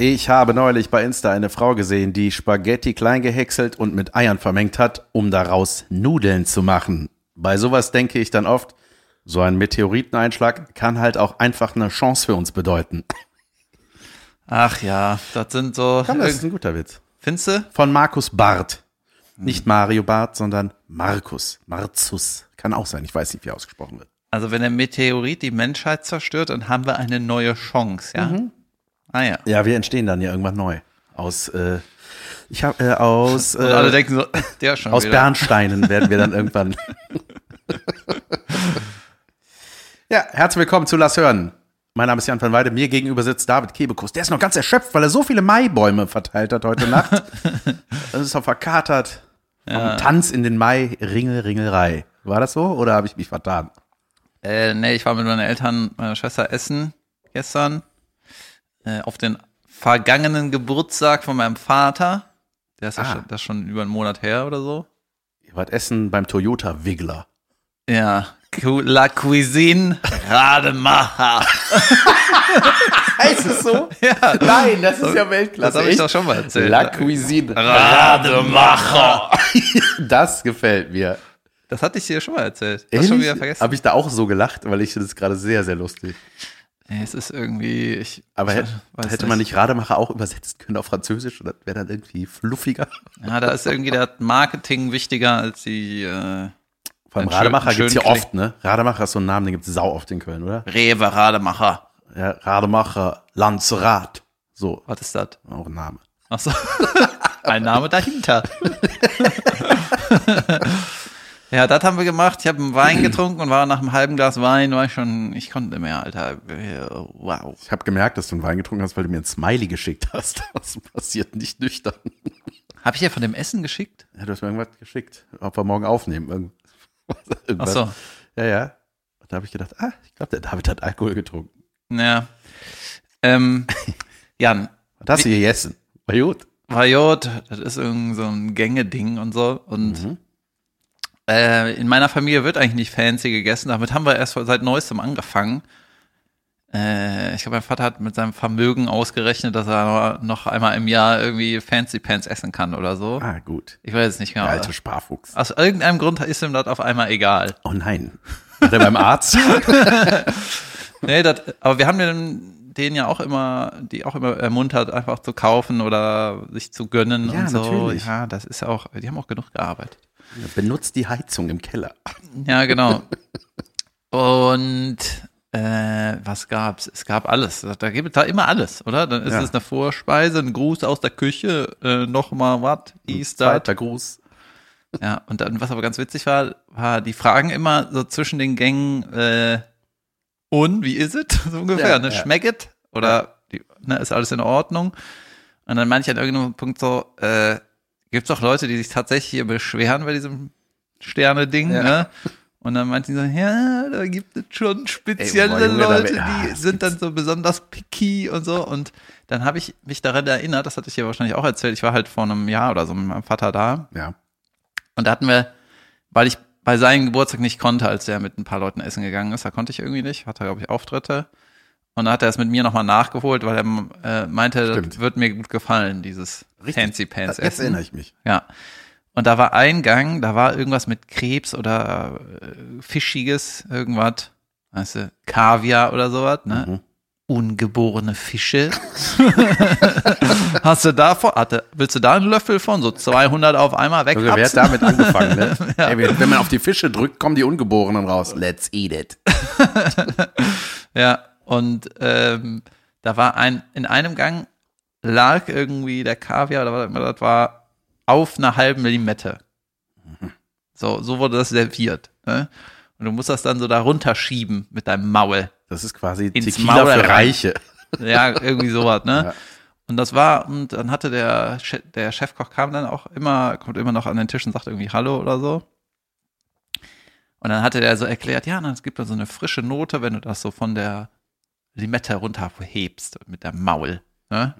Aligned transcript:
Ich 0.00 0.28
habe 0.28 0.54
neulich 0.54 0.90
bei 0.90 1.02
Insta 1.02 1.32
eine 1.32 1.48
Frau 1.48 1.74
gesehen, 1.74 2.12
die 2.12 2.30
Spaghetti 2.30 2.94
klein 2.94 3.20
gehäckselt 3.20 3.80
und 3.80 3.96
mit 3.96 4.14
Eiern 4.14 4.38
vermengt 4.38 4.78
hat, 4.78 5.08
um 5.10 5.32
daraus 5.32 5.86
Nudeln 5.88 6.46
zu 6.46 6.62
machen. 6.62 7.10
Bei 7.34 7.56
sowas 7.56 7.90
denke 7.90 8.20
ich 8.20 8.30
dann 8.30 8.46
oft, 8.46 8.76
so 9.24 9.40
ein 9.40 9.56
Meteoriteneinschlag 9.58 10.76
kann 10.76 11.00
halt 11.00 11.18
auch 11.18 11.40
einfach 11.40 11.74
eine 11.74 11.88
Chance 11.88 12.26
für 12.26 12.36
uns 12.36 12.52
bedeuten. 12.52 13.02
Ach 14.46 14.80
ja, 14.82 15.18
das 15.34 15.52
sind 15.52 15.74
so. 15.74 16.04
Komm, 16.06 16.20
das 16.20 16.30
ist 16.30 16.44
ein 16.44 16.50
guter 16.50 16.76
Witz. 16.76 17.00
Findest 17.18 17.48
du? 17.48 17.64
Von 17.72 17.90
Markus 17.90 18.30
Barth. 18.30 18.84
Nicht 19.36 19.66
Mario 19.66 20.04
Barth, 20.04 20.36
sondern 20.36 20.72
Markus. 20.86 21.58
Marzus. 21.66 22.44
Kann 22.56 22.72
auch 22.72 22.86
sein. 22.86 23.04
Ich 23.04 23.12
weiß 23.12 23.34
nicht, 23.34 23.44
wie 23.44 23.48
er 23.48 23.56
ausgesprochen 23.56 23.98
wird. 23.98 24.08
Also 24.30 24.52
wenn 24.52 24.60
der 24.60 24.70
Meteorit 24.70 25.42
die 25.42 25.50
Menschheit 25.50 26.06
zerstört, 26.06 26.50
dann 26.50 26.68
haben 26.68 26.86
wir 26.86 26.98
eine 26.98 27.18
neue 27.18 27.54
Chance, 27.54 28.12
ja? 28.16 28.30
Ah 29.12 29.22
ja. 29.22 29.38
Ja, 29.46 29.64
wir 29.64 29.76
entstehen 29.76 30.06
dann 30.06 30.20
ja 30.20 30.30
irgendwann 30.30 30.54
neu. 30.54 30.80
Aus, 31.14 31.48
äh, 31.48 31.78
ich 32.48 32.62
habe 32.62 32.84
äh, 32.84 32.94
aus, 32.94 33.56
Und 33.56 33.66
alle 33.66 33.88
äh, 33.88 33.92
denken 33.92 34.14
so, 34.16 34.26
der 34.60 34.76
schon 34.76 34.92
aus 34.92 35.04
wieder. 35.04 35.12
Bernsteinen 35.12 35.88
werden 35.88 36.10
wir 36.10 36.18
dann 36.18 36.32
irgendwann. 36.34 36.76
ja, 40.10 40.24
herzlich 40.30 40.60
willkommen 40.60 40.86
zu 40.86 40.96
Lass 40.96 41.16
hören. 41.16 41.52
Mein 41.94 42.06
Name 42.06 42.18
ist 42.18 42.26
Jan 42.28 42.40
van 42.40 42.52
Weide. 42.52 42.70
Mir 42.70 42.88
gegenüber 42.88 43.22
sitzt 43.22 43.48
David 43.48 43.74
Kebekus. 43.74 44.12
Der 44.12 44.22
ist 44.22 44.30
noch 44.30 44.38
ganz 44.38 44.54
erschöpft, 44.54 44.94
weil 44.94 45.02
er 45.02 45.08
so 45.08 45.22
viele 45.22 45.42
Maibäume 45.42 46.06
verteilt 46.06 46.52
hat 46.52 46.64
heute 46.64 46.86
Nacht. 46.86 47.10
Das 48.12 48.22
ist 48.22 48.34
auch 48.36 48.44
verkatert. 48.44 49.22
Vom 49.68 49.98
Tanz 49.98 50.30
in 50.30 50.42
den 50.42 50.56
Mai, 50.56 50.96
Ringel, 51.00 51.40
Ringelrei. 51.40 52.06
War 52.24 52.40
das 52.40 52.54
so 52.54 52.64
oder 52.68 52.94
habe 52.94 53.06
ich 53.06 53.16
mich 53.18 53.28
vertan? 53.28 53.70
Äh, 54.42 54.72
nee, 54.72 54.94
ich 54.94 55.04
war 55.04 55.14
mit 55.14 55.26
meinen 55.26 55.40
Eltern, 55.40 55.90
meiner 55.98 56.16
Schwester 56.16 56.50
essen 56.52 56.94
gestern 57.34 57.82
äh, 58.88 59.00
auf 59.02 59.18
den 59.18 59.38
vergangenen 59.68 60.50
Geburtstag 60.50 61.22
von 61.24 61.36
meinem 61.36 61.56
Vater. 61.56 62.24
Der 62.80 62.88
ist 62.88 62.98
ja 62.98 63.04
Ah. 63.04 63.12
schon, 63.12 63.24
das 63.28 63.42
schon 63.42 63.68
über 63.68 63.82
einen 63.82 63.90
Monat 63.90 64.22
her 64.22 64.46
oder 64.46 64.60
so. 64.60 64.86
Ihr 65.42 65.54
wart 65.56 65.70
essen 65.70 66.10
beim 66.10 66.26
Toyota 66.26 66.84
Wiggler. 66.84 67.26
Ja, 67.88 68.26
La 68.62 69.08
Cuisine 69.08 69.98
Rademacher. 70.28 71.40
Heißt 73.18 73.46
es 73.46 73.60
so? 73.62 73.88
Ja, 74.00 74.34
Nein, 74.40 74.80
das 74.82 74.98
ist 75.00 75.14
ja 75.14 75.22
das 75.24 75.30
Weltklasse. 75.30 75.78
habe 75.78 75.90
ich 75.90 75.96
doch 75.96 76.08
schon 76.08 76.24
mal 76.26 76.36
erzählt. 76.36 76.68
La 76.70 76.84
Cuisine. 76.88 77.54
Rademacher. 77.54 79.30
Das 80.00 80.42
gefällt 80.42 80.92
mir. 80.92 81.18
Das 81.68 81.82
hatte 81.82 81.98
ich 81.98 82.06
dir 82.06 82.20
schon 82.20 82.34
mal 82.34 82.42
erzählt. 82.44 82.86
Du 82.92 83.02
schon 83.02 83.20
wieder 83.20 83.36
vergessen? 83.36 83.60
Habe 83.60 83.74
ich 83.74 83.82
da 83.82 83.92
auch 83.92 84.08
so 84.08 84.26
gelacht, 84.26 84.62
weil 84.64 84.80
ich 84.80 84.92
finde 84.92 85.06
das 85.08 85.16
gerade 85.16 85.36
sehr, 85.36 85.64
sehr 85.64 85.74
lustig. 85.74 86.14
Es 86.90 87.12
ist 87.12 87.30
irgendwie, 87.30 87.94
ich, 87.94 88.24
Aber 88.34 88.52
ich 88.52 88.58
hätte, 88.58 89.10
hätte 89.10 89.26
man 89.26 89.38
nicht 89.38 89.54
Rademacher 89.54 89.98
auch 89.98 90.10
übersetzen 90.10 90.56
können 90.58 90.78
auf 90.78 90.86
Französisch? 90.86 91.40
Das 91.44 91.54
wäre 91.66 91.80
dann 91.80 91.88
irgendwie 91.88 92.24
fluffiger. 92.24 92.88
Ja, 93.26 93.40
da 93.40 93.50
ist 93.50 93.66
irgendwie 93.66 93.90
das 93.90 94.08
Marketing 94.20 94.90
wichtiger 94.90 95.36
als 95.36 95.64
die 95.64 96.04
äh, 96.04 96.48
Vor 97.10 97.20
allem 97.20 97.28
Rademacher 97.28 97.72
schön 97.72 97.88
gibt's 97.88 98.02
ja 98.02 98.10
oft, 98.10 98.32
ne? 98.32 98.54
Rademacher 98.62 99.04
ist 99.04 99.12
so 99.12 99.20
ein 99.20 99.26
Name, 99.26 99.46
den 99.46 99.52
gibt's 99.52 99.68
sau 99.68 99.92
oft 99.92 100.10
in 100.10 100.18
Köln, 100.18 100.42
oder? 100.42 100.64
Rewe 100.66 101.12
Rademacher. 101.12 101.90
Ja, 102.16 102.30
Rademacher, 102.30 103.22
Lanzrat. 103.34 104.22
So, 104.54 104.82
Was 104.86 105.02
ist 105.02 105.14
das? 105.14 105.28
auch 105.50 105.66
ein 105.66 105.74
Name. 105.74 105.98
Ach 106.30 106.38
so. 106.38 106.50
Ein 107.44 107.62
Name 107.62 107.88
dahinter. 107.88 108.42
ja, 111.50 111.66
das 111.66 111.82
haben 111.84 111.96
wir 111.96 112.04
gemacht. 112.04 112.38
Ich 112.40 112.46
habe 112.46 112.58
einen 112.58 112.74
Wein 112.74 113.02
getrunken 113.02 113.40
und 113.40 113.50
war 113.50 113.66
nach 113.66 113.78
einem 113.80 113.92
halben 113.92 114.16
Glas 114.16 114.40
Wein, 114.40 114.70
war 114.72 114.84
ich 114.84 114.92
schon, 114.92 115.32
ich 115.34 115.50
konnte 115.50 115.70
nicht 115.70 115.80
mehr, 115.80 116.02
Alter. 116.02 116.38
Wow. 117.14 117.58
Ich 117.62 117.70
habe 117.72 117.84
gemerkt, 117.84 118.18
dass 118.18 118.28
du 118.28 118.36
einen 118.36 118.42
Wein 118.42 118.58
getrunken 118.58 118.82
hast, 118.82 118.96
weil 118.96 119.04
du 119.04 119.10
mir 119.10 119.18
ein 119.18 119.24
Smiley 119.24 119.66
geschickt 119.66 120.08
hast. 120.12 120.42
Das 120.54 120.78
passiert 120.92 121.34
nicht 121.36 121.60
nüchtern. 121.60 121.94
Habe 122.84 122.96
ich 122.96 123.02
ja 123.02 123.10
von 123.10 123.22
dem 123.22 123.34
Essen 123.34 123.62
geschickt? 123.62 124.06
Ja, 124.16 124.24
du 124.26 124.32
hast 124.32 124.42
mir 124.42 124.48
irgendwas 124.48 124.78
geschickt, 124.78 125.26
ob 125.40 125.56
wir 125.56 125.64
morgen 125.64 125.84
aufnehmen. 125.84 126.28
Irgend- 126.28 126.52
Ach 127.08 127.16
Irgendwas. 127.46 127.72
so. 127.72 127.90
Ja, 128.36 128.44
ja. 128.44 128.62
Und 129.20 129.32
da 129.32 129.36
habe 129.36 129.46
ich 129.46 129.52
gedacht, 129.52 129.74
ah, 129.80 129.92
ich 130.04 130.14
glaube, 130.14 130.30
der 130.30 130.40
David 130.40 130.68
hat 130.68 130.82
Alkohol 130.82 131.14
getrunken. 131.14 131.62
Ja. 131.90 132.26
Ähm, 133.22 133.66
Jan, 134.40 134.68
Was 135.00 135.08
hast 135.18 135.24
du 135.24 135.28
hier 135.30 135.38
gegessen? 135.38 135.76
War 136.06 136.16
gut. 136.18 136.46
Vajot, 136.68 137.30
das 137.48 137.58
ist 137.58 137.76
irgend 137.78 138.14
so 138.16 138.24
ein 138.26 138.54
Gängeding 138.54 139.18
und 139.18 139.32
so. 139.32 139.60
Und 139.66 140.02
Mhm. 140.04 140.18
Äh, 141.28 141.74
in 141.74 141.86
meiner 141.88 142.08
Familie 142.08 142.42
wird 142.44 142.56
eigentlich 142.56 142.74
nicht 142.74 142.90
fancy 142.94 143.30
gegessen. 143.30 143.68
Damit 143.68 143.92
haben 143.92 144.06
wir 144.06 144.16
erst 144.16 144.34
seit 144.34 144.62
neuestem 144.62 144.98
angefangen. 145.00 145.62
Äh, 146.72 147.34
ich 147.34 147.42
glaube, 147.42 147.56
mein 147.56 147.62
Vater 147.62 147.82
hat 147.84 148.00
mit 148.00 148.14
seinem 148.14 148.32
Vermögen 148.32 148.88
ausgerechnet, 148.88 149.54
dass 149.54 149.66
er 149.66 150.18
noch 150.22 150.46
einmal 150.46 150.76
im 150.76 150.86
Jahr 150.88 151.20
irgendwie 151.20 151.60
Fancy 151.60 151.98
Pants 151.98 152.26
essen 152.26 152.52
kann 152.52 152.74
oder 152.74 152.96
so. 152.96 153.20
Ah, 153.22 153.38
gut. 153.38 153.78
Ich 153.82 153.94
weiß 153.94 154.14
es 154.14 154.18
nicht 154.20 154.34
genau. 154.34 154.46
Der 154.46 154.54
alte 154.54 154.72
Sparfuchs. 154.72 155.34
Aus 155.34 155.50
irgendeinem 155.50 155.98
Grund 155.98 156.20
ist 156.20 156.42
ihm 156.42 156.52
das 156.52 156.66
auf 156.66 156.80
einmal 156.80 157.10
egal. 157.10 157.54
Oh 157.64 157.72
nein. 157.72 158.18
War 158.60 158.68
der 158.68 158.78
beim 158.80 158.96
Arzt? 158.96 159.36
Nee, 161.00 161.22
das, 161.22 161.42
aber 161.60 161.78
wir 161.78 161.86
haben 161.86 161.98
den, 161.98 162.72
den 162.74 162.96
ja 162.96 163.06
auch 163.06 163.20
immer, 163.20 163.72
die 163.82 164.04
auch 164.04 164.16
immer 164.16 164.36
ermuntert, 164.36 164.90
einfach 164.92 165.20
zu 165.20 165.32
kaufen 165.32 165.80
oder 165.80 166.42
sich 166.50 166.72
zu 166.72 166.88
gönnen 166.88 167.30
Ja, 167.32 167.38
und 167.40 167.50
so. 167.50 167.62
natürlich. 167.62 168.04
Ja, 168.04 168.26
das 168.26 168.44
ist 168.44 168.64
auch, 168.64 168.86
die 168.92 169.06
haben 169.06 169.16
auch 169.16 169.28
genug 169.28 169.52
gearbeitet. 169.52 170.07
Benutzt 170.54 170.96
die 170.96 171.06
Heizung 171.06 171.48
im 171.50 171.60
Keller. 171.62 171.94
Ja, 172.46 172.64
genau. 172.66 173.02
Und 174.10 174.98
äh, 175.52 176.16
was 176.24 176.48
gab's? 176.48 176.90
Es 176.92 177.04
gab 177.04 177.28
alles. 177.28 177.66
Da 177.78 177.90
gibt 177.90 178.08
es 178.08 178.12
da 178.14 178.22
immer 178.22 178.48
alles, 178.48 178.86
oder? 178.86 179.06
Dann 179.06 179.22
ist 179.24 179.32
Ja. 179.32 179.42
es 179.42 179.50
eine 179.52 179.60
Vorspeise, 179.60 180.38
ein 180.38 180.52
Gruß 180.52 180.84
aus 180.84 181.00
der 181.00 181.10
Küche, 181.10 181.76
äh, 181.82 182.06
noch 182.06 182.32
mal 182.32 182.62
was, 182.62 182.94
Easter. 183.06 183.46
Zweiter 183.52 183.74
Gruß. 183.74 184.20
Ja, 185.02 185.22
und 185.26 185.40
dann, 185.42 185.60
was 185.60 185.70
aber 185.70 185.82
ganz 185.82 185.98
witzig 185.98 186.24
war, 186.26 186.56
war 186.68 187.00
die 187.02 187.12
Fragen 187.12 187.50
immer 187.50 187.88
so 187.92 188.04
zwischen 188.04 188.38
den 188.38 188.56
Gängen, 188.56 189.02
äh, 189.12 189.60
und, 190.50 190.82
wie 190.82 190.94
ist 190.96 191.14
es? 191.14 191.26
So 191.50 191.60
ungefähr, 191.60 191.90
Ja, 191.90 191.98
ne? 191.98 192.06
ja. 192.08 192.10
Schmeckt? 192.22 192.70
Oder 192.92 193.34
die, 193.52 193.62
ne, 193.80 193.98
ist 193.98 194.12
alles 194.12 194.32
in 194.32 194.40
Ordnung? 194.40 194.94
Und 195.66 195.76
dann 195.76 195.88
manche 195.88 196.10
an 196.12 196.16
irgendeinem 196.16 196.54
Punkt 196.54 196.78
so, 196.80 197.14
äh, 197.20 197.58
gibt's 198.10 198.30
auch 198.30 198.40
Leute, 198.40 198.68
die 198.68 198.76
sich 198.76 198.88
tatsächlich 198.88 199.30
hier 199.30 199.46
beschweren 199.46 200.04
bei 200.04 200.12
diesem 200.12 200.50
Sterne-Ding, 201.00 201.70
Ja. 201.72 201.82
ne? 201.82 202.08
Und 202.60 202.74
dann 202.74 202.88
manche 202.88 203.14
so, 203.14 203.20
ja, 203.20 203.88
da 203.88 204.04
gibt 204.06 204.36
es 204.36 204.42
schon 204.50 204.86
spezielle 204.88 205.64
Junge, 205.64 205.78
da 205.78 205.96
Leute, 205.98 206.14
wär- 206.14 206.24
ah, 206.26 206.44
die 206.50 206.56
sind 206.56 206.82
dann 206.82 206.98
so 206.98 207.12
besonders 207.12 207.60
picky 207.70 208.28
und 208.28 208.44
so. 208.44 208.66
Und 208.66 208.92
dann 209.28 209.44
habe 209.44 209.58
ich 209.58 209.74
mich 209.86 210.02
daran 210.02 210.26
erinnert, 210.26 210.66
das 210.66 210.76
hatte 210.76 210.88
ich 210.88 210.96
dir 210.96 211.06
wahrscheinlich 211.06 211.36
auch 211.36 211.44
erzählt, 211.44 211.74
ich 211.74 211.84
war 211.84 211.92
halt 211.92 212.08
vor 212.08 212.24
einem 212.24 212.48
Jahr 212.48 212.72
oder 212.72 212.84
so 212.84 212.94
mit 212.94 213.06
meinem 213.06 213.22
Vater 213.22 213.52
da. 213.52 213.88
Ja. 213.94 214.14
Und 214.96 215.06
da 215.06 215.12
hatten 215.12 215.28
wir, 215.28 215.52
weil 216.10 216.26
ich 216.26 216.36
bei 216.64 216.76
seinem 216.78 217.06
Geburtstag 217.06 217.40
nicht 217.40 217.60
konnte, 217.60 217.88
als 217.88 218.06
der 218.06 218.18
mit 218.18 218.36
ein 218.38 218.44
paar 218.44 218.58
Leuten 218.58 218.80
essen 218.80 219.04
gegangen 219.04 219.32
ist, 219.32 219.44
da 219.44 219.52
konnte 219.52 219.70
ich 219.70 219.78
irgendwie 219.78 220.02
nicht, 220.02 220.26
hatte, 220.26 220.42
glaube 220.44 220.60
ich, 220.60 220.68
Auftritte. 220.68 221.26
Und 221.98 222.04
dann 222.04 222.12
hat 222.12 222.22
er 222.22 222.28
es 222.28 222.38
mit 222.38 222.48
mir 222.48 222.62
nochmal 222.62 222.84
nachgeholt, 222.84 223.44
weil 223.44 223.56
er 223.56 223.64
äh, 224.04 224.26
meinte, 224.28 224.70
Stimmt. 224.70 224.86
das 224.86 224.98
wird 225.00 225.16
mir 225.16 225.34
gut 225.34 225.48
gefallen, 225.48 226.00
dieses 226.00 226.44
Fancy 226.62 227.06
Pants 227.06 227.38
Jetzt 227.38 227.46
Essen. 227.46 227.62
erinnere 227.62 227.82
ich 227.82 227.92
mich. 227.92 228.14
Ja. 228.24 228.44
Und 229.14 229.26
da 229.26 229.36
war 229.36 229.52
ein 229.52 229.82
Gang, 229.82 230.22
da 230.22 230.36
war 230.36 230.56
irgendwas 230.56 230.86
mit 230.86 231.08
Krebs 231.08 231.56
oder 231.56 232.20
äh, 232.40 232.82
Fischiges, 232.82 233.64
irgendwas, 233.68 234.30
weißt 234.70 234.94
du, 234.94 235.10
Kaviar 235.26 235.92
oder 235.92 236.08
sowas, 236.08 236.38
ne? 236.44 236.66
Mhm. 236.68 236.80
Ungeborene 237.26 238.14
Fische. 238.14 238.70
Hast 240.62 240.84
du 240.84 240.92
davon, 240.92 241.32
hatte, 241.32 241.64
willst 241.74 241.96
du 241.96 242.00
da 242.00 242.14
einen 242.14 242.26
Löffel 242.26 242.60
von? 242.60 242.80
So 242.80 242.92
200 242.92 243.56
auf 243.56 243.74
einmal 243.74 244.06
weg. 244.06 244.16
Also 244.16 244.34
wer 244.36 244.44
hat 244.44 244.56
damit 244.56 244.82
angefangen, 244.84 245.36
ne? 245.36 245.56
Ey, 245.76 245.98
wenn 245.98 246.28
man 246.28 246.38
auf 246.38 246.48
die 246.48 246.60
Fische 246.60 246.90
drückt, 246.90 247.18
kommen 247.18 247.34
die 247.34 247.42
Ungeborenen 247.42 248.08
raus. 248.08 248.34
Let's 248.36 248.68
eat 248.72 248.92
it. 248.92 249.18
Ja, 250.94 251.20
und 251.48 251.88
ähm, 251.98 252.62
da 253.00 253.16
war 253.16 253.36
ein, 253.36 253.62
in 253.72 253.86
einem 253.86 254.14
Gang 254.14 254.46
lag 255.00 255.48
irgendwie 255.48 256.04
der 256.04 256.14
Kaviar 256.14 256.60
oder 256.60 256.72
was 256.74 256.84
auch 256.84 256.90
immer 256.90 257.00
das 257.00 257.22
war, 257.22 257.70
auf 258.04 258.36
einer 258.36 258.56
halben 258.56 258.84
Limette. 258.84 259.38
So, 260.74 261.00
so 261.00 261.18
wurde 261.18 261.38
das 261.38 261.48
serviert. 261.48 262.10
Ne? 262.26 262.50
Und 262.98 263.06
du 263.06 263.12
musst 263.12 263.30
das 263.30 263.40
dann 263.40 263.58
so 263.58 263.66
da 263.66 263.80
runterschieben 263.80 264.66
mit 264.70 264.88
deinem 264.88 265.10
Maul. 265.10 265.50
Das 265.70 265.84
ist 265.84 265.94
quasi 265.94 266.26
Ins 266.26 266.44
Tequila 266.44 266.84
Maul 266.84 266.92
für. 266.92 267.08
Reiche. 267.08 267.54
Ja, 267.98 268.28
irgendwie 268.42 268.68
sowas, 268.68 269.06
ne? 269.06 269.24
Ja. 269.24 269.34
Und 269.86 269.96
das 269.96 270.12
war, 270.12 270.46
und 270.46 270.74
dann 270.74 270.90
hatte 270.90 271.08
der, 271.08 271.56
der 271.94 272.12
Chefkoch 272.12 272.50
kam 272.50 272.72
dann 272.74 272.84
auch 272.84 273.06
immer, 273.06 273.56
kommt 273.56 273.78
immer 273.78 273.92
noch 273.92 274.04
an 274.04 274.18
den 274.18 274.28
Tisch 274.28 274.44
und 274.44 274.52
sagt 274.52 274.66
irgendwie 274.66 274.90
Hallo 274.90 275.18
oder 275.18 275.40
so. 275.40 275.62
Und 277.38 277.48
dann 277.48 277.62
hatte 277.62 277.80
der 277.80 277.96
so 277.96 278.04
erklärt, 278.04 278.44
ja, 278.44 278.60
es 278.70 278.82
gibt 278.82 278.98
da 278.98 279.06
so 279.06 279.14
eine 279.14 279.24
frische 279.24 279.62
Note, 279.62 280.02
wenn 280.02 280.12
du 280.12 280.20
das 280.20 280.42
so 280.42 280.50
von 280.50 280.74
der 280.74 281.08
Limette 281.78 282.14
runterhebst 282.16 283.18
mit 283.26 283.44
der 283.44 283.54
Maul. 283.54 284.02
Ne? 284.30 284.54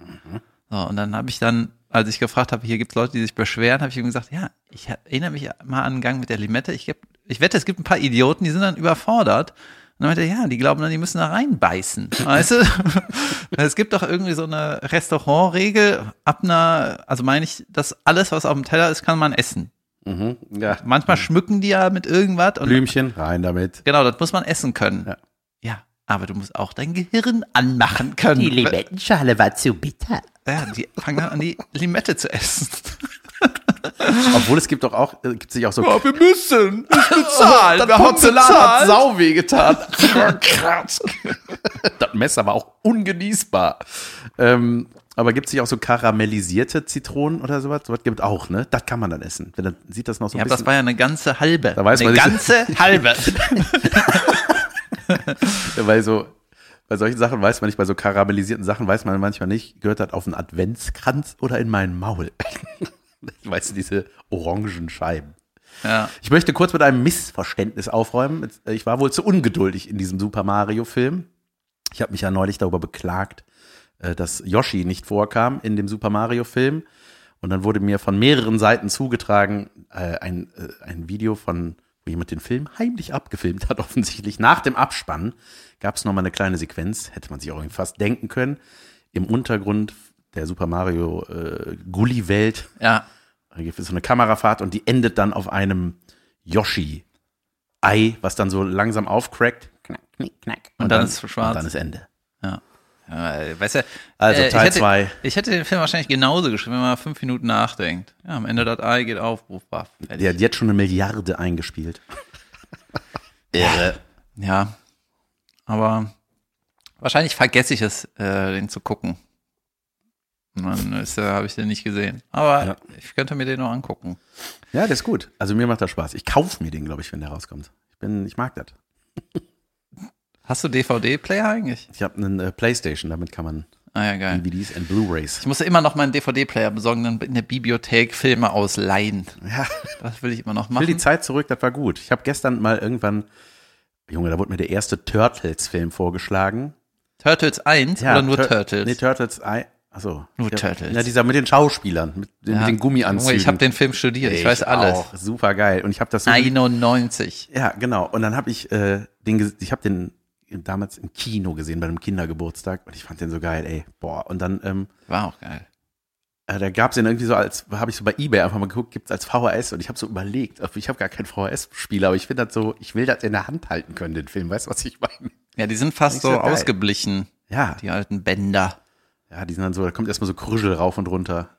So, 0.71 0.77
und 0.89 0.97
dann 0.97 1.15
habe 1.15 1.29
ich 1.29 1.39
dann, 1.39 1.73
als 1.89 2.09
ich 2.09 2.19
gefragt 2.19 2.53
habe, 2.53 2.67
hier 2.67 2.79
gibt 2.79 2.93
es 2.93 2.97
Leute, 2.97 3.13
die 3.13 3.23
sich 3.23 3.35
beschweren, 3.35 3.81
habe 3.81 3.91
ich 3.91 3.97
ihm 3.97 4.07
gesagt, 4.07 4.33
ja, 4.33 4.51
ich 4.71 4.89
erinnere 4.89 5.31
mich 5.31 5.49
mal 5.65 5.83
an 5.83 5.95
den 5.95 6.01
Gang 6.01 6.21
mit 6.21 6.29
der 6.29 6.39
Limette. 6.39 6.73
Ich, 6.73 6.87
geb, 6.87 6.99
ich 7.25 7.41
wette, 7.41 7.57
es 7.57 7.65
gibt 7.65 7.81
ein 7.81 7.85
paar 7.85 7.99
Idioten, 7.99 8.45
die 8.45 8.51
sind 8.51 8.61
dann 8.61 8.77
überfordert. 8.77 9.53
Und 9.53 10.05
dann 10.05 10.09
meinte 10.09 10.23
er, 10.23 10.29
ja, 10.29 10.47
die 10.47 10.59
glauben 10.59 10.81
dann, 10.81 10.91
die 10.91 10.99
müssen 10.99 11.19
da 11.19 11.29
reinbeißen. 11.29 12.11
Weißt 12.25 12.53
du? 12.53 12.63
es 13.57 13.75
gibt 13.75 13.93
doch 13.93 14.03
irgendwie 14.03 14.35
so 14.35 14.45
eine 14.45 14.81
Restaurantregel, 14.83 16.13
ab 16.25 16.41
einer, 16.43 17.03
also 17.07 17.25
meine 17.25 17.45
ich, 17.45 17.67
dass 17.69 17.97
alles, 18.07 18.31
was 18.31 18.47
auf 18.47 18.55
dem 18.55 18.65
Teller 18.65 18.91
ist, 18.91 19.03
kann 19.03 19.19
man 19.19 19.33
essen. 19.33 19.71
Mhm. 20.05 20.37
Ja. 20.59 20.79
Manchmal 20.85 21.17
schmücken 21.17 21.61
die 21.61 21.69
ja 21.69 21.91
mit 21.91 22.07
irgendwas 22.07 22.59
und 22.59 22.69
Blümchen, 22.69 23.13
rein 23.17 23.43
damit. 23.43 23.85
genau, 23.85 24.05
das 24.05 24.19
muss 24.21 24.33
man 24.33 24.45
essen 24.45 24.73
können. 24.73 25.05
Ja. 25.07 25.17
Ja, 26.09 26.15
aber 26.15 26.27
du 26.27 26.35
musst 26.35 26.55
auch 26.55 26.73
dein 26.73 26.95
Gehirn 26.95 27.45
anmachen 27.53 28.17
können. 28.17 28.41
Die 28.41 28.51
Limettenschale 28.51 29.39
war 29.39 29.55
zu 29.55 29.75
bitter. 29.75 30.21
Ja, 30.47 30.67
die 30.75 30.89
fangen 30.99 31.19
dann 31.19 31.29
an, 31.31 31.41
die 31.41 31.59
Limette 31.73 32.17
zu 32.17 32.33
essen. 32.33 32.69
Obwohl 34.35 34.59
es 34.59 34.67
gibt 34.67 34.83
doch 34.85 34.93
auch, 34.93 35.23
äh, 35.25 35.31
gibt 35.35 35.53
sich 35.53 35.65
auch 35.67 35.73
so. 35.73 35.83
wir 35.85 36.13
müssen. 36.15 36.85
Ist 36.87 37.09
bezahlt. 37.11 37.81
das 37.89 37.97
Porzellan 37.97 38.45
hat 38.49 38.87
sau 38.87 39.17
weh 39.19 39.35
getan. 39.35 39.77
Krass. 40.41 41.01
das 41.99 42.15
Messer 42.15 42.47
war 42.47 42.55
auch 42.55 42.73
ungenießbar. 42.83 43.79
Ähm, 44.39 44.89
aber 45.17 45.33
gibt 45.33 45.49
es 45.49 45.53
nicht 45.53 45.61
auch 45.63 45.67
so 45.67 45.77
karamellisierte 45.77 46.85
Zitronen 46.85 47.41
oder 47.43 47.61
sowas? 47.61 47.83
Sowas 47.85 48.01
gibt 48.05 48.21
auch, 48.23 48.51
ne? 48.51 48.67
Das 48.71 48.87
kann 48.87 49.01
man 49.01 49.11
dann 49.11 49.23
essen. 49.23 49.53
Wenn 49.57 49.65
dann 49.67 49.77
sieht 49.89 50.09
das 50.09 50.21
noch 50.21 50.31
so 50.31 50.37
ein 50.37 50.39
Ja, 50.39 50.43
aber 50.45 50.49
das 50.51 50.59
bisschen. 50.59 50.67
war 50.67 50.75
ja 50.75 50.81
eine 50.81 50.95
ganze 50.95 51.39
halbe. 51.41 51.73
Da 51.75 51.85
weiß 51.85 52.01
eine 52.01 52.11
man 52.11 52.15
nicht- 52.15 52.47
ganze 52.49 52.79
halbe. 52.79 53.15
Weil 55.77 56.03
so, 56.03 56.27
bei 56.89 56.97
solchen 56.97 57.19
Sachen 57.19 57.41
weiß 57.41 57.61
man 57.61 57.69
nicht, 57.69 57.77
bei 57.77 57.85
so 57.85 57.95
karamellisierten 57.95 58.65
Sachen 58.65 58.87
weiß 58.87 59.05
man 59.05 59.21
manchmal 59.21 59.47
nicht, 59.47 59.81
gehört 59.81 60.01
das 60.01 60.13
auf 60.13 60.27
einen 60.27 60.35
Adventskranz 60.35 61.37
oder 61.41 61.59
in 61.59 61.69
mein 61.69 61.99
Maul? 61.99 62.31
weißt 63.45 63.71
du, 63.71 63.75
diese 63.75 64.07
orangen 64.31 64.89
Scheiben. 64.89 65.35
ja. 65.85 66.09
Ich 66.23 66.31
möchte 66.31 66.53
kurz 66.53 66.73
mit 66.73 66.83
einem 66.83 67.03
Missverständnis 67.03 67.89
aufräumen. 67.89 68.49
Ich 68.67 68.87
war 68.87 69.01
wohl 69.01 69.13
zu 69.13 69.25
ungeduldig 69.25 69.89
in 69.89 69.99
diesem 69.99 70.19
Super 70.19 70.45
Mario-Film. 70.45 71.25
Ich 71.93 72.03
habe 72.03 72.13
mich 72.13 72.21
ja 72.21 72.31
neulich 72.31 72.59
darüber 72.59 72.79
beklagt, 72.79 73.45
äh, 73.99 74.15
dass 74.15 74.43
Yoshi 74.45 74.85
nicht 74.85 75.07
vorkam 75.07 75.61
in 75.63 75.77
dem 75.77 75.89
Super 75.89 76.11
Mario-Film. 76.11 76.85
Und 77.41 77.51
dann 77.51 77.65
wurde 77.65 77.81
mir 77.81 77.99
von 77.99 78.19
mehreren 78.19 78.59
Seiten 78.59 78.89
zugetragen, 78.89 79.71
äh, 79.91 80.19
ein, 80.19 80.49
äh, 80.57 80.85
ein 80.85 81.09
Video 81.09 81.35
von, 81.35 81.77
wo 82.09 82.11
jemand 82.11 82.31
den 82.31 82.41
Film 82.41 82.69
heimlich 82.79 83.13
abgefilmt 83.13 83.69
hat, 83.69 83.79
offensichtlich. 83.81 84.39
Nach 84.41 84.61
dem 84.61 84.75
Abspann 84.75 85.35
gab 85.79 85.97
es 85.97 86.05
nochmal 86.05 86.23
eine 86.23 86.31
kleine 86.31 86.57
Sequenz, 86.57 87.11
hätte 87.15 87.31
man 87.31 87.39
sich 87.39 87.53
auch 87.53 87.59
irgendwie 87.59 87.75
fast 87.75 88.01
denken 88.01 88.29
können. 88.29 88.59
Im 89.13 89.27
Untergrund 89.27 89.95
der 90.35 90.47
Super 90.47 90.67
Mario 90.67 91.25
äh, 91.25 91.77
Gully-Welt 91.91 92.69
ja. 92.81 93.07
da 93.51 93.63
gibt 93.63 93.79
es 93.79 93.87
so 93.87 93.93
eine 93.93 94.01
Kamerafahrt 94.01 94.63
und 94.63 94.75
die 94.75 94.87
endet 94.87 95.19
dann 95.19 95.33
auf 95.33 95.51
einem 95.51 95.99
Yoshi-Ei, 96.45 98.17
was 98.21 98.35
dann 98.35 98.51
so 98.51 98.63
langsam 98.63 99.07
aufcrackt. 99.07 99.71
Knack, 99.83 100.01
knick, 100.17 100.41
knack. 100.43 100.73
Und 100.79 100.91
dann 100.91 101.05
ist 101.05 101.23
es 101.23 101.31
schwarz. 101.31 101.49
Und 101.49 101.57
dann 101.57 101.67
ist 101.67 101.75
Ende. 101.75 102.09
Ja. 102.43 102.63
Ja 103.11 103.59
weißt 103.61 103.75
du, 103.77 103.85
Also 104.19 104.43
äh, 104.43 104.47
ich 104.49 104.53
Teil 104.53 104.67
hätte- 104.67 104.79
zwei. 104.79 105.11
Ich 105.23 105.37
hätte 105.37 105.51
den 105.51 105.65
Film 105.65 105.81
wahrscheinlich 105.81 106.09
genauso 106.09 106.51
geschrieben, 106.51 106.77
wenn 106.77 106.83
man 106.83 106.97
fünf 106.97 107.21
Minuten 107.23 107.47
nachdenkt. 107.47 108.15
Ja, 108.25 108.37
am 108.37 108.47
Ende 108.47 108.65
das 108.65 108.81
Ei 108.81 109.05
geht 109.05 109.19
auf, 109.19 109.45
fertig. 109.47 110.19
Der 110.21 110.31
hat 110.31 110.41
jetzt 110.41 110.57
schon 110.57 110.69
eine 110.69 110.75
Milliarde 110.77 111.39
eingespielt. 111.39 112.01
Irre. 113.53 113.99
Ja. 114.37 114.75
Aber 115.65 116.13
wahrscheinlich 116.99 117.35
vergesse 117.37 117.75
ich 117.75 117.83
es, 117.83 118.05
äh, 118.17 118.53
den 118.55 118.69
zu 118.69 118.81
gucken. 118.81 119.17
Dann 120.55 120.93
äh, 120.93 121.07
habe 121.19 121.47
ich 121.47 121.55
den 121.55 121.69
nicht 121.69 121.85
gesehen. 121.85 122.23
Aber 122.31 122.65
Ja. 122.67 122.77
ich 122.99 123.15
könnte 123.15 123.35
mir 123.35 123.45
den 123.45 123.61
noch 123.61 123.71
angucken. 123.71 124.19
Ja, 124.73 124.83
der 124.87 124.91
ist 124.95 125.05
gut. 125.05 125.31
Also 125.39 125.55
mir 125.55 125.67
macht 125.67 125.81
das 125.81 125.91
Spaß. 125.91 126.15
Ich 126.15 126.25
kaufe 126.25 126.63
mir 126.63 126.71
den, 126.71 126.85
glaube 126.85 127.01
ich, 127.01 127.13
wenn 127.13 127.21
der 127.21 127.29
rauskommt. 127.31 127.71
Ich 127.93 127.99
bin, 127.99 128.27
ich 128.27 128.37
mag 128.37 128.55
das. 128.55 128.67
Hast 130.49 130.65
du 130.65 130.69
DVD-Player 130.69 131.47
eigentlich? 131.47 131.89
Ich 131.93 132.03
habe 132.03 132.17
einen 132.17 132.41
äh, 132.41 132.53
Playstation, 132.53 133.11
damit 133.11 133.33
kann 133.33 133.45
man 133.45 133.67
Ah 133.95 134.05
ja, 134.05 134.17
geil. 134.17 134.39
DVDs 134.39 134.77
und 134.77 134.87
Blu-rays. 134.89 135.39
Ich 135.41 135.47
musste 135.47 135.65
immer 135.65 135.81
noch 135.81 135.95
meinen 135.95 136.13
DVD-Player 136.13 136.71
besorgen, 136.71 137.05
dann 137.05 137.19
in 137.19 137.35
der 137.35 137.43
Bibliothek 137.43 138.15
Filme 138.15 138.51
ausleihen. 138.53 139.27
Ja, 139.45 139.67
Das 140.03 140.23
will 140.23 140.33
ich 140.33 140.41
immer 140.45 140.55
noch 140.55 140.71
ich 140.71 140.79
will 140.79 140.87
die 140.87 140.93
machen. 140.95 141.01
Zeit 141.01 141.25
zurück, 141.25 141.49
das 141.49 141.61
war 141.63 141.71
gut. 141.71 141.99
Ich 141.99 142.11
habe 142.11 142.23
gestern 142.23 142.61
mal 142.63 142.79
irgendwann, 142.79 143.25
Junge, 144.11 144.31
da 144.31 144.39
wurde 144.39 144.51
mir 144.51 144.57
der 144.57 144.71
erste 144.71 145.05
Turtles-Film 145.05 145.91
vorgeschlagen. 145.91 146.75
Turtles 147.19 147.61
1 147.61 148.01
oder 148.03 148.23
nur 148.23 148.37
Tur- 148.37 148.49
Turtles? 148.49 148.87
Nee, 148.87 148.95
Turtles, 148.95 149.41
I, 149.45 149.65
achso. 149.91 150.27
Nur 150.37 150.51
ja, 150.53 150.57
Turtles. 150.57 150.95
Ja, 150.95 151.03
dieser 151.03 151.25
mit 151.25 151.35
den 151.35 151.47
Schauspielern, 151.47 152.13
mit, 152.15 152.31
den- 152.43 152.55
Ja. 152.55 152.61
mit 152.61 152.69
den 152.69 152.79
Gummianzügen. 152.79 153.37
Ich 153.37 153.49
habe 153.49 153.59
den 153.59 153.73
Film 153.73 153.93
studiert, 153.93 154.33
ich, 154.33 154.45
weiß 154.45 154.63
alles. 154.63 154.95
Auch, 154.99 155.15
super 155.17 155.55
geil. 155.55 155.83
Und 155.85 155.91
ich 155.91 156.01
habe 156.01 156.11
das 156.11 156.25
so 156.25 156.31
91. 156.31 157.51
Ja, 157.53 157.75
genau. 157.79 158.07
Und 158.07 158.23
dann 158.23 158.37
habe 158.37 158.51
ich 158.51 158.71
äh, 158.71 159.01
den, 159.27 159.53
ich 159.61 159.73
habe 159.73 159.83
den 159.83 160.13
damals 160.51 160.99
im 160.99 161.13
Kino 161.13 161.55
gesehen 161.55 161.81
bei 161.81 161.87
einem 161.87 162.01
Kindergeburtstag 162.01 162.87
und 162.87 162.97
ich 162.97 163.05
fand 163.05 163.21
den 163.21 163.31
so 163.31 163.41
geil, 163.41 163.65
ey. 163.67 163.85
Boah. 164.01 164.27
Und 164.29 164.41
dann, 164.41 164.61
ähm, 164.65 164.87
War 165.07 165.27
auch 165.27 165.39
geil. 165.41 165.67
äh, 166.47 166.59
da 166.59 166.71
gab's 166.71 166.95
den 166.95 167.07
irgendwie 167.07 167.27
so 167.27 167.35
als, 167.35 167.67
habe 167.71 167.91
ich 167.91 167.97
so 167.97 168.05
bei 168.05 168.15
eBay 168.19 168.41
einfach 168.41 168.59
mal 168.59 168.69
geguckt, 168.69 168.93
gibt's 168.93 169.11
als 169.11 169.25
VHS 169.27 169.73
und 169.73 169.81
ich 169.81 169.89
habe 169.89 169.99
so 169.99 170.07
überlegt, 170.07 170.61
ich 170.75 170.89
habe 170.89 170.99
gar 170.99 171.09
keinen 171.09 171.27
VHS-Spieler, 171.27 172.09
aber 172.09 172.17
ich 172.17 172.27
finde 172.27 172.45
das 172.47 172.55
so, 172.55 172.75
ich 172.81 172.95
will 172.95 173.07
das 173.07 173.23
in 173.23 173.33
der 173.33 173.47
Hand 173.49 173.69
halten 173.69 173.95
können, 173.95 174.15
den 174.15 174.29
Film. 174.29 174.49
Weißt 174.51 174.67
du, 174.67 174.71
was 174.71 174.85
ich 174.85 175.01
meine? 175.01 175.31
Ja, 175.57 175.67
die 175.67 175.77
sind 175.77 175.93
fast 175.95 176.23
so 176.23 176.31
ausgeblichen, 176.41 177.27
Ja, 177.49 177.77
die 177.83 177.91
alten 177.91 178.23
Bänder. 178.23 178.79
ja, 179.31 179.45
die 179.45 179.55
sind 179.55 179.63
dann 179.65 179.73
so, 179.75 179.85
da 179.85 179.91
kommt 179.91 180.09
erstmal 180.09 180.27
so 180.29 180.35
Krüschel 180.35 180.73
rauf 180.73 180.99
und 180.99 181.09
runter. 181.09 181.51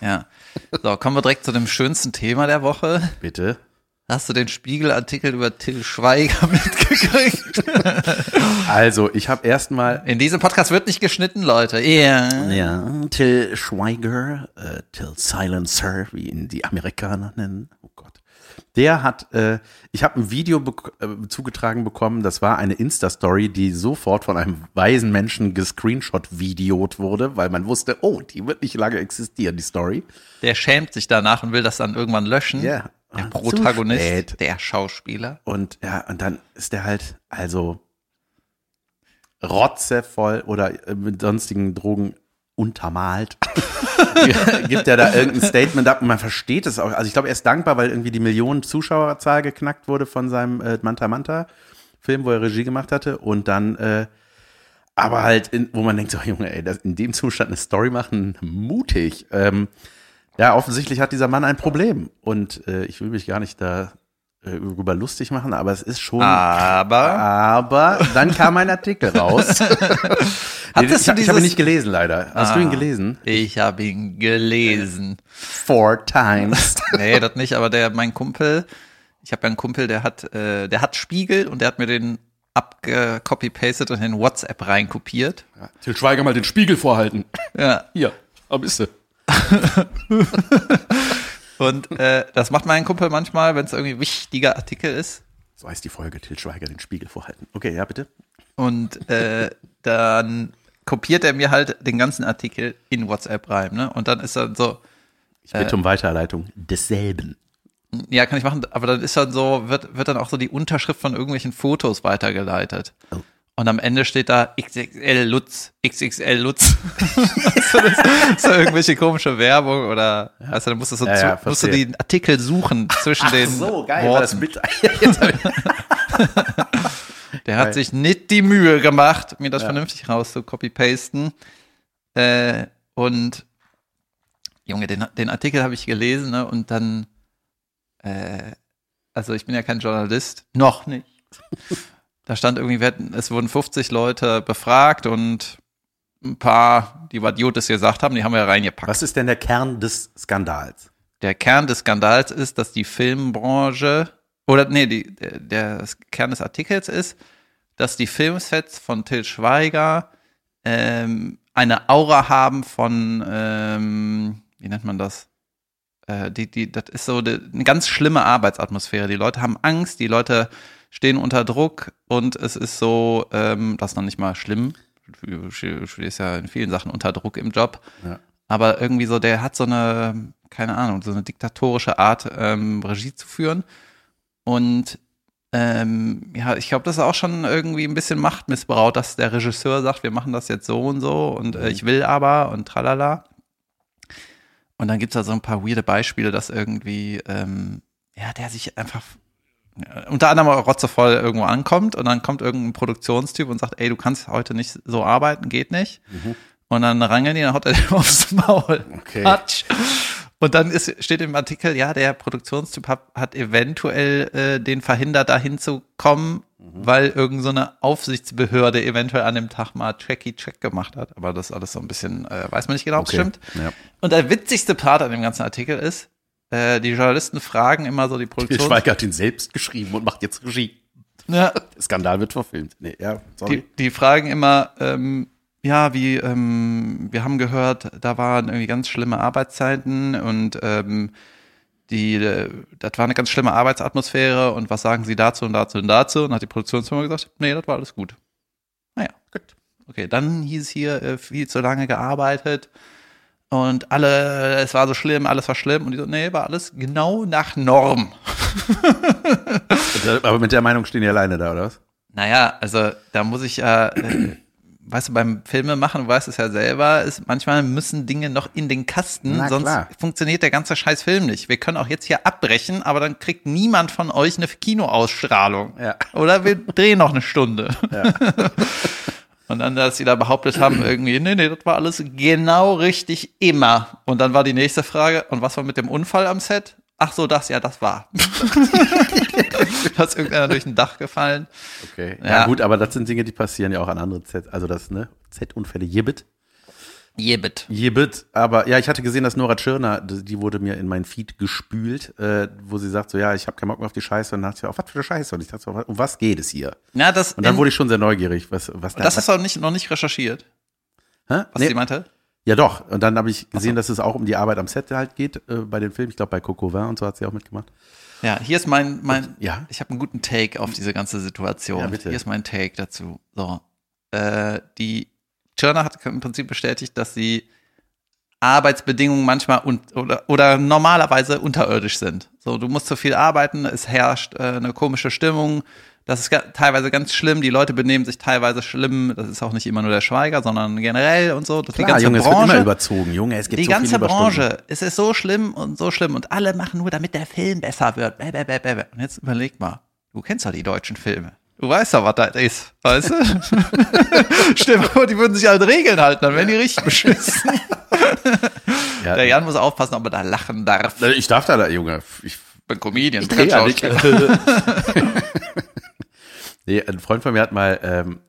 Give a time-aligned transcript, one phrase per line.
[0.00, 0.26] Ja.
[0.82, 3.00] So, kommen wir direkt zu dem schönsten Thema der Woche.
[3.20, 3.58] Bitte.
[4.10, 7.62] Hast du den Spiegelartikel über Till Schweiger mitgekriegt?
[8.68, 11.78] Also, ich habe erstmal In diesem Podcast wird nicht geschnitten, Leute.
[11.78, 12.28] Ja.
[12.50, 17.70] Ja, Till Schweiger, äh, Till Silencer, wie ihn die Amerikaner nennen.
[17.82, 18.14] Oh Gott.
[18.74, 19.60] Der hat, äh,
[19.92, 24.36] ich habe ein Video bek äh, zugetragen bekommen, das war eine Insta-Story, die sofort von
[24.36, 29.62] einem weisen Menschen gescreenshot-videot wurde, weil man wusste, oh, die wird nicht lange existieren, die
[29.62, 30.02] Story.
[30.42, 32.60] Der schämt sich danach und will das dann irgendwann löschen.
[32.60, 32.90] Ja.
[33.16, 34.40] Der Zu Protagonist, spät.
[34.40, 35.40] der Schauspieler.
[35.44, 37.80] Und ja, und dann ist der halt, also
[39.42, 42.14] rotzevoll oder äh, mit sonstigen Drogen
[42.54, 43.38] untermalt.
[44.68, 46.92] Gibt er da irgendein Statement ab und man versteht es auch.
[46.92, 50.60] Also ich glaube, er ist dankbar, weil irgendwie die Millionen Zuschauerzahl geknackt wurde von seinem
[50.60, 51.46] äh, Manta Manta
[52.00, 54.06] Film, wo er Regie gemacht hatte und dann äh,
[54.94, 57.88] aber halt, in, wo man denkt, so Junge, ey, das, in dem Zustand eine Story
[57.88, 59.26] machen, mutig.
[59.30, 59.68] Ähm,
[60.38, 63.92] ja, offensichtlich hat dieser Mann ein Problem und äh, ich will mich gar nicht da
[64.42, 66.22] äh, darüber lustig machen, aber es ist schon.
[66.22, 69.60] Aber Aber dann kam ein Artikel raus.
[70.74, 72.30] Hattest ich, du hab- ich habe ihn dieses- nicht gelesen, leider.
[72.34, 72.70] Hast du ihn Ah.
[72.70, 73.18] gelesen?
[73.24, 75.16] ich habe ihn gelesen.
[75.28, 76.76] Four times.
[76.96, 78.66] Nee, das nicht, aber der, mein Kumpel,
[79.22, 81.86] ich habe ja einen Kumpel, der hat, äh, der hat Spiegel und der hat mir
[81.86, 82.18] den
[82.54, 85.44] abgecopy-pastet und in WhatsApp reinkopiert.
[85.82, 87.24] Til Schweiger mal den Spiegel vorhalten.
[87.56, 87.84] Ja.
[87.92, 88.12] Hier,
[88.48, 88.86] da bist du.
[91.58, 95.22] Und äh, das macht mein Kumpel manchmal, wenn es irgendwie wichtiger Artikel ist.
[95.56, 97.46] So heißt die Folge, Til Schweiger den Spiegel vorhalten.
[97.52, 98.06] Okay, ja, bitte.
[98.56, 99.50] Und äh,
[99.82, 100.54] dann
[100.86, 103.92] kopiert er mir halt den ganzen Artikel in WhatsApp rein, ne?
[103.92, 104.78] Und dann ist dann so,
[105.44, 107.36] Ich bitte um Weiterleitung desselben.
[108.08, 110.48] ja, kann ich machen, aber dann ist dann so, wird, wird dann auch so die
[110.48, 112.94] Unterschrift von irgendwelchen Fotos weitergeleitet.
[113.10, 113.18] Oh.
[113.60, 116.78] Und am Ende steht da XXL Lutz, XXL Lutz.
[117.70, 121.40] so, das, so irgendwelche komische Werbung oder, also dann musst du so, Ja, zu, ja,
[121.44, 124.40] musst du den Artikel suchen zwischen den So, geil, war das Worten.
[124.40, 124.58] mit.
[125.02, 125.42] Jetzt hab ich-
[127.44, 127.74] Der hat Geil.
[127.74, 129.66] sich nicht die Mühe gemacht, mir das Ja.
[129.68, 131.34] vernünftig raus zu copy-pasten.
[132.14, 133.44] Äh, und
[134.64, 137.06] Junge, den, den Artikel habe ich gelesen ne, und dann,
[137.98, 138.52] äh,
[139.12, 141.04] also ich bin ja kein Journalist, noch nicht.
[142.30, 142.78] Da stand irgendwie,
[143.16, 145.58] es wurden 50 Leute befragt und
[146.24, 148.88] ein paar, die was Jutes gesagt haben, die haben wir reingepackt.
[148.88, 150.92] Was ist denn der Kern des Skandals?
[151.22, 154.10] Der Kern des Skandals ist, dass die Filmbranche,
[154.46, 157.16] oder nee, die, der, der Kern des Artikels ist,
[157.74, 160.12] dass die Filmsets von Till Schweiger
[160.64, 165.26] ähm, eine Aura haben von, ähm, wie nennt man das?
[166.06, 169.08] Äh, die, die, das ist so die, eine ganz schlimme Arbeitsatmosphäre.
[169.08, 170.48] Die Leute haben Angst, die Leute
[170.90, 174.74] stehen unter Druck und es ist so, ähm, das ist noch nicht mal schlimm.
[175.22, 177.80] Du stehst ja in vielen Sachen unter Druck im Job.
[178.04, 178.20] Ja.
[178.48, 183.14] Aber irgendwie so, der hat so eine, keine Ahnung, so eine diktatorische Art, ähm, Regie
[183.14, 183.64] zu führen.
[184.44, 184.98] Und
[185.52, 189.82] ähm, ja, ich glaube, das ist auch schon irgendwie ein bisschen Machtmissbrauch, dass der Regisseur
[189.82, 193.24] sagt, wir machen das jetzt so und so und äh, ich will aber und tralala.
[194.76, 197.82] Und dann gibt's da so ein paar weirde Beispiele, dass irgendwie, ähm,
[198.14, 199.02] ja, der sich einfach
[200.08, 203.96] unter anderem auch rotzevoll irgendwo ankommt und dann kommt irgendein Produktionstyp und sagt, ey, du
[203.96, 206.00] kannst heute nicht so arbeiten, geht nicht.
[206.68, 208.84] Und dann rangeln die, dann haut er dem aufs Maul.
[208.98, 209.22] Okay.
[209.22, 209.64] Quatsch.
[210.42, 215.28] Und dann ist, steht im Artikel, ja, der Produktionstyp hat, hat eventuell äh, den verhindert,
[215.28, 220.60] dahin zu kommen, weil irgend so eine Aufsichtsbehörde eventuell an dem Tag mal Tracky Check
[220.60, 221.14] gemacht hat.
[221.16, 223.20] Aber das ist alles so ein bisschen, äh, weiß man nicht genau, ob es Okay.
[223.22, 223.40] stimmt.
[223.54, 223.72] Ja.
[224.00, 226.08] Und der witzigste Part an dem ganzen Artikel ist,
[226.50, 228.68] äh, die Journalisten fragen immer so die Produktion.
[228.68, 230.76] Schweiger hat ihn selbst geschrieben und macht jetzt Regie.
[231.28, 232.76] Ja, Der Skandal wird verfilmt.
[232.80, 233.58] Nee, ja, sorry.
[233.58, 235.28] die, die fragen immer, ähm,
[235.62, 241.12] ja, wie, ähm, wir haben gehört, da waren irgendwie ganz schlimme Arbeitszeiten und ähm,
[241.90, 242.18] die,
[242.78, 246.24] das war eine ganz schlimme Arbeitsatmosphäre und was sagen Sie dazu und dazu und dazu?
[246.24, 248.14] Und hat die Produktionsfirma gesagt, nee, das war alles gut.
[248.94, 249.42] Naja, gut.
[249.88, 252.70] Okay, dann hieß es hier äh, viel zu lange gearbeitet
[253.50, 256.72] und alle, es war so schlimm, alles war schlimm und die so, nee, war alles
[256.76, 258.12] genau nach Norm.
[260.22, 261.80] Aber mit der Meinung stehen die alleine da, oder was?
[262.12, 264.36] Naja, also da muss ich ja, äh,
[264.86, 268.50] weißt du, beim Filme machen, du weißt es ja selber, ist, manchmal müssen Dinge noch
[268.54, 269.88] in den Kasten, Na, sonst klar.
[269.98, 271.48] funktioniert der ganze scheiß Film nicht.
[271.48, 275.74] Wir können auch jetzt hier abbrechen, aber dann kriegt niemand von euch eine Kinoausstrahlung.
[275.80, 275.96] Ja.
[276.12, 277.74] Oder wir drehen noch eine Stunde.
[279.50, 283.34] Und dann, dass sie da behauptet haben, irgendwie, nee, nee, das war alles genau richtig
[283.40, 284.00] immer.
[284.04, 286.76] Und dann war die nächste Frage, und was war mit dem Unfall am Set?
[286.98, 288.10] Ach so, das, ja, das war.
[289.96, 291.48] da ist irgendeiner durch ein Dach gefallen.
[291.90, 292.18] Okay.
[292.22, 292.28] Ja.
[292.28, 292.46] Ja.
[292.46, 295.08] gut, aber das sind Dinge, die passieren ja auch an anderen Z, also das, ne?
[295.30, 296.26] Z-Unfälle, Jibbit.
[297.16, 297.66] Jebit.
[297.68, 301.38] Jibbit, aber ja, ich hatte gesehen, dass Nora Tschirner, die wurde mir in meinen Feed
[301.38, 304.34] gespült, äh, wo sie sagt so, ja, ich habe keinen Bock mehr auf die Scheiße
[304.34, 305.34] und dann dachte ich, auf was für eine Scheiße?
[305.34, 306.76] Und ich dachte so, um was geht es hier?
[306.94, 309.38] Ja, das, Und dann wurde ich schon sehr neugierig, was, was da das ist auch
[309.38, 310.46] nicht, noch nicht recherchiert,
[311.28, 311.44] Hä?
[311.52, 312.04] was Nee, sie meinte.
[312.46, 312.88] Ja, doch.
[312.88, 315.36] Und dann habe ich gesehen, dass es auch um die Arbeit am Set halt geht,
[315.48, 316.10] äh, bei den Filmen.
[316.10, 317.70] Ich glaube, bei Coco Vin und so hat sie auch mitgemacht.
[318.22, 319.66] Ja, hier ist mein, mein, Ja.
[319.68, 321.80] ich habe einen guten Take auf diese ganze Situation.
[321.80, 322.08] Ja, bitte.
[322.08, 323.20] Hier ist mein Take dazu.
[323.34, 323.60] So,
[324.10, 325.08] äh, die
[325.60, 327.44] Turner hat im Prinzip bestätigt, dass sie
[328.40, 332.30] Arbeitsbedingungen manchmal un oder, oder normalerweise unterirdisch sind.
[332.38, 335.62] So, du musst zu viel arbeiten, es herrscht äh, eine komische Stimmung.
[336.06, 337.42] Das ist teilweise ganz schlimm.
[337.42, 339.12] Die Leute benehmen sich teilweise schlimm.
[339.14, 341.60] Das ist auch nicht immer nur der Schweiger, sondern generell und so.
[341.60, 342.38] Das die Klar, ganze Junge, es Branche.
[342.40, 343.12] wird immer überzogen.
[343.12, 343.98] Junge, es gibt die so ganze.
[343.98, 347.60] Branche, es ist so schlimm und so schlimm und alle machen nur, damit der Film
[347.60, 348.18] besser wird.
[348.18, 349.82] Und jetzt überleg mal,
[350.14, 351.32] du kennst doch die deutschen Filme.
[351.60, 353.14] Du weißt doch, was das ist, weißt du?
[354.56, 357.50] Stell dir vor, die würden sich an Regeln halten, dann wären die richtig beschissen.
[359.04, 361.00] Ja, Der Jan muss aufpassen, ob er da lachen darf.
[361.02, 362.02] ich darf da, Junge.
[362.22, 362.38] Ich
[362.68, 363.82] bin Comedian, dreh ja nicht.
[366.66, 368.20] Nee, ein Freund von mir hat mal, ähm,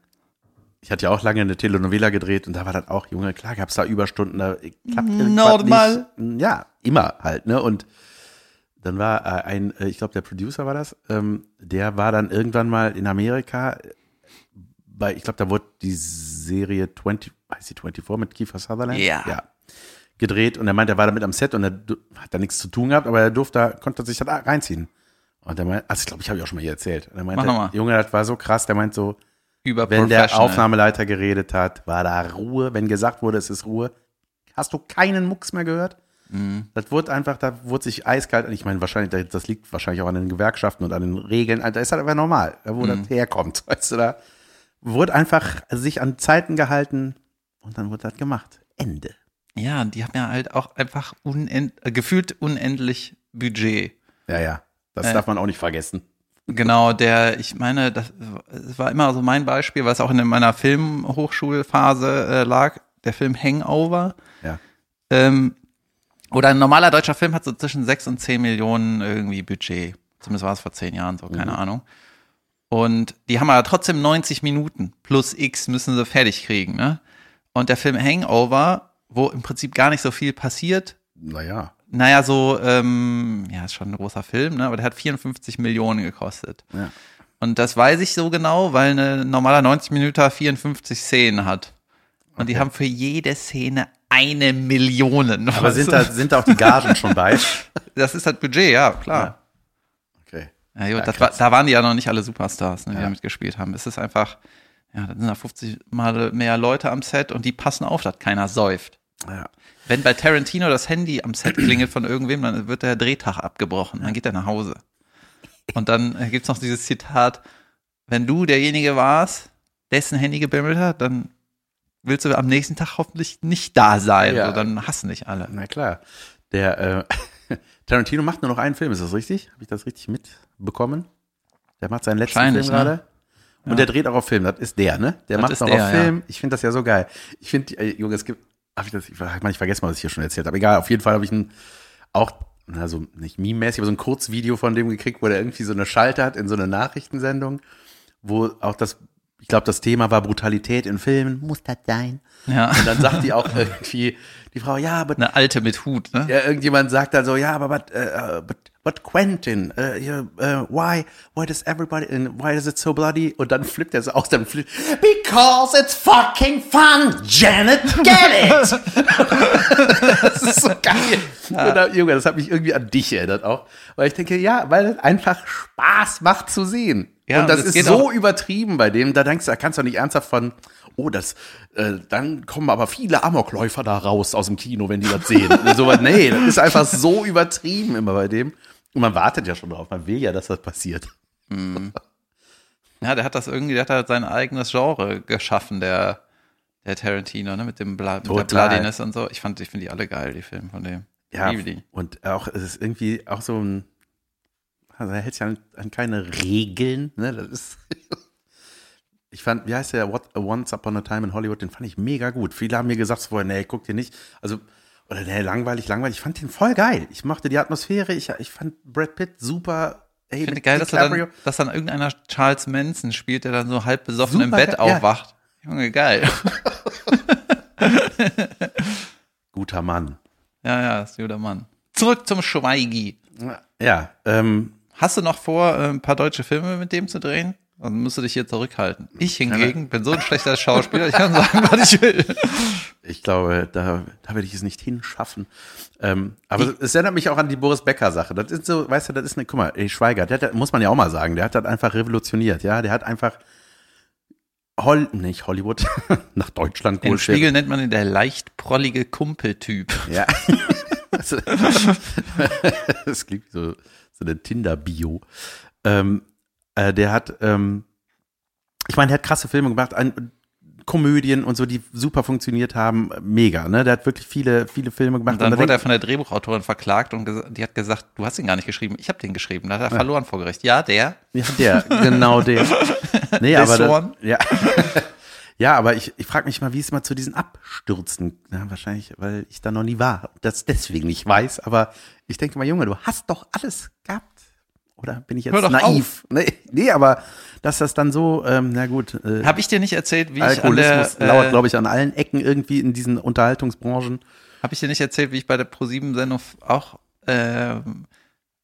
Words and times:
ich 0.79 0.91
hatte 0.91 1.03
ja 1.03 1.09
auch 1.11 1.21
lange 1.21 1.41
eine 1.41 1.57
Telenovela 1.57 2.09
gedreht 2.09 2.47
und 2.47 2.53
da 2.53 2.65
war 2.65 2.73
das 2.73 2.87
auch, 2.87 3.05
Junge, 3.11 3.33
klar 3.33 3.55
gab's 3.55 3.75
da 3.75 3.83
Überstunden, 3.83 4.39
da 4.39 4.55
klappt 4.91 5.09
Normal. 5.09 6.07
Nicht. 6.15 6.41
Ja, 6.41 6.65
immer 6.81 7.15
halt, 7.21 7.45
ne? 7.45 7.61
Und 7.61 7.85
dann 8.81 8.97
war 8.97 9.25
äh, 9.25 9.43
ein, 9.43 9.75
äh, 9.79 9.87
ich 9.87 9.97
glaube, 9.97 10.13
der 10.13 10.21
Producer 10.21 10.65
war 10.65 10.73
das, 10.73 10.95
ähm, 11.09 11.47
der 11.59 11.97
war 11.97 12.11
dann 12.11 12.31
irgendwann 12.31 12.69
mal 12.69 12.97
in 12.97 13.07
Amerika 13.07 13.73
äh, 13.73 13.93
bei, 14.85 15.15
ich 15.15 15.23
glaube, 15.23 15.37
da 15.37 15.49
wurde 15.49 15.65
die 15.81 15.93
Serie 15.93 16.93
20, 16.93 17.31
heißt 17.53 17.69
die 17.69 17.75
24 17.75 18.17
mit 18.17 18.33
Kiefer 18.33 18.59
Sutherland? 18.59 18.99
Ja. 18.99 19.23
Ja. 19.27 19.43
Gedreht 20.17 20.57
und 20.57 20.67
er 20.67 20.73
meinte, 20.73 20.93
er 20.93 20.97
war 20.97 21.07
da 21.07 21.11
mit 21.11 21.23
am 21.23 21.33
Set 21.33 21.55
und 21.55 21.63
er 21.63 21.71
hat 22.15 22.33
da 22.33 22.37
nichts 22.37 22.59
zu 22.59 22.67
tun 22.67 22.89
gehabt, 22.89 23.07
aber 23.07 23.21
er 23.21 23.31
durfte, 23.31 23.77
konnte 23.81 24.05
sich 24.05 24.17
da 24.19 24.35
reinziehen. 24.37 24.87
Und 25.43 25.57
er 25.57 25.65
meinte, 25.65 25.89
also 25.89 26.01
ich 26.01 26.05
glaube, 26.05 26.21
ich 26.21 26.29
habe 26.29 26.37
ich 26.37 26.43
auch 26.43 26.47
schon 26.47 26.57
mal 26.57 26.61
hier 26.61 26.71
erzählt. 26.71 27.07
Und 27.07 27.17
er 27.17 27.23
meinte, 27.23 27.43
Mach 27.45 27.53
mal. 27.53 27.69
Junge, 27.73 27.93
das 27.93 28.13
war 28.13 28.23
so 28.25 28.35
krass, 28.35 28.67
der 28.67 28.75
meint 28.75 28.93
so, 28.93 29.17
Über 29.63 29.89
wenn 29.89 30.07
der. 30.09 30.39
Aufnahmeleiter 30.39 31.07
geredet 31.07 31.55
hat, 31.55 31.85
war 31.87 32.03
da 32.03 32.21
Ruhe. 32.21 32.73
Wenn 32.73 32.87
gesagt 32.87 33.23
wurde, 33.23 33.39
es 33.39 33.49
ist 33.49 33.65
Ruhe, 33.65 33.91
hast 34.53 34.73
du 34.73 34.77
keinen 34.77 35.25
Mucks 35.25 35.53
mehr 35.53 35.63
gehört? 35.63 35.97
Mhm. 36.31 36.67
Das 36.73 36.91
wurde 36.91 37.11
einfach, 37.13 37.37
da 37.37 37.59
wurde 37.65 37.83
sich 37.83 38.07
eiskalt, 38.07 38.49
ich 38.49 38.65
meine, 38.65 38.81
wahrscheinlich, 38.81 39.27
das 39.29 39.47
liegt 39.47 39.71
wahrscheinlich 39.71 40.01
auch 40.01 40.07
an 40.07 40.15
den 40.15 40.29
Gewerkschaften 40.29 40.83
und 40.83 40.93
an 40.93 41.01
den 41.01 41.17
Regeln, 41.17 41.59
da 41.59 41.79
ist 41.79 41.91
halt 41.91 41.99
einfach 42.01 42.15
normal, 42.15 42.57
wo 42.65 42.83
Mhm. 42.85 42.87
das 43.01 43.09
herkommt, 43.09 43.63
weißt 43.67 43.91
du, 43.91 43.97
da 43.97 44.15
wurde 44.81 45.13
einfach 45.13 45.61
sich 45.69 46.01
an 46.01 46.17
Zeiten 46.17 46.55
gehalten 46.55 47.15
und 47.59 47.77
dann 47.77 47.89
wurde 47.91 48.03
das 48.03 48.15
gemacht. 48.15 48.61
Ende. 48.77 49.13
Ja, 49.55 49.83
die 49.85 50.03
haben 50.03 50.13
ja 50.15 50.29
halt 50.29 50.53
auch 50.55 50.75
einfach 50.77 51.13
unend, 51.23 51.73
äh, 51.85 51.91
gefühlt 51.91 52.41
unendlich 52.41 53.15
Budget. 53.33 53.91
Ja, 54.27 54.39
ja, 54.39 54.61
das 54.95 55.07
Äh. 55.07 55.13
darf 55.13 55.27
man 55.27 55.37
auch 55.37 55.45
nicht 55.45 55.59
vergessen. 55.59 56.01
Genau, 56.47 56.91
der, 56.93 57.39
ich 57.39 57.55
meine, 57.55 57.91
das 57.91 58.11
war 58.77 58.89
immer 58.91 59.13
so 59.13 59.21
mein 59.21 59.45
Beispiel, 59.45 59.85
was 59.85 60.01
auch 60.01 60.09
in 60.09 60.25
meiner 60.25 60.53
Filmhochschulphase 60.53 62.27
äh, 62.29 62.43
lag, 62.43 62.77
der 63.03 63.13
Film 63.13 63.35
Hangover. 63.35 64.15
Ja. 64.43 64.59
Ähm, 65.09 65.55
oder 66.31 66.49
ein 66.49 66.59
normaler 66.59 66.91
deutscher 66.91 67.13
Film 67.13 67.33
hat 67.35 67.43
so 67.43 67.51
zwischen 67.51 67.85
6 67.85 68.07
und 68.07 68.19
10 68.19 68.41
Millionen 68.41 69.01
irgendwie 69.01 69.41
Budget. 69.43 69.95
Zumindest 70.19 70.43
war 70.45 70.53
es 70.53 70.59
vor 70.59 70.71
zehn 70.71 70.93
Jahren 70.93 71.17
so, 71.17 71.27
keine 71.27 71.57
Ahnung. 71.57 71.81
Und 72.69 73.15
die 73.27 73.39
haben 73.39 73.49
aber 73.49 73.63
trotzdem 73.63 74.01
90 74.01 74.43
Minuten 74.43 74.93
plus 75.03 75.33
X 75.33 75.67
müssen 75.67 75.95
sie 75.95 76.05
fertig 76.05 76.45
kriegen, 76.45 76.75
ne? 76.75 77.01
Und 77.53 77.67
der 77.69 77.75
Film 77.75 77.97
Hangover, 77.99 78.93
wo 79.09 79.27
im 79.29 79.41
Prinzip 79.41 79.75
gar 79.75 79.89
nicht 79.89 80.01
so 80.01 80.11
viel 80.11 80.31
passiert, 80.31 80.95
Naja. 81.15 81.73
naja, 81.89 82.23
so, 82.23 82.59
ähm, 82.63 83.45
ja, 83.51 83.65
ist 83.65 83.73
schon 83.73 83.89
ein 83.91 83.97
großer 83.97 84.23
Film, 84.23 84.55
ne? 84.55 84.67
Aber 84.67 84.77
der 84.77 84.85
hat 84.85 84.93
54 84.93 85.57
Millionen 85.59 86.01
gekostet. 86.01 86.63
Ja. 86.71 86.91
Und 87.41 87.59
das 87.59 87.75
weiß 87.75 87.99
ich 87.99 88.13
so 88.13 88.29
genau, 88.29 88.71
weil 88.71 88.91
eine 88.91 89.25
normaler 89.25 89.61
90 89.63 89.91
Minuten 89.91 90.31
54 90.31 90.97
Szenen 91.01 91.43
hat. 91.45 91.73
Und 92.37 92.47
die 92.47 92.53
Okay. 92.53 92.59
haben 92.61 92.71
für 92.71 92.85
jede 92.85 93.35
Szene 93.35 93.89
eine 94.21 94.53
Million. 94.53 95.49
Aber 95.49 95.71
sind 95.71 95.91
da, 95.91 96.03
sind 96.03 96.31
da 96.31 96.39
auch 96.39 96.43
die 96.45 96.55
Gagen 96.55 96.95
schon 96.95 97.13
bei? 97.13 97.37
das 97.95 98.15
ist 98.15 98.25
halt 98.25 98.39
Budget, 98.39 98.71
ja, 98.71 98.91
klar. 98.91 99.39
Okay. 100.27 100.49
Ja, 100.77 100.85
gut, 100.87 100.91
Ja, 100.99 101.01
das 101.01 101.19
war, 101.19 101.31
da 101.37 101.51
waren 101.51 101.65
die 101.65 101.73
ja 101.73 101.81
noch 101.81 101.93
nicht 101.93 102.07
alle 102.07 102.23
Superstars, 102.23 102.85
ne, 102.85 102.93
die 102.93 102.97
Ja. 102.99 103.03
da 103.05 103.09
mitgespielt 103.09 103.57
haben. 103.57 103.73
Es 103.73 103.85
ist 103.87 103.97
einfach, 103.97 104.37
ja, 104.93 105.07
da 105.07 105.13
sind 105.15 105.27
da 105.27 105.35
50 105.35 105.79
Mal 105.89 106.31
mehr 106.31 106.57
Leute 106.57 106.91
am 106.91 107.01
Set 107.01 107.31
und 107.31 107.45
die 107.45 107.51
passen 107.51 107.83
auf, 107.83 108.01
dass 108.01 108.19
keiner 108.19 108.47
säuft. 108.47 108.99
Ja. 109.27 109.49
Wenn 109.87 110.03
bei 110.03 110.13
Tarantino 110.13 110.69
das 110.69 110.89
Handy 110.89 111.21
am 111.23 111.33
Set 111.33 111.57
klingelt 111.57 111.89
von 111.91 112.05
irgendwem, 112.05 112.41
dann 112.41 112.67
wird 112.67 112.83
der 112.83 112.95
Drehtag 112.95 113.37
abgebrochen. 113.39 114.01
Dann 114.01 114.13
geht 114.13 114.25
er 114.25 114.31
nach 114.31 114.45
Hause. 114.45 114.75
Und 115.73 115.89
dann 115.89 116.15
äh, 116.19 116.29
gibt's 116.29 116.47
noch 116.47 116.57
dieses 116.57 116.85
Zitat, 116.85 117.41
wenn 118.07 118.25
du 118.27 118.45
derjenige 118.45 118.95
warst, 118.95 119.49
dessen 119.91 120.17
Handy 120.17 120.39
gebimmelt 120.39 120.77
hat, 120.77 121.01
dann 121.01 121.29
willst 122.03 122.25
du 122.25 122.37
am 122.37 122.47
nächsten 122.47 122.75
Tag 122.75 122.97
hoffentlich 122.97 123.39
nicht 123.41 123.77
da 123.77 123.99
sein. 123.99 124.35
Ja. 124.35 124.47
So, 124.47 124.53
dann 124.53 124.87
hassen 124.87 125.09
dich 125.09 125.27
alle. 125.27 125.47
Na 125.51 125.67
klar. 125.67 126.01
Der 126.51 127.07
äh, 127.49 127.57
Tarantino 127.85 128.23
macht 128.23 128.41
nur 128.41 128.49
noch 128.49 128.57
einen 128.57 128.75
Film, 128.75 128.91
ist 128.91 129.01
das 129.01 129.13
richtig? 129.13 129.49
Habe 129.53 129.63
ich 129.63 129.67
das 129.67 129.85
richtig 129.85 130.07
mitbekommen? 130.07 131.05
Der 131.81 131.89
macht 131.89 132.03
seinen 132.03 132.17
letzten 132.17 132.39
Film 132.39 132.53
ne? 132.53 132.61
gerade. 132.61 133.03
Und 133.63 133.77
der 133.77 133.85
dreht 133.85 134.07
auch 134.07 134.15
auf 134.15 134.27
Film, 134.27 134.43
das 134.43 134.59
ist 134.59 134.79
der, 134.79 134.97
ne? 134.97 135.15
Der 135.29 135.37
Das 135.37 135.49
macht 135.49 135.61
noch 135.61 135.67
der, 135.67 135.75
auf 135.75 135.93
ja. 135.93 136.01
Film. 136.01 136.23
Ich 136.27 136.39
finde 136.39 136.55
das 136.55 136.61
ja 136.63 136.71
so 136.71 136.83
geil. 136.83 137.07
Ich 137.39 137.49
finde, 137.49 137.77
äh, 137.77 137.95
Junge, 137.95 138.15
es 138.15 138.25
gibt, 138.25 138.43
hab 138.75 138.85
ich 138.85 138.91
das, 138.91 139.07
ich, 139.07 139.19
ich, 139.19 139.49
ich 139.49 139.57
vergesse 139.57 139.81
mal, 139.81 139.89
was 139.89 139.97
ich 139.97 140.01
hier 140.01 140.09
schon 140.09 140.23
erzählt 140.23 140.47
habe. 140.47 140.57
Egal, 140.57 140.77
auf 140.77 140.89
jeden 140.89 141.01
Fall 141.01 141.13
habe 141.13 141.25
ich 141.25 141.31
ein, 141.31 141.51
auch, 142.11 142.31
na, 142.65 142.87
so 142.87 143.05
nicht 143.15 143.37
meme-mäßig, 143.37 143.79
aber 143.79 143.85
so 143.85 143.91
ein 143.91 143.97
Kurzvideo 143.97 144.57
von 144.57 144.73
dem 144.73 144.89
gekriegt, 144.89 145.21
wo 145.21 145.27
der 145.27 145.37
irgendwie 145.37 145.63
so 145.63 145.73
eine 145.73 145.85
Schalte 145.85 146.23
hat 146.23 146.35
in 146.35 146.47
so 146.47 146.55
eine 146.55 146.67
Nachrichtensendung, 146.67 147.61
wo 148.23 148.49
auch 148.61 148.75
das, 148.75 148.97
ich 149.41 149.47
glaube, 149.47 149.65
das 149.65 149.81
Thema 149.81 150.11
war 150.11 150.21
Brutalität 150.21 150.85
in 150.85 150.99
Filmen. 150.99 151.39
Muss 151.41 151.63
das 151.63 151.77
sein? 151.85 152.21
Ja. 152.45 152.69
Und 152.69 152.85
dann 152.85 153.01
sagt 153.01 153.23
die 153.23 153.33
auch 153.33 153.47
irgendwie, 153.55 154.15
die 154.53 154.59
Frau, 154.59 154.77
ja, 154.77 155.01
aber 155.01 155.15
Eine 155.15 155.35
alte 155.35 155.61
mit 155.61 155.85
Hut, 155.85 156.13
ne? 156.13 156.25
ja, 156.29 156.41
irgendjemand 156.41 156.91
sagt 156.91 157.13
dann 157.13 157.25
so, 157.25 157.35
ja, 157.35 157.53
aber 157.53 157.69
but, 157.69 157.85
uh, 157.95 158.41
but, 158.41 158.57
but 158.83 159.03
Quentin, 159.03 159.73
uh, 159.77 159.81
uh, 159.81 160.65
why, 160.69 161.05
why 161.35 161.45
does 161.45 161.65
everybody, 161.65 162.05
and 162.13 162.41
why 162.41 162.53
is 162.53 162.67
it 162.67 162.77
so 162.77 162.93
bloody? 162.93 163.33
Und 163.37 163.51
dann 163.51 163.63
flippt 163.63 163.93
er 163.93 164.01
so 164.03 164.11
aus, 164.11 164.29
dann 164.29 164.45
flippt, 164.45 164.69
Because 165.01 165.75
it's 165.79 165.93
fucking 165.93 166.61
fun, 166.61 167.15
Janet. 167.25 167.81
Get 168.03 168.15
it? 168.43 168.51
das 170.21 170.43
ist 170.43 170.61
so 170.61 170.69
geil. 170.81 171.19
Dann, 171.49 171.95
Junge, 171.95 172.13
das 172.13 172.25
hat 172.25 172.35
mich 172.35 172.51
irgendwie 172.51 172.73
an 172.73 172.89
dich 172.89 173.11
erinnert 173.13 173.43
auch, 173.43 173.65
weil 173.95 174.07
ich 174.07 174.13
denke, 174.13 174.37
ja, 174.37 174.65
weil 174.69 174.85
es 174.85 174.99
einfach 174.99 175.47
Spaß 175.47 176.21
macht 176.21 176.49
zu 176.49 176.65
sehen. 176.65 177.07
Ja, 177.31 177.41
und 177.41 177.49
das 177.49 177.61
es 177.61 177.75
ist 177.75 177.85
so 177.85 178.11
übertrieben 178.11 178.77
bei 178.77 178.89
dem, 178.89 179.13
da 179.13 179.23
denkst 179.23 179.45
du, 179.45 179.51
da 179.51 179.55
kannst 179.55 179.77
du 179.77 179.83
nicht 179.83 179.95
ernsthaft 179.95 180.29
von, 180.29 180.53
oh, 180.95 181.09
das, 181.09 181.35
äh, 181.75 181.93
dann 182.09 182.45
kommen 182.45 182.69
aber 182.69 182.87
viele 182.87 183.23
Amokläufer 183.23 183.83
da 183.83 183.97
raus 183.97 184.35
aus 184.35 184.47
dem 184.47 184.55
Kino, 184.55 184.89
wenn 184.89 185.01
die 185.01 185.09
das 185.09 185.27
sehen. 185.27 185.49
So, 185.75 185.91
nee, 186.01 186.29
das 186.29 186.41
ist 186.43 186.59
einfach 186.59 186.85
so 186.85 187.25
übertrieben 187.25 187.95
immer 187.95 188.13
bei 188.13 188.27
dem. 188.27 188.53
Und 188.93 189.01
man 189.01 189.15
wartet 189.15 189.47
ja 189.47 189.55
schon 189.55 189.69
drauf, 189.69 189.89
man 189.89 190.05
will 190.05 190.17
ja, 190.17 190.31
dass 190.31 190.47
das 190.47 190.61
passiert. 190.61 191.07
Ja, 193.01 193.15
der 193.15 193.23
hat 193.23 193.35
das 193.35 193.47
irgendwie, 193.47 193.73
der 193.73 193.81
hat 193.81 193.89
halt 193.89 194.07
sein 194.07 194.23
eigenes 194.23 194.71
Genre 194.71 195.21
geschaffen, 195.21 195.79
der, 195.79 196.21
der 196.85 196.95
Tarantino, 196.95 197.55
ne, 197.55 197.63
mit 197.63 197.79
dem 197.79 197.97
Bla 197.97 198.17
mit 198.17 198.27
der. 198.27 198.43
Bloodiness 198.43 198.99
und 198.99 199.13
so. 199.13 199.29
Ich 199.29 199.41
fand, 199.41 199.59
ich 199.59 199.69
finde 199.69 199.85
die 199.85 199.91
alle 199.91 200.07
geil, 200.07 200.33
die 200.33 200.41
Filme 200.41 200.69
von 200.69 200.83
dem. 200.83 201.05
Ja, 201.33 201.53
und 201.91 202.25
auch, 202.25 202.47
es 202.49 202.61
ist 202.61 202.81
irgendwie 202.81 203.25
auch 203.25 203.41
so 203.41 203.57
ein, 203.57 203.85
also 205.01 205.13
er 205.13 205.21
hält 205.21 205.33
sich 205.33 205.43
an, 205.43 205.59
an 205.75 205.91
keine 205.91 206.33
Regeln, 206.41 207.11
ne, 207.15 207.33
das 207.33 207.47
ist, 207.47 207.77
ich 209.29 209.43
fand, 209.43 209.67
wie 209.67 209.75
heißt 209.75 209.93
der, 209.93 210.11
What, 210.11 210.35
Once 210.35 210.73
Upon 210.73 210.97
a 210.97 211.01
Time 211.01 211.27
in 211.27 211.33
Hollywood, 211.33 211.61
den 211.61 211.69
fand 211.69 211.85
ich 211.85 211.97
mega 211.97 212.29
gut. 212.29 212.53
Viele 212.53 212.77
haben 212.77 212.87
mir 212.87 212.97
gesagt 212.97 213.21
vorher, 213.21 213.45
nee, 213.45 213.63
guck 213.63 213.83
dir 213.83 213.93
nicht, 213.95 214.15
also, 214.41 214.59
oder 215.09 215.21
nee, 215.21 215.41
langweilig, 215.41 215.87
langweilig, 215.87 216.17
ich 216.17 216.21
fand 216.21 216.39
den 216.41 216.49
voll 216.49 216.73
geil. 216.73 217.07
Ich 217.11 217.25
mochte 217.25 217.49
die 217.49 217.57
Atmosphäre, 217.57 218.13
ich, 218.13 218.29
ich 218.39 218.51
fand 218.51 218.81
Brad 218.83 219.15
Pitt 219.15 219.39
super, 219.39 220.07
ey, 220.29 220.39
Ich 220.39 220.45
finde 220.45 220.61
geil, 220.61 220.79
dass, 220.79 220.89
dann, 220.89 221.27
dass 221.43 221.57
dann 221.57 221.67
irgendeiner 221.67 222.11
Charles 222.27 222.67
Manson 222.67 223.11
spielt, 223.11 223.43
der 223.43 223.51
dann 223.51 223.67
so 223.67 223.83
halb 223.83 224.05
besoffen 224.05 224.39
im 224.39 224.51
Super 224.51 224.57
Bett 224.57 224.77
geil, 224.77 224.87
ja. 224.87 224.95
aufwacht. 224.95 225.35
Junge, 225.63 225.91
geil. 225.91 226.27
Guter 229.51 229.81
Mann. 229.81 230.17
ja, 230.63 230.81
ja, 230.81 231.01
ist 231.01 231.19
ein 231.19 231.23
guter 231.23 231.37
Mann. 231.37 231.65
Zurück 231.93 232.27
zum 232.27 232.41
Schweigi. 232.41 233.19
Ja, 233.81 234.11
ähm, 234.25 234.73
Hast 235.01 235.17
du 235.17 235.23
noch 235.23 235.39
vor, 235.39 235.75
äh, 235.75 235.89
ein 235.89 235.99
paar 235.99 236.15
deutsche 236.15 236.43
Filme 236.43 236.77
mit 236.77 236.91
dem 236.91 237.07
zu 237.07 237.19
drehen? 237.19 237.55
Dann 237.79 238.03
musst 238.03 238.19
du 238.19 238.21
dich 238.21 238.33
hier 238.33 238.47
zurückhalten. 238.47 239.09
Ich 239.17 239.35
hingegen 239.37 239.89
bin 239.89 240.03
so 240.03 240.11
ein 240.11 240.21
schlechter 240.21 240.55
Schauspieler, 240.55 241.07
ich 241.07 241.15
kann 241.15 241.33
sagen, 241.33 241.67
was 241.71 241.91
ich 241.91 242.01
will. 242.03 242.23
Ich 243.01 243.23
glaube, 243.23 243.67
da, 243.71 244.03
da 244.21 244.35
werde 244.35 244.45
ich 244.45 244.53
es 244.53 244.61
nicht 244.61 244.79
hinschaffen. 244.79 245.47
Ähm, 245.99 246.35
aber 246.47 246.75
es 246.79 246.93
erinnert 246.93 247.15
mich 247.15 247.29
auch 247.29 247.37
an 247.37 247.49
die 247.49 247.55
Boris 247.55 247.81
Becker-Sache. 247.81 248.35
Das 248.35 248.51
ist 248.51 248.67
so, 248.67 248.87
weißt 248.87 249.09
du, 249.09 249.13
das 249.13 249.25
ist 249.25 249.37
eine, 249.37 249.45
guck 249.45 249.57
mal, 249.57 249.71
ey, 249.73 249.89
Schweiger, 249.89 250.27
der 250.27 250.39
hat, 250.39 250.53
muss 250.53 250.71
man 250.71 250.83
ja 250.83 250.89
auch 250.89 250.95
mal 250.95 251.09
sagen, 251.09 251.35
der 251.35 251.45
hat 251.45 251.55
das 251.55 251.65
einfach 251.65 251.95
revolutioniert, 251.95 252.61
ja. 252.61 252.83
Der 252.83 252.91
hat 252.91 253.03
einfach 253.03 253.39
Hol 254.79 255.07
nicht 255.13 255.47
Hollywood, 255.47 255.83
nach 256.35 256.51
Deutschland 256.51 257.03
Den 257.03 257.13
wohl 257.13 257.17
Spiegel 257.17 257.51
nennt 257.51 257.67
man 257.67 257.79
ihn 257.79 257.89
der 257.89 258.05
leicht 258.05 258.55
prollige 258.57 259.05
Kumpeltyp. 259.05 259.91
Ja. 260.11 260.27
Also, 261.13 261.37
das 263.05 263.25
klingt 263.25 263.43
wie 263.47 263.51
so, 263.51 263.75
so 264.21 264.25
eine 264.25 264.41
Tinder-Bio. 264.41 265.21
Ähm, 265.83 266.21
äh, 266.75 266.93
der 266.93 267.11
hat, 267.11 267.35
ähm, 267.41 267.83
ich 268.87 268.95
meine, 268.95 269.09
der 269.09 269.15
hat 269.15 269.23
krasse 269.23 269.47
Filme 269.47 269.69
gemacht, 269.69 269.93
ein, 269.93 270.31
Komödien 270.85 271.43
und 271.43 271.55
so, 271.55 271.65
die 271.65 271.81
super 271.93 272.23
funktioniert 272.23 272.75
haben, 272.75 273.11
mega, 273.21 273.67
ne? 273.67 273.83
Der 273.83 273.93
hat 273.93 274.05
wirklich 274.05 274.25
viele, 274.25 274.67
viele 274.67 274.91
Filme 274.91 275.19
gemacht. 275.19 275.33
Und 275.33 275.41
dann 275.41 275.51
da 275.51 275.57
wurde 275.57 275.73
er 275.73 275.79
von 275.79 275.89
der 275.89 275.99
Drehbuchautorin 275.99 276.63
verklagt 276.63 277.13
und 277.13 277.29
die 277.49 277.63
hat 277.63 277.75
gesagt, 277.75 278.07
du 278.15 278.25
hast 278.25 278.39
ihn 278.39 278.47
gar 278.47 278.55
nicht 278.55 278.65
geschrieben, 278.65 278.95
ich 278.97 279.07
habe 279.07 279.19
den 279.19 279.33
geschrieben. 279.33 279.69
Da 279.69 279.75
hat 279.75 279.81
er 279.83 279.89
verloren 279.95 280.25
vor 280.25 280.39
Gericht. 280.39 280.63
Ja, 280.63 280.81
der. 280.81 281.15
Ja, 281.33 281.45
der, 281.57 281.85
genau 282.01 282.41
der. 282.41 282.65
Nee, 283.39 283.55
aber 283.55 283.67
This 283.67 283.77
das, 283.77 283.89
one? 283.89 284.11
ja. 284.21 284.37
Ja, 285.57 285.75
aber 285.75 285.95
ich, 285.95 286.13
ich 286.17 286.25
frage 286.25 286.45
mich 286.45 286.61
mal, 286.61 286.73
wie 286.73 286.79
es 286.79 286.91
mal 286.91 287.03
zu 287.03 287.15
diesen 287.15 287.33
Abstürzen, 287.33 288.39
ja, 288.51 288.69
wahrscheinlich, 288.69 289.13
weil 289.17 289.45
ich 289.49 289.61
da 289.61 289.71
noch 289.71 289.83
nie 289.83 289.99
war, 289.99 290.31
das 290.41 290.65
deswegen 290.65 291.07
nicht 291.07 291.25
weiß, 291.25 291.59
aber 291.61 291.93
ich 292.27 292.37
denke 292.37 292.57
mal, 292.57 292.65
Junge, 292.65 292.85
du 292.85 292.95
hast 292.95 293.29
doch 293.29 293.47
alles 293.51 293.91
gehabt. 294.03 294.25
Oder 294.95 295.21
bin 295.21 295.37
ich 295.37 295.45
jetzt 295.45 295.69
naiv? 295.69 296.25
Nee, 296.29 296.53
nee, 296.71 296.91
aber 296.91 297.23
dass 297.63 297.79
das 297.79 297.93
dann 297.93 298.11
so, 298.11 298.45
ähm, 298.45 298.71
na 298.71 298.85
gut, 298.85 299.15
äh, 299.25 299.43
Habe 299.43 299.59
ich 299.59 299.67
dir 299.67 299.79
nicht 299.79 299.93
erzählt, 299.93 300.33
wie 300.33 300.37
ich 300.37 300.43
an 300.43 300.49
Alkoholismus 300.49 301.17
der, 301.17 301.27
lauert, 301.27 301.47
äh, 301.47 301.49
glaube 301.49 301.67
ich, 301.67 301.75
an 301.75 301.87
allen 301.87 302.15
Ecken 302.15 302.39
irgendwie 302.39 302.79
in 302.79 302.93
diesen 302.93 303.17
Unterhaltungsbranchen. 303.17 304.19
Habe 304.61 304.73
ich 304.73 304.79
dir 304.79 304.87
nicht 304.87 305.01
erzählt, 305.01 305.31
wie 305.31 305.39
ich 305.39 305.47
bei 305.47 305.57
der 305.57 305.63
ProSieben-Sendung 305.63 306.39
auch 306.61 306.99
ähm, 307.25 308.05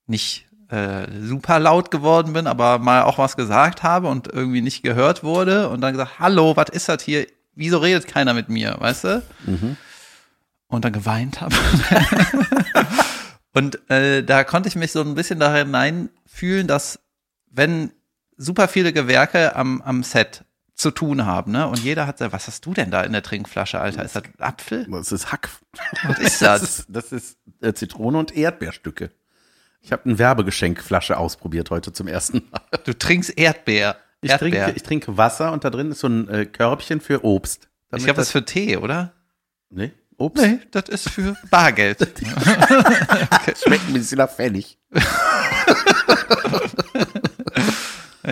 nicht 0.05 0.46
äh, 0.69 1.07
super 1.21 1.59
laut 1.59 1.91
geworden 1.91 2.33
bin, 2.33 2.47
aber 2.47 2.79
mal 2.79 3.03
auch 3.03 3.17
was 3.17 3.37
gesagt 3.37 3.83
habe 3.83 4.07
und 4.07 4.27
irgendwie 4.27 4.61
nicht 4.61 4.83
gehört 4.83 5.23
wurde 5.23 5.69
und 5.69 5.81
dann 5.81 5.93
gesagt, 5.93 6.19
hallo, 6.19 6.55
was 6.55 6.69
ist 6.69 6.89
das 6.89 7.03
hier? 7.03 7.27
Wieso 7.55 7.79
redet 7.79 8.07
keiner 8.07 8.33
mit 8.33 8.49
mir, 8.49 8.75
weißt 8.79 9.03
du? 9.05 9.23
Und 10.67 10.85
dann 10.85 10.93
geweint 10.93 11.41
habe. 11.41 11.55
und 13.53 13.89
äh, 13.89 14.23
da 14.23 14.43
konnte 14.43 14.69
ich 14.69 14.75
mich 14.75 14.91
so 14.91 15.01
ein 15.01 15.15
bisschen 15.15 15.39
da 15.39 15.55
hineinfühlen, 15.55 16.67
dass 16.67 16.99
wenn 17.49 17.91
super 18.35 18.67
viele 18.67 18.93
Gewerke 18.93 19.55
am, 19.55 19.81
am 19.81 20.03
Set 20.03 20.43
zu 20.75 20.91
tun 20.91 21.25
haben, 21.25 21.51
ne? 21.51 21.67
Und 21.67 21.79
jeder 21.79 22.05
hat, 22.05 22.19
so, 22.19 22.31
was 22.31 22.45
hast 22.45 22.63
du 22.65 22.73
denn 22.73 22.91
da 22.91 23.01
in 23.01 23.11
der 23.11 23.23
Trinkflasche, 23.23 23.79
Alter? 23.79 24.03
Ist 24.05 24.15
das 24.15 24.23
Apfel? 24.37 24.85
Das 24.91 25.11
ist 25.11 25.31
Hack. 25.31 25.49
Was 26.03 26.19
ist 26.19 26.41
das? 26.41 26.61
Das 26.61 26.69
ist, 26.69 26.85
das 26.89 27.11
ist 27.11 27.37
äh, 27.61 27.73
Zitrone 27.73 28.19
und 28.19 28.35
Erdbeerstücke. 28.35 29.09
Ich 29.81 29.91
habe 29.91 30.05
eine 30.05 30.19
Werbegeschenkflasche 30.19 31.17
ausprobiert 31.17 31.69
heute 31.69 31.93
zum 31.93 32.07
ersten 32.07 32.41
Mal. 32.51 32.61
Du 32.85 32.93
trinkst 32.93 33.37
Erdbeer. 33.37 33.97
Ich 34.21 34.31
Erdbeer. 34.31 34.65
trinke, 34.65 34.73
ich 34.75 34.83
trinke 34.83 35.17
Wasser 35.17 35.51
und 35.51 35.63
da 35.63 35.69
drin 35.69 35.91
ist 35.91 35.99
so 35.99 36.07
ein 36.07 36.27
äh, 36.29 36.45
Körbchen 36.45 36.99
für 37.01 37.23
Obst. 37.23 37.69
Ich 37.95 38.03
glaube, 38.03 38.17
das 38.17 38.27
ist 38.27 38.31
für 38.31 38.43
Tee, 38.43 38.77
oder? 38.77 39.13
nee, 39.69 39.91
Obst. 40.17 40.43
Nee, 40.43 40.59
das 40.71 40.89
ist 40.89 41.09
für 41.09 41.37
Bargeld. 41.49 41.99
Schmeckt 43.63 43.87
ein 43.87 43.93
bisschen 43.93 44.17
nach 44.17 44.29
Pfennig. 44.29 44.77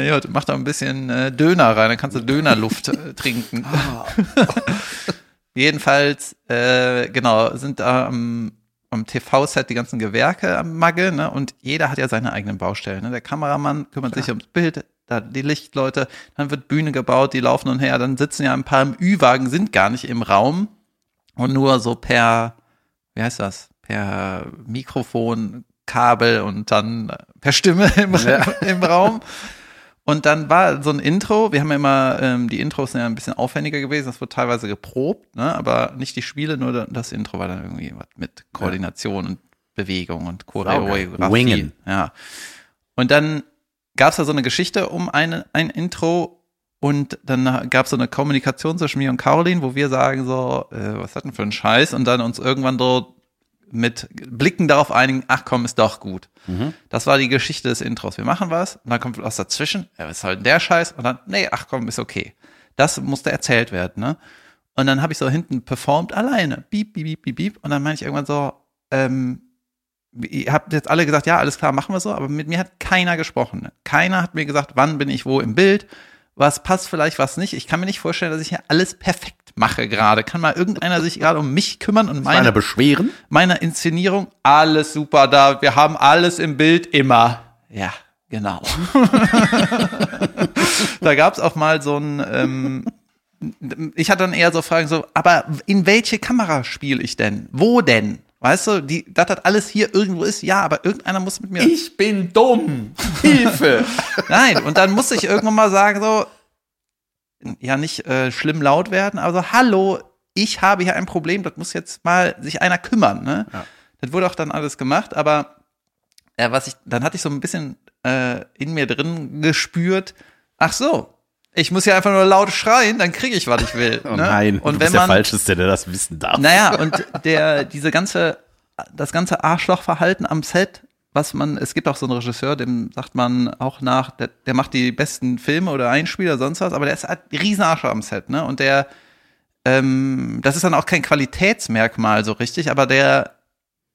Ja, 0.03 0.19
mach 0.27 0.43
da 0.43 0.53
ein 0.53 0.65
bisschen 0.65 1.09
äh, 1.09 1.31
Döner 1.31 1.75
rein, 1.77 1.87
dann 1.89 1.97
kannst 1.97 2.17
du 2.17 2.21
Dönerluft 2.21 2.89
äh, 2.89 3.13
trinken. 3.13 3.65
Jedenfalls, 5.55 6.35
äh, 6.49 7.07
genau, 7.09 7.55
sind 7.55 7.79
da 7.79 8.07
am, 8.07 8.51
am 8.95 9.05
TV-Set 9.05 9.69
die 9.69 9.75
ganzen 9.75 9.99
Gewerke 9.99 10.57
am 10.57 10.77
Magge, 10.77 11.11
ne? 11.11 11.29
Und 11.29 11.53
jeder 11.61 11.89
hat 11.89 11.97
ja 11.97 12.07
seine 12.07 12.33
eigenen 12.33 12.57
Baustellen. 12.57 13.03
Ne? 13.03 13.11
Der 13.11 13.21
Kameramann 13.21 13.91
kümmert 13.91 14.15
sich 14.15 14.29
ums 14.29 14.47
Bild, 14.47 14.85
da 15.05 15.21
die 15.21 15.43
Lichtleute, 15.43 16.07
dann 16.35 16.49
wird 16.49 16.67
Bühne 16.67 16.91
gebaut, 16.91 17.33
die 17.33 17.39
laufen 17.39 17.69
und 17.69 17.79
her, 17.79 17.97
dann 17.99 18.17
sitzen 18.17 18.43
ja 18.43 18.53
ein 18.53 18.63
paar 18.63 18.81
im 18.81 18.95
Ü-Wagen, 18.99 19.49
sind 19.49 19.71
gar 19.71 19.89
nicht 19.89 20.09
im 20.09 20.23
Raum 20.23 20.67
und 21.35 21.53
nur 21.53 21.79
so 21.79 21.95
per, 21.95 22.55
wie 23.13 23.21
heißt 23.21 23.39
das, 23.39 23.69
per 23.81 24.47
Mikrofon, 24.65 25.65
Kabel 25.85 26.41
und 26.41 26.71
dann 26.71 27.11
per 27.39 27.51
Stimme 27.51 27.91
im, 27.97 28.15
im 28.61 28.83
Raum. 28.83 29.19
Und 30.07 30.27
dann 30.27 30.51
war 30.51 30.83
so 30.83 30.91
ein 30.91 30.99
Intro, 30.99 31.51
wir 31.51 31.59
haben 31.61 31.69
ja 31.69 31.75
immer, 31.75 32.19
ähm, 32.21 32.47
die 32.47 32.59
Intros 32.59 32.91
sind 32.91 33.01
ja 33.01 33.07
ein 33.07 33.15
bisschen 33.15 33.33
aufwendiger 33.33 33.79
gewesen, 33.79 34.05
das 34.05 34.21
wurde 34.21 34.29
teilweise 34.29 34.67
geprobt, 34.67 35.35
ne? 35.35 35.55
aber 35.55 35.95
nicht 35.97 36.15
die 36.15 36.21
Spiele, 36.21 36.57
nur 36.57 36.85
das 36.85 37.11
Intro 37.11 37.39
war 37.39 37.47
dann 37.47 37.63
irgendwie 37.63 37.91
was 37.95 38.07
mit 38.15 38.45
Koordination 38.53 39.25
und 39.25 39.39
Bewegung 39.73 40.27
und 40.27 40.45
Choreografie. 40.45 41.33
Wingen. 41.33 41.71
Ja. 41.87 42.13
Und 42.95 43.09
dann 43.09 43.43
gab 43.97 44.11
es 44.11 44.17
da 44.17 44.25
so 44.25 44.31
eine 44.31 44.43
Geschichte 44.43 44.89
um 44.89 45.09
ein, 45.09 45.43
ein 45.53 45.71
Intro 45.71 46.43
und 46.79 47.17
dann 47.23 47.69
gab 47.71 47.85
es 47.85 47.89
so 47.89 47.97
eine 47.97 48.07
Kommunikation 48.07 48.77
zwischen 48.77 48.99
mir 48.99 49.09
und 49.09 49.17
Caroline, 49.17 49.63
wo 49.63 49.73
wir 49.73 49.89
sagen 49.89 50.25
so, 50.25 50.67
äh, 50.71 50.99
was 50.99 51.15
hat 51.15 51.23
denn 51.23 51.33
für 51.33 51.41
ein 51.41 51.51
Scheiß? 51.51 51.95
Und 51.95 52.05
dann 52.05 52.21
uns 52.21 52.37
irgendwann 52.37 52.77
dort 52.77 53.11
mit 53.71 54.07
Blicken 54.11 54.67
darauf 54.67 54.91
einigen, 54.91 55.23
ach 55.27 55.45
komm, 55.45 55.65
ist 55.65 55.79
doch 55.79 55.99
gut. 55.99 56.29
Das 56.89 57.07
war 57.07 57.17
die 57.17 57.29
Geschichte 57.29 57.69
des 57.69 57.81
Intros. 57.81 58.17
Wir 58.17 58.25
machen 58.25 58.49
was 58.49 58.77
und 58.77 58.89
dann 58.91 58.99
kommt 58.99 59.17
was 59.17 59.35
dazwischen, 59.35 59.89
ja, 59.97 60.07
was 60.07 60.17
ist 60.17 60.23
halt 60.23 60.37
denn 60.39 60.43
der 60.43 60.59
Scheiß? 60.59 60.93
Und 60.93 61.03
dann, 61.03 61.19
nee, 61.27 61.47
ach 61.51 61.67
komm, 61.67 61.87
ist 61.87 61.99
okay. 61.99 62.33
Das 62.75 62.99
musste 63.01 63.31
erzählt 63.31 63.71
werden, 63.71 64.01
ne? 64.01 64.17
Und 64.75 64.87
dann 64.87 65.01
habe 65.01 65.13
ich 65.13 65.17
so 65.17 65.29
hinten 65.29 65.61
performt 65.61 66.13
alleine. 66.13 66.65
Piep, 66.69 66.93
piep, 66.93 67.05
piep, 67.05 67.21
piep, 67.21 67.35
piep. 67.37 67.59
Und 67.61 67.69
dann 67.71 67.81
meine 67.81 67.95
ich 67.95 68.01
irgendwann 68.01 68.25
so, 68.25 68.53
ähm, 68.91 69.41
ihr 70.11 70.51
habt 70.51 70.73
jetzt 70.73 70.89
alle 70.89 71.05
gesagt, 71.05 71.25
ja, 71.27 71.37
alles 71.37 71.57
klar, 71.57 71.71
machen 71.71 71.93
wir 71.93 71.99
so, 71.99 72.13
aber 72.13 72.29
mit 72.29 72.47
mir 72.47 72.59
hat 72.59 72.79
keiner 72.79 73.17
gesprochen. 73.17 73.61
Ne? 73.61 73.71
Keiner 73.83 74.21
hat 74.21 74.35
mir 74.35 74.45
gesagt, 74.45 74.71
wann 74.75 74.97
bin 74.97 75.09
ich 75.09 75.25
wo 75.25 75.39
im 75.39 75.55
Bild, 75.55 75.87
was 76.35 76.63
passt 76.63 76.89
vielleicht, 76.89 77.17
was 77.17 77.37
nicht. 77.37 77.53
Ich 77.53 77.67
kann 77.67 77.79
mir 77.79 77.85
nicht 77.85 77.99
vorstellen, 77.99 78.31
dass 78.31 78.41
ich 78.41 78.49
hier 78.49 78.59
alles 78.67 78.93
perfekt 78.93 79.53
mache 79.55 79.87
gerade. 79.87 80.23
Kann 80.23 80.41
mal 80.41 80.53
irgendeiner 80.53 81.01
sich 81.01 81.19
gerade 81.19 81.39
um 81.39 81.53
mich 81.53 81.79
kümmern 81.79 82.09
und 82.09 82.23
Meine 82.23 82.39
meine, 82.39 82.51
beschweren? 82.51 83.11
meine 83.29 83.55
Inszenierung? 83.55 84.27
Alles 84.43 84.93
super 84.93 85.27
da. 85.27 85.61
Wir 85.61 85.75
haben 85.75 85.95
alles 85.95 86.39
im 86.39 86.57
Bild 86.57 86.87
immer. 86.87 87.41
Ja, 87.69 87.93
genau. 88.29 88.61
da 91.01 91.15
gab 91.15 91.33
es 91.33 91.39
auch 91.39 91.55
mal 91.55 91.81
so 91.81 91.97
ein, 91.97 92.25
ähm, 92.29 92.85
ich 93.95 94.11
hatte 94.11 94.23
dann 94.23 94.33
eher 94.33 94.51
so 94.51 94.61
Fragen 94.61 94.87
so, 94.89 95.05
aber 95.13 95.45
in 95.65 95.85
welche 95.85 96.19
Kamera 96.19 96.65
spiele 96.65 97.01
ich 97.01 97.15
denn? 97.15 97.47
Wo 97.51 97.81
denn? 97.81 98.19
Weißt 98.45 98.67
du, 98.67 98.81
die, 98.81 99.11
dass 99.11 99.25
das 99.25 99.39
alles 99.39 99.69
hier 99.69 99.95
irgendwo 99.95 100.23
ist, 100.23 100.43
ja, 100.43 100.61
aber 100.61 100.85
irgendeiner 100.85 101.19
muss 101.19 101.39
mit 101.39 101.49
mir. 101.49 101.63
Ich 101.63 101.97
bin 101.97 102.31
dumm. 102.31 102.93
Hilfe. 103.23 103.83
Nein, 104.29 104.61
und 104.61 104.77
dann 104.77 104.91
musste 104.91 105.15
ich 105.15 105.23
irgendwann 105.23 105.55
mal 105.55 105.71
sagen, 105.71 105.99
so, 105.99 106.27
ja, 107.59 107.75
nicht 107.75 108.05
äh, 108.05 108.31
schlimm 108.31 108.61
laut 108.61 108.91
werden, 108.91 109.19
aber 109.19 109.41
so, 109.41 109.51
hallo, 109.51 109.97
ich 110.35 110.61
habe 110.61 110.83
hier 110.83 110.95
ein 110.95 111.07
Problem, 111.07 111.41
das 111.41 111.57
muss 111.57 111.73
jetzt 111.73 112.05
mal 112.05 112.35
sich 112.39 112.61
einer 112.61 112.77
kümmern. 112.77 113.23
Ne? 113.23 113.47
Ja. 113.51 113.65
Das 114.01 114.13
wurde 114.13 114.27
auch 114.27 114.35
dann 114.35 114.51
alles 114.51 114.77
gemacht, 114.77 115.15
aber 115.15 115.55
äh, 116.37 116.51
was 116.51 116.67
ich, 116.67 116.75
dann 116.85 117.03
hatte 117.03 117.15
ich 117.15 117.23
so 117.23 117.29
ein 117.29 117.39
bisschen 117.39 117.77
äh, 118.03 118.41
in 118.59 118.75
mir 118.75 118.85
drin 118.85 119.41
gespürt, 119.41 120.13
ach 120.57 120.73
so, 120.73 121.14
ich 121.55 121.71
muss 121.71 121.85
ja 121.85 121.95
einfach 121.95 122.11
nur 122.11 122.25
laut 122.25 122.51
schreien, 122.51 122.99
dann 122.99 123.11
kriege 123.11 123.35
ich, 123.35 123.47
was 123.47 123.61
ich 123.61 123.75
will. 123.75 124.01
Oh 124.05 124.09
ne? 124.09 124.17
nein, 124.17 124.59
und 124.59 124.73
wenn 124.73 124.79
bist 124.79 124.93
der 124.93 125.01
man, 125.01 125.07
Falscheste, 125.07 125.55
der 125.55 125.67
das 125.67 125.91
wissen 125.91 126.19
darf. 126.19 126.37
naja, 126.37 126.75
und 126.75 127.05
der, 127.23 127.63
diese 127.63 127.91
ganze, 127.91 128.37
das 128.93 129.11
ganze 129.11 129.43
Arschlochverhalten 129.43 130.25
am 130.25 130.43
Set, 130.43 130.81
was 131.13 131.33
man, 131.33 131.57
es 131.57 131.73
gibt 131.73 131.87
auch 131.87 131.95
so 131.95 132.05
einen 132.05 132.15
Regisseur, 132.17 132.55
dem 132.55 132.91
sagt 132.93 133.15
man 133.15 133.53
auch 133.55 133.81
nach, 133.81 134.11
der, 134.11 134.29
der 134.45 134.53
macht 134.53 134.73
die 134.73 134.91
besten 134.91 135.39
Filme 135.39 135.71
oder 135.71 135.89
Einspieler, 135.89 136.37
sonst 136.37 136.61
was, 136.61 136.73
aber 136.73 136.85
der 136.85 136.93
ist 136.93 137.05
halt 137.05 137.21
ein 137.31 137.37
Riesenarschloch 137.37 137.89
am 137.89 138.01
Set, 138.01 138.29
ne? 138.29 138.43
Und 138.43 138.59
der, 138.59 138.87
ähm, 139.63 140.39
das 140.43 140.55
ist 140.55 140.63
dann 140.63 140.73
auch 140.73 140.85
kein 140.85 141.01
Qualitätsmerkmal 141.01 142.25
so 142.25 142.33
richtig, 142.33 142.69
aber 142.69 142.85
der 142.85 143.31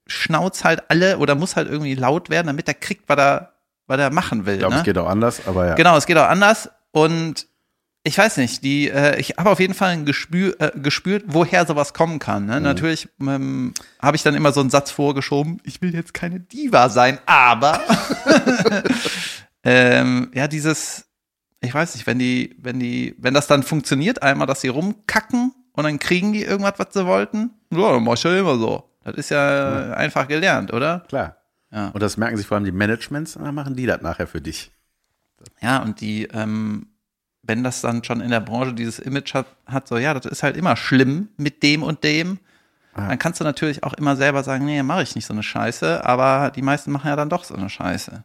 schnauzt 0.06 0.64
halt 0.64 0.82
alle 0.88 1.18
oder 1.18 1.34
muss 1.34 1.56
halt 1.56 1.68
irgendwie 1.68 1.94
laut 1.94 2.30
werden, 2.30 2.48
damit 2.48 2.66
er 2.68 2.74
kriegt, 2.74 3.08
was 3.08 3.18
er, 3.18 3.52
was 3.86 4.00
er 4.00 4.10
machen 4.10 4.46
will. 4.46 4.54
Ich 4.54 4.60
glaube, 4.60 4.74
ne? 4.74 4.80
es 4.80 4.84
geht 4.84 4.98
auch 4.98 5.08
anders, 5.08 5.46
aber 5.46 5.68
ja. 5.68 5.74
Genau, 5.74 5.96
es 5.96 6.06
geht 6.06 6.16
auch 6.16 6.28
anders. 6.28 6.70
Und 6.92 7.46
ich 8.02 8.16
weiß 8.16 8.38
nicht, 8.38 8.64
die, 8.64 8.88
äh, 8.88 9.18
ich 9.20 9.34
habe 9.36 9.50
auf 9.50 9.60
jeden 9.60 9.74
Fall 9.74 9.90
ein 9.90 10.06
Gespür, 10.06 10.56
äh, 10.58 10.70
gespürt, 10.78 11.24
woher 11.26 11.66
sowas 11.66 11.92
kommen 11.92 12.18
kann. 12.18 12.46
Ne? 12.46 12.60
Natürlich 12.60 13.08
ähm, 13.20 13.74
habe 14.00 14.16
ich 14.16 14.22
dann 14.22 14.34
immer 14.34 14.52
so 14.52 14.60
einen 14.60 14.70
Satz 14.70 14.90
vorgeschoben, 14.90 15.60
ich 15.64 15.82
will 15.82 15.94
jetzt 15.94 16.14
keine 16.14 16.40
Diva 16.40 16.88
sein, 16.88 17.18
aber 17.26 17.80
ähm, 19.64 20.30
ja, 20.34 20.48
dieses, 20.48 21.06
ich 21.60 21.74
weiß 21.74 21.94
nicht, 21.94 22.06
wenn 22.06 22.18
die, 22.18 22.56
wenn 22.58 22.80
die, 22.80 23.14
wenn 23.18 23.34
das 23.34 23.46
dann 23.46 23.62
funktioniert 23.62 24.22
einmal, 24.22 24.46
dass 24.46 24.62
sie 24.62 24.68
rumkacken 24.68 25.52
und 25.72 25.84
dann 25.84 25.98
kriegen 25.98 26.32
die 26.32 26.42
irgendwas, 26.42 26.78
was 26.78 26.94
sie 26.94 27.06
wollten, 27.06 27.50
ja, 27.70 27.92
dann 27.92 28.02
mach 28.02 28.14
ich 28.14 28.22
ja 28.22 28.38
immer 28.38 28.56
so. 28.56 28.84
Das 29.04 29.14
ist 29.14 29.30
ja 29.30 29.92
einfach 29.92 30.26
gelernt, 30.28 30.72
oder? 30.72 31.04
Klar. 31.08 31.36
Ja. 31.72 31.88
Und 31.88 32.02
das 32.02 32.16
merken 32.16 32.36
sich 32.36 32.46
vor 32.46 32.56
allem 32.56 32.64
die 32.64 32.72
Managements 32.72 33.36
und 33.36 33.44
dann 33.44 33.54
machen 33.54 33.76
die 33.76 33.86
das 33.86 34.02
nachher 34.02 34.26
für 34.26 34.40
dich. 34.40 34.72
Ja, 35.60 35.82
und 35.82 36.00
die, 36.00 36.24
ähm, 36.24 36.89
wenn 37.42 37.64
das 37.64 37.80
dann 37.80 38.04
schon 38.04 38.20
in 38.20 38.30
der 38.30 38.40
Branche 38.40 38.74
dieses 38.74 38.98
Image 38.98 39.34
hat, 39.34 39.46
hat 39.66 39.88
so, 39.88 39.96
ja, 39.96 40.14
das 40.14 40.26
ist 40.26 40.42
halt 40.42 40.56
immer 40.56 40.76
schlimm 40.76 41.28
mit 41.36 41.62
dem 41.62 41.82
und 41.82 42.04
dem, 42.04 42.38
dann 42.94 43.18
kannst 43.18 43.40
du 43.40 43.44
natürlich 43.44 43.82
auch 43.84 43.94
immer 43.94 44.16
selber 44.16 44.42
sagen, 44.42 44.64
nee, 44.64 44.82
mache 44.82 45.02
ich 45.02 45.14
nicht 45.14 45.24
so 45.24 45.32
eine 45.32 45.42
Scheiße, 45.42 46.04
aber 46.04 46.50
die 46.50 46.60
meisten 46.60 46.90
machen 46.90 47.08
ja 47.08 47.16
dann 47.16 47.30
doch 47.30 47.44
so 47.44 47.54
eine 47.54 47.70
Scheiße. 47.70 48.24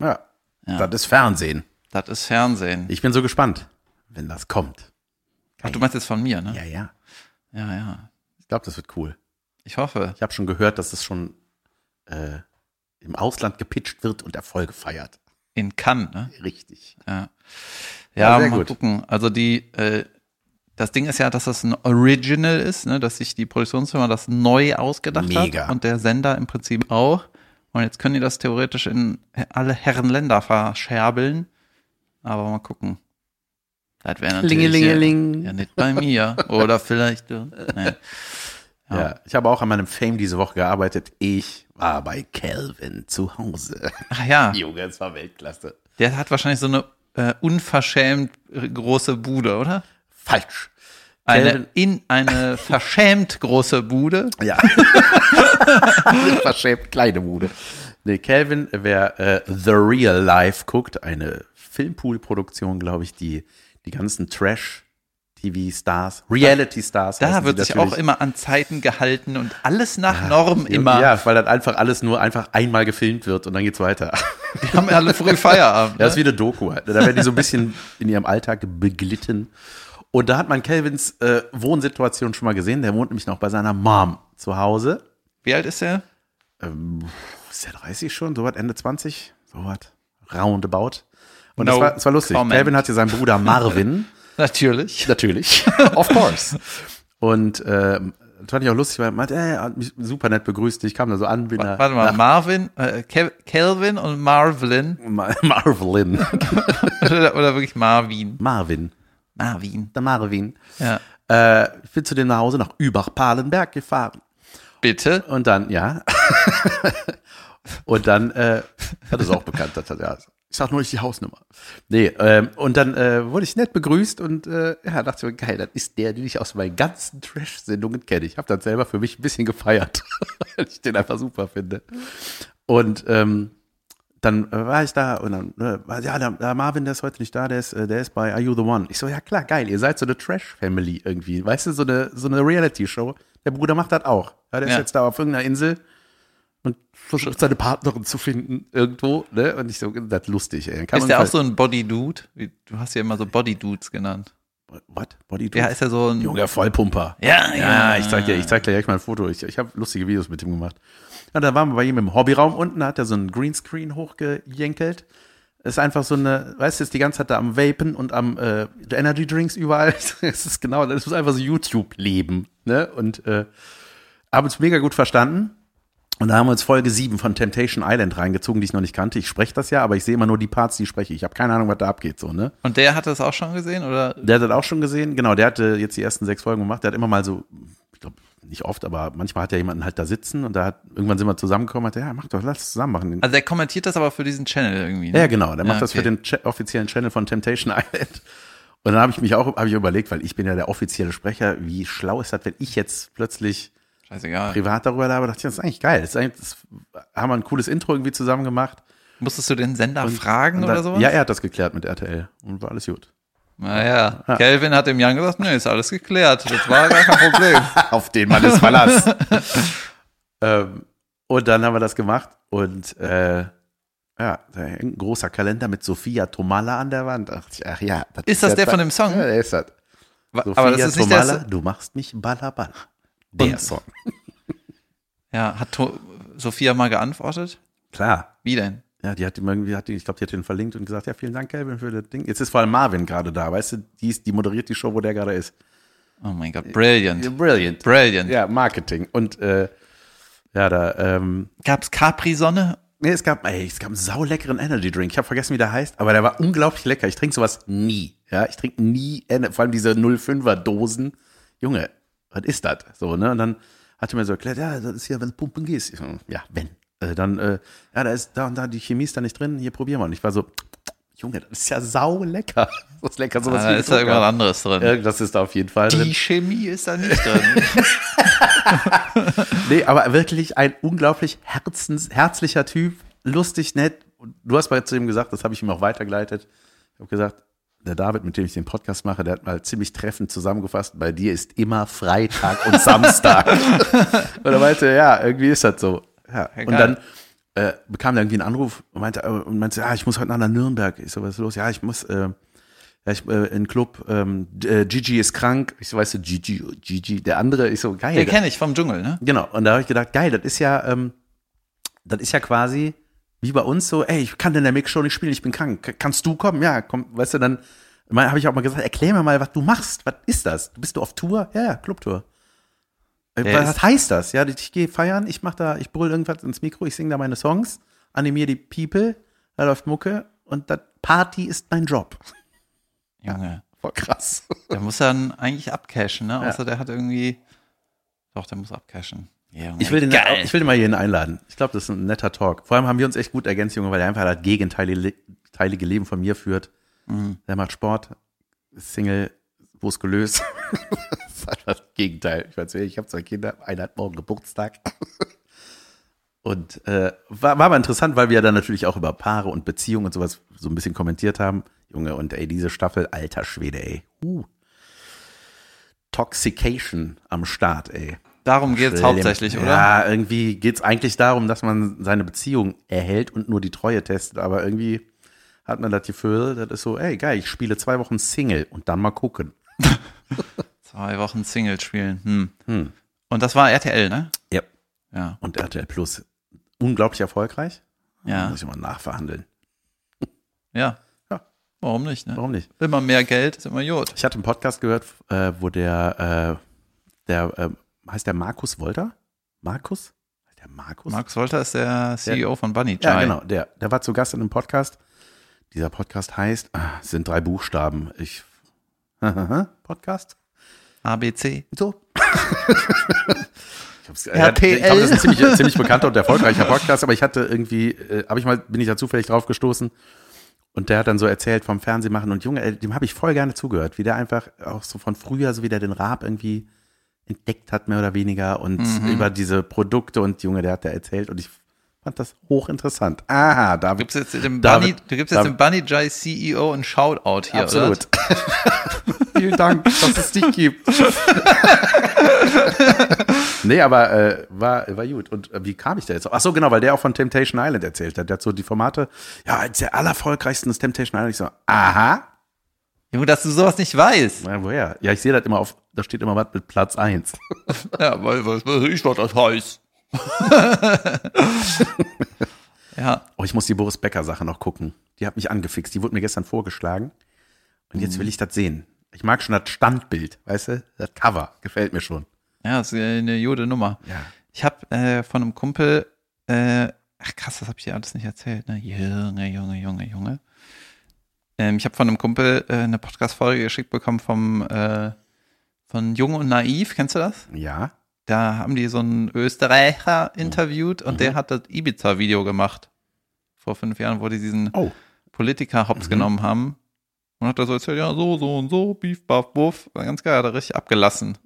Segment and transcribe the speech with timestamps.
[0.00, 0.18] Ja.
[0.66, 0.86] Ja.
[0.86, 1.64] Das ist Fernsehen.
[1.90, 2.86] Das ist Fernsehen.
[2.88, 3.66] Ich bin so gespannt,
[4.08, 4.92] wenn das kommt.
[5.62, 6.54] Ach, du meinst jetzt von mir, ne?
[6.54, 6.90] Ja, ja.
[7.52, 8.10] Ja, ja.
[8.38, 9.16] Ich glaube, das wird cool.
[9.64, 10.12] Ich hoffe.
[10.16, 11.34] Ich habe schon gehört, dass es schon
[12.06, 12.38] äh,
[13.00, 15.18] im Ausland gepitcht wird und Erfolge feiert.
[15.54, 16.30] In Cannes, ne?
[16.42, 16.96] Richtig.
[17.06, 17.14] Ja.
[17.14, 17.28] Ja,
[18.14, 18.68] Ja, sehr mal gut.
[18.68, 19.04] gucken.
[19.08, 20.04] Also die, äh,
[20.76, 23.00] das Ding ist ja, dass das ein Original ist, ne?
[23.00, 25.64] dass sich die Produktionsfirma das neu ausgedacht Mega.
[25.64, 27.24] hat und der Sender im Prinzip auch.
[27.72, 29.18] Und jetzt können die das theoretisch in
[29.50, 31.46] alle Herren Länder verscherbeln.
[32.22, 32.98] Aber mal gucken.
[34.02, 35.34] Das wäre natürlich Lingelingeling.
[35.42, 36.36] Ja, ja nicht bei mir.
[36.48, 37.30] Oder vielleicht.
[37.30, 37.44] äh,
[37.76, 37.92] Nee.
[38.90, 39.20] Ja.
[39.24, 41.12] ich habe auch an meinem Fame diese Woche gearbeitet.
[41.18, 43.90] Ich war bei Calvin zu Hause.
[44.10, 45.76] Ach ja, Junge, es war Weltklasse.
[45.98, 48.32] der hat wahrscheinlich so eine äh, unverschämt
[48.74, 49.82] große Bude, oder?
[50.08, 50.70] Falsch.
[51.24, 54.30] Eine, in eine verschämt große Bude.
[54.42, 54.56] Ja.
[56.42, 57.50] Verschämt kleine Bude.
[58.04, 63.44] Nee, Calvin, wer äh, The Real Life guckt, eine Filmpool-Produktion, glaube ich, die
[63.86, 64.28] die ganzen
[65.40, 67.18] Trash-TV-Stars, Reality-Stars.
[67.18, 71.00] Da wird sich auch immer an Zeiten gehalten und alles nach Norm immer.
[71.00, 74.12] Ja, weil das einfach alles nur einfach einmal gefilmt wird und dann geht's weiter.
[74.62, 76.00] Die haben alle früh Feierabend.
[76.00, 76.24] Das ist Ne?
[76.24, 76.88] wie eine Doku halt.
[76.88, 79.48] Da werden die so ein bisschen in ihrem Alltag beglitten.
[80.10, 82.82] Und da hat man Calvins äh, Wohnsituation schon mal gesehen.
[82.82, 85.02] Der wohnt nämlich noch bei seiner Mom zu Hause.
[85.44, 86.02] Wie alt ist er?
[86.60, 87.04] Ähm,
[87.50, 88.34] ist der 30 schon?
[88.34, 89.32] So was, Ende 20?
[89.52, 89.78] So was.
[90.34, 91.02] Roundabout.
[91.56, 92.36] Und das, No war, das war lustig.
[92.36, 92.52] comment.
[92.56, 94.06] Calvin hat hier seinen Bruder Marvin.
[94.40, 95.06] Natürlich.
[95.08, 95.64] Natürlich.
[95.94, 96.58] of course.
[97.18, 98.00] Und äh,
[98.40, 100.82] das fand ich auch lustig, weil er meinte, er hat mich super nett begrüßt.
[100.84, 101.78] Ich kam da so an, bin da.
[101.78, 106.18] Warte mal, Marvin, äh, Kelvin und Marvin Ma- Marvin.
[107.02, 108.36] oder, oder wirklich Marvin?
[108.40, 108.92] Marvin.
[109.34, 109.90] Marvin.
[109.94, 110.54] Der Marvin.
[110.78, 111.00] Ja.
[111.30, 114.20] Äh, ich bin zu dem nach Hause nach Übach-Palenberg gefahren.
[114.80, 115.22] Bitte?
[115.28, 116.00] Und dann, ja.
[117.84, 118.62] und dann, äh,
[119.10, 120.16] das ist auch bekannt, das hat ja.
[120.52, 121.38] Ich sag nur nicht die Hausnummer.
[121.88, 125.58] Nee, ähm, und dann äh, wurde ich nett begrüßt und äh, ja, dachte mir, geil,
[125.58, 128.26] das ist der, den ich aus meinen ganzen Trash-Sendungen kenne.
[128.26, 130.02] Ich habe dann selber für mich ein bisschen gefeiert,
[130.56, 131.82] weil ich den einfach super finde.
[132.66, 133.52] Und ähm,
[134.22, 137.04] dann äh, war ich da und dann, äh, war, ja, der, der Marvin, der ist
[137.04, 138.86] heute nicht da, der ist, äh, der ist bei Are You the One?
[138.90, 141.44] Ich so, ja klar, geil, ihr seid so eine Trash-Family irgendwie.
[141.44, 143.14] Weißt du, so eine, so eine Reality-Show.
[143.44, 144.34] Der Bruder macht das auch.
[144.52, 144.78] Ja, der ist Ja.
[144.80, 145.78] jetzt da auf irgendeiner Insel
[146.62, 149.56] und versucht seine Partnerin zu finden irgendwo, ne?
[149.56, 150.86] Und ich so, das ist lustig, ey.
[150.86, 152.22] Kann Ist der auch halt- so ein Body-Dude?
[152.34, 154.34] Wie- Du hast ja immer so Body-Dudes genannt.
[154.86, 155.16] What?
[155.26, 156.20] Body Ja, ist ja so ein.
[156.20, 157.16] Junge Vollpumper.
[157.20, 159.28] Ja, Ja, ich zeig dir, ich zeig dir gleich mal ein Foto.
[159.28, 160.76] Ich, ich habe lustige Videos mit ihm gemacht.
[161.34, 163.96] Ja, da waren wir bei ihm im Hobbyraum unten, da hat er so einen Greenscreen
[163.96, 165.06] hochgejenkelt.
[165.64, 168.38] Ist einfach so eine, weißt du, ist die ganze Zeit da am Vapen und am
[168.38, 169.92] äh, Energy Drinks überall.
[170.20, 172.46] Es ist genau, das ist einfach so YouTube-Leben.
[172.64, 172.86] Ne?
[172.94, 173.46] Und äh,
[174.32, 175.50] haben uns mega gut verstanden.
[176.20, 178.94] Und da haben wir uns Folge 7 von Temptation Island reingezogen, die ich noch nicht
[178.94, 179.18] kannte.
[179.18, 181.14] Ich spreche das ja, aber ich sehe immer nur die Parts, die ich spreche.
[181.14, 182.52] Ich habe keine Ahnung, was da abgeht, so, ne?
[182.62, 183.82] Und der hat das auch schon gesehen?
[183.82, 184.14] Oder?
[184.14, 186.84] Der hat das auch schon gesehen, genau, der hatte jetzt die ersten sechs Folgen gemacht.
[186.84, 187.44] Der hat immer mal so,
[187.94, 190.82] ich glaube, nicht oft, aber manchmal hat er jemanden halt da sitzen und da hat,
[190.94, 193.18] irgendwann sind wir zusammengekommen, hat er, ja, mach doch, lass es zusammen machen.
[193.22, 195.12] Also der kommentiert das aber für diesen Channel irgendwie.
[195.12, 195.18] Ne?
[195.18, 196.16] ja, genau, der macht Ja, das für okay.
[196.16, 198.22] den offiziellen Channel von Temptation Island.
[198.82, 201.12] Und dann habe ich mich auch, habe ich überlegt, weil ich bin ja der offizielle
[201.12, 203.72] Sprecher, wie schlau ist das, wenn ich jetzt plötzlich
[204.10, 204.52] Scheißegal.
[204.52, 206.00] privat darüber laber, dachte ich, das ist eigentlich geil.
[206.00, 206.56] Das, ist eigentlich, das
[207.14, 208.82] haben wir ein cooles Intro irgendwie zusammen gemacht.
[209.20, 211.00] Musstest du den Sender fragen Und oder dann- sowas?
[211.00, 213.12] Ja, er hat das geklärt mit RTL und war alles gut.
[213.58, 216.50] Naja, Kelvin hat dem Jan gesagt, nee, ist alles geklärt.
[216.50, 217.60] Das war gar kein Problem.
[217.90, 219.04] Auf den Mann ist Verlass.
[220.42, 220.84] ähm,
[221.26, 223.40] und dann haben wir das gemacht und äh,
[224.18, 227.30] ja, da ein großer Kalender mit Sophia Tomala an der Wand.
[227.52, 229.10] Ich, ach ja, das Ist das ja der da- von dem Song?
[229.12, 229.66] Ja, der ist das.
[230.32, 231.44] Sophia aber das ist nicht Tomala, der.
[231.44, 232.70] du machst mich balla balla.
[233.32, 233.80] Der Und- Song.
[235.32, 235.96] Ja, hat to
[236.36, 237.58] Sophia mal geantwortet?
[237.92, 238.36] Klar.
[238.42, 238.82] Wie denn?
[239.02, 241.06] Ja, die hat ihm irgendwie, hat die, ich glaube, die hat den verlinkt und gesagt,
[241.06, 242.26] ja, vielen Dank, Calvin, für das Ding.
[242.26, 244.92] Jetzt ist vor allem Marvin gerade da, weißt du, die, ist, die moderiert die Show,
[244.92, 245.54] wo der gerade ist.
[246.22, 247.36] Oh mein Gott, brilliant.
[247.38, 247.78] Brilliant.
[247.82, 248.28] Brilliant.
[248.28, 249.08] Ja, Marketing.
[249.12, 249.68] Und äh,
[250.52, 252.78] ja, da, ähm, Gab's Capri-Sonne?
[252.98, 255.12] Nee, es gab, ey, es gab einen sauleckeren Energy Drink.
[255.12, 257.06] Ich habe vergessen, wie der heißt, aber der war unglaublich lecker.
[257.08, 258.18] Ich trinke sowas nie.
[258.30, 261.12] Ja, ich trinke nie, vor allem diese 05er Dosen.
[261.60, 261.88] Junge,
[262.30, 262.78] was ist das?
[262.98, 263.30] So, ne?
[263.30, 263.56] Und dann
[263.98, 265.96] hat er mir so erklärt, ja, das ist ja, wenn du pumpen gehst.
[265.96, 266.68] So, ja, wenn.
[267.00, 267.58] Äh, dann, äh,
[267.94, 270.04] ja, da ist da und da, die Chemie ist da nicht drin, hier probieren wir.
[270.04, 270.46] Und ich war so,
[271.16, 272.68] Junge, das ist ja sau lecker.
[273.02, 274.82] Das ist lecker, sowas Ah, da ist da irgendwas anderes drin.
[274.82, 276.04] Irgendwas ist da auf jeden Fall drin.
[276.04, 277.40] Die Chemie ist da nicht drin.
[279.70, 284.04] Nee, aber wirklich ein unglaublich herzens, herzlicher Typ, lustig, nett.
[284.18, 286.46] Und du hast mal zu ihm gesagt, das habe ich ihm auch weitergeleitet.
[286.94, 287.42] Ich habe gesagt,
[287.82, 291.12] der David, mit dem ich den Podcast mache, der hat mal ziemlich treffend zusammengefasst, bei
[291.12, 293.46] dir ist immer Freitag und Samstag.
[294.42, 296.02] und er meinte, ja, irgendwie ist das so.
[296.32, 296.50] Ja.
[296.56, 296.96] Und dann
[297.54, 300.36] äh, bekam er irgendwie einen Anruf und meinte, äh, und meinte, ja, ich muss heute
[300.36, 300.98] nach Nürnberg.
[300.98, 301.54] Ich so, was ist los?
[301.54, 302.28] Ja, ich muss, äh,
[303.06, 305.74] ja, ich, äh, in den Club, ähm, äh, Gigi ist krank.
[305.80, 308.14] Ich so, weißt du, Gigi, Gigi, der andere, ich so, geil.
[308.14, 309.18] Den kenne ich vom Dschungel, ne?
[309.22, 311.12] Genau, und da habe ich gedacht, geil, das ist ja, ähm,
[312.04, 312.94] das ist ja quasi
[313.40, 315.52] wie bei uns so, ey, ich kann in der Mix schon nicht spielen, ich bin
[315.52, 315.96] krank.
[315.98, 316.62] Kannst du kommen?
[316.62, 317.58] Ja, komm, weißt du, dann
[318.14, 320.04] habe ich auch mal gesagt, erklär mir mal, was du machst.
[320.04, 320.72] Was ist das?
[320.76, 321.48] Bist du auf Tour?
[321.54, 322.24] Ja, ja, Clubtour.
[323.36, 324.32] Äh, Der was heißt das?
[324.32, 327.18] Ja, ich gehe feiern, ich mach da, ich brüll irgendwas ins Mikro, ich singe da
[327.18, 327.80] meine Songs,
[328.12, 329.16] animiere die People,
[329.56, 332.18] da läuft Mucke und das Party ist mein Job.
[333.22, 333.62] Junge.
[333.80, 334.42] Voll krass.
[334.70, 336.40] Der muss dann eigentlich abcashen, ne?
[336.46, 337.40] Außer der hat irgendwie.
[338.34, 339.28] Doch, der muss abcashen.
[339.52, 340.42] Junge, Ich will, den, geil.
[340.44, 341.40] ich will den mal hierhin einladen.
[341.48, 342.66] Ich glaube, das ist ein netter Talk.
[342.66, 345.14] Vor allem haben wir uns echt gut ergänzt, Junge, weil er einfach das gegenteilige
[345.52, 346.70] teilige Leben von mir führt.
[347.06, 347.38] Mhm.
[347.46, 348.10] Der macht Sport,
[348.74, 349.30] Single,
[349.80, 350.42] muskulös.
[350.70, 352.46] das ist einfach das Gegenteil.
[352.48, 354.78] Ich weiß nicht, ich habe zwei Kinder, einer hat morgen Geburtstag.
[356.42, 359.66] Und äh, war, war aber interessant, weil wir ja dann natürlich auch über Paare und
[359.66, 361.64] Beziehungen und sowas so ein bisschen kommentiert haben.
[361.90, 364.02] Junge, und ey, diese Staffel, alter Schwede, ey.
[364.24, 364.44] Uh.
[366.12, 368.16] Toxication am Start, ey.
[368.44, 369.04] Darum geht's Schlimm.
[369.04, 369.66] hauptsächlich, oder?
[369.66, 374.38] Ja, irgendwie geht's eigentlich darum, dass man seine Beziehung erhält und nur die Treue testet.
[374.38, 375.06] Aber irgendwie
[375.64, 378.88] hat man das Gefühl, das ist so, ey, geil, ich spiele zwei Wochen Single und
[378.88, 379.52] dann mal gucken.
[380.82, 382.50] Zwei Wochen Single spielen.
[382.66, 382.92] Hm.
[383.28, 384.30] Und das war RTL, ne?
[384.52, 384.62] Ja.
[385.14, 385.38] Ja.
[385.40, 386.24] Und RTL Plus,
[386.80, 387.80] unglaublich erfolgreich.
[388.24, 388.48] Ja.
[388.48, 389.44] Muss ich mal nachverhandeln.
[390.72, 390.98] Ja.
[391.30, 391.42] Ja.
[391.80, 392.36] Warum nicht, ne?
[392.36, 392.70] Warum nicht?
[392.80, 394.12] Immer mehr Geld ist immer gut.
[394.16, 397.70] Ich hatte einen Podcast gehört, äh, wo der, äh, der äh,
[398.10, 399.12] heißt der Markus Wolter?
[399.62, 400.12] Markus?
[400.58, 401.12] Der Markus?
[401.12, 403.22] Markus Wolter ist der CEO von Bunny Ja, Chai.
[403.22, 403.40] genau.
[403.40, 404.98] Der, der war zu Gast in einem Podcast.
[405.72, 408.10] Dieser Podcast heißt, ah, es sind drei Buchstaben.
[408.18, 408.42] Ich,
[409.82, 410.36] Podcast?
[411.02, 411.64] ABC.
[411.72, 411.94] So.
[414.02, 417.12] ich hab's, hat- ich glaube, das ist ein ziemlich, ziemlich bekannter und erfolgreicher Podcast, aber
[417.12, 419.90] ich hatte irgendwie, äh, hab ich mal, bin ich da zufällig drauf gestoßen
[420.72, 423.54] und der hat dann so erzählt vom Fernsehmachen und Junge, dem habe ich voll gerne
[423.54, 426.68] zugehört, wie der einfach auch so von früher, so wie der den Raab irgendwie
[427.30, 431.30] entdeckt hat, mehr oder weniger und über diese Produkte und Junge, der hat da erzählt
[431.30, 431.48] und ich
[432.02, 433.22] fand das hochinteressant.
[433.28, 433.98] Aha, Du David.
[433.98, 437.62] gibst jetzt dem David- Bunny, du gibst jetzt dem Bunny Jai CEO ein Shoutout hier,
[437.62, 438.08] Absolut.
[439.36, 440.86] Vielen Dank, dass es dich gibt.
[443.62, 445.30] nee, aber äh, war, war gut.
[445.30, 446.30] Und äh, wie kam ich da jetzt?
[446.30, 448.28] Ach so, genau, weil der auch von Temptation Island erzählt hat.
[448.28, 449.08] Der hat so die Formate,
[449.46, 451.30] ja, als der allererfolgreichsten ist Temptation Island.
[451.30, 452.24] Ich so, aha.
[453.12, 454.44] Junge, dass du sowas nicht weißt.
[454.46, 454.96] Ja, woher?
[455.00, 457.32] Ja, ich sehe das immer auf, da steht immer was mit Platz eins.
[457.98, 459.80] Ja, weil, was weiß ich, was das heißt.
[462.96, 464.94] ja, Oh, ich muss die Boris Becker Sache noch gucken.
[465.18, 465.94] Die hat mich angefixt.
[465.94, 467.10] Die wurde mir gestern vorgeschlagen.
[467.92, 468.86] Und jetzt will ich das sehen.
[469.12, 470.82] Ich mag schon das Standbild, weißt du?
[470.96, 472.26] Das Cover gefällt mir schon.
[472.64, 473.98] ja, das ist eine jude Nummer.
[474.06, 474.20] Ja.
[474.52, 476.06] Ich habe äh, von einem Kumpel,
[476.46, 478.76] äh, ach krass, das habe ich dir alles nicht erzählt, ne?
[478.78, 480.04] Junge, Junge, Junge, Junge.
[481.80, 485.12] Ich habe von einem Kumpel äh, eine Podcast-Folge geschickt bekommen vom äh,
[485.86, 487.48] von Jung und Naiv, kennst du das?
[487.54, 487.92] Ja.
[488.26, 492.90] Da haben die so einen Österreicher interviewt und der hat das Ibiza-Video gemacht.
[493.56, 494.92] Vor fünf Jahren, wo die diesen Oh.
[495.32, 496.76] Politiker hops genommen haben.
[497.38, 499.88] Und hat da so erzählt, ja, so, so und so, Beef, Buff, Buff.
[499.94, 501.38] War ganz geil, hat er richtig abgelassen.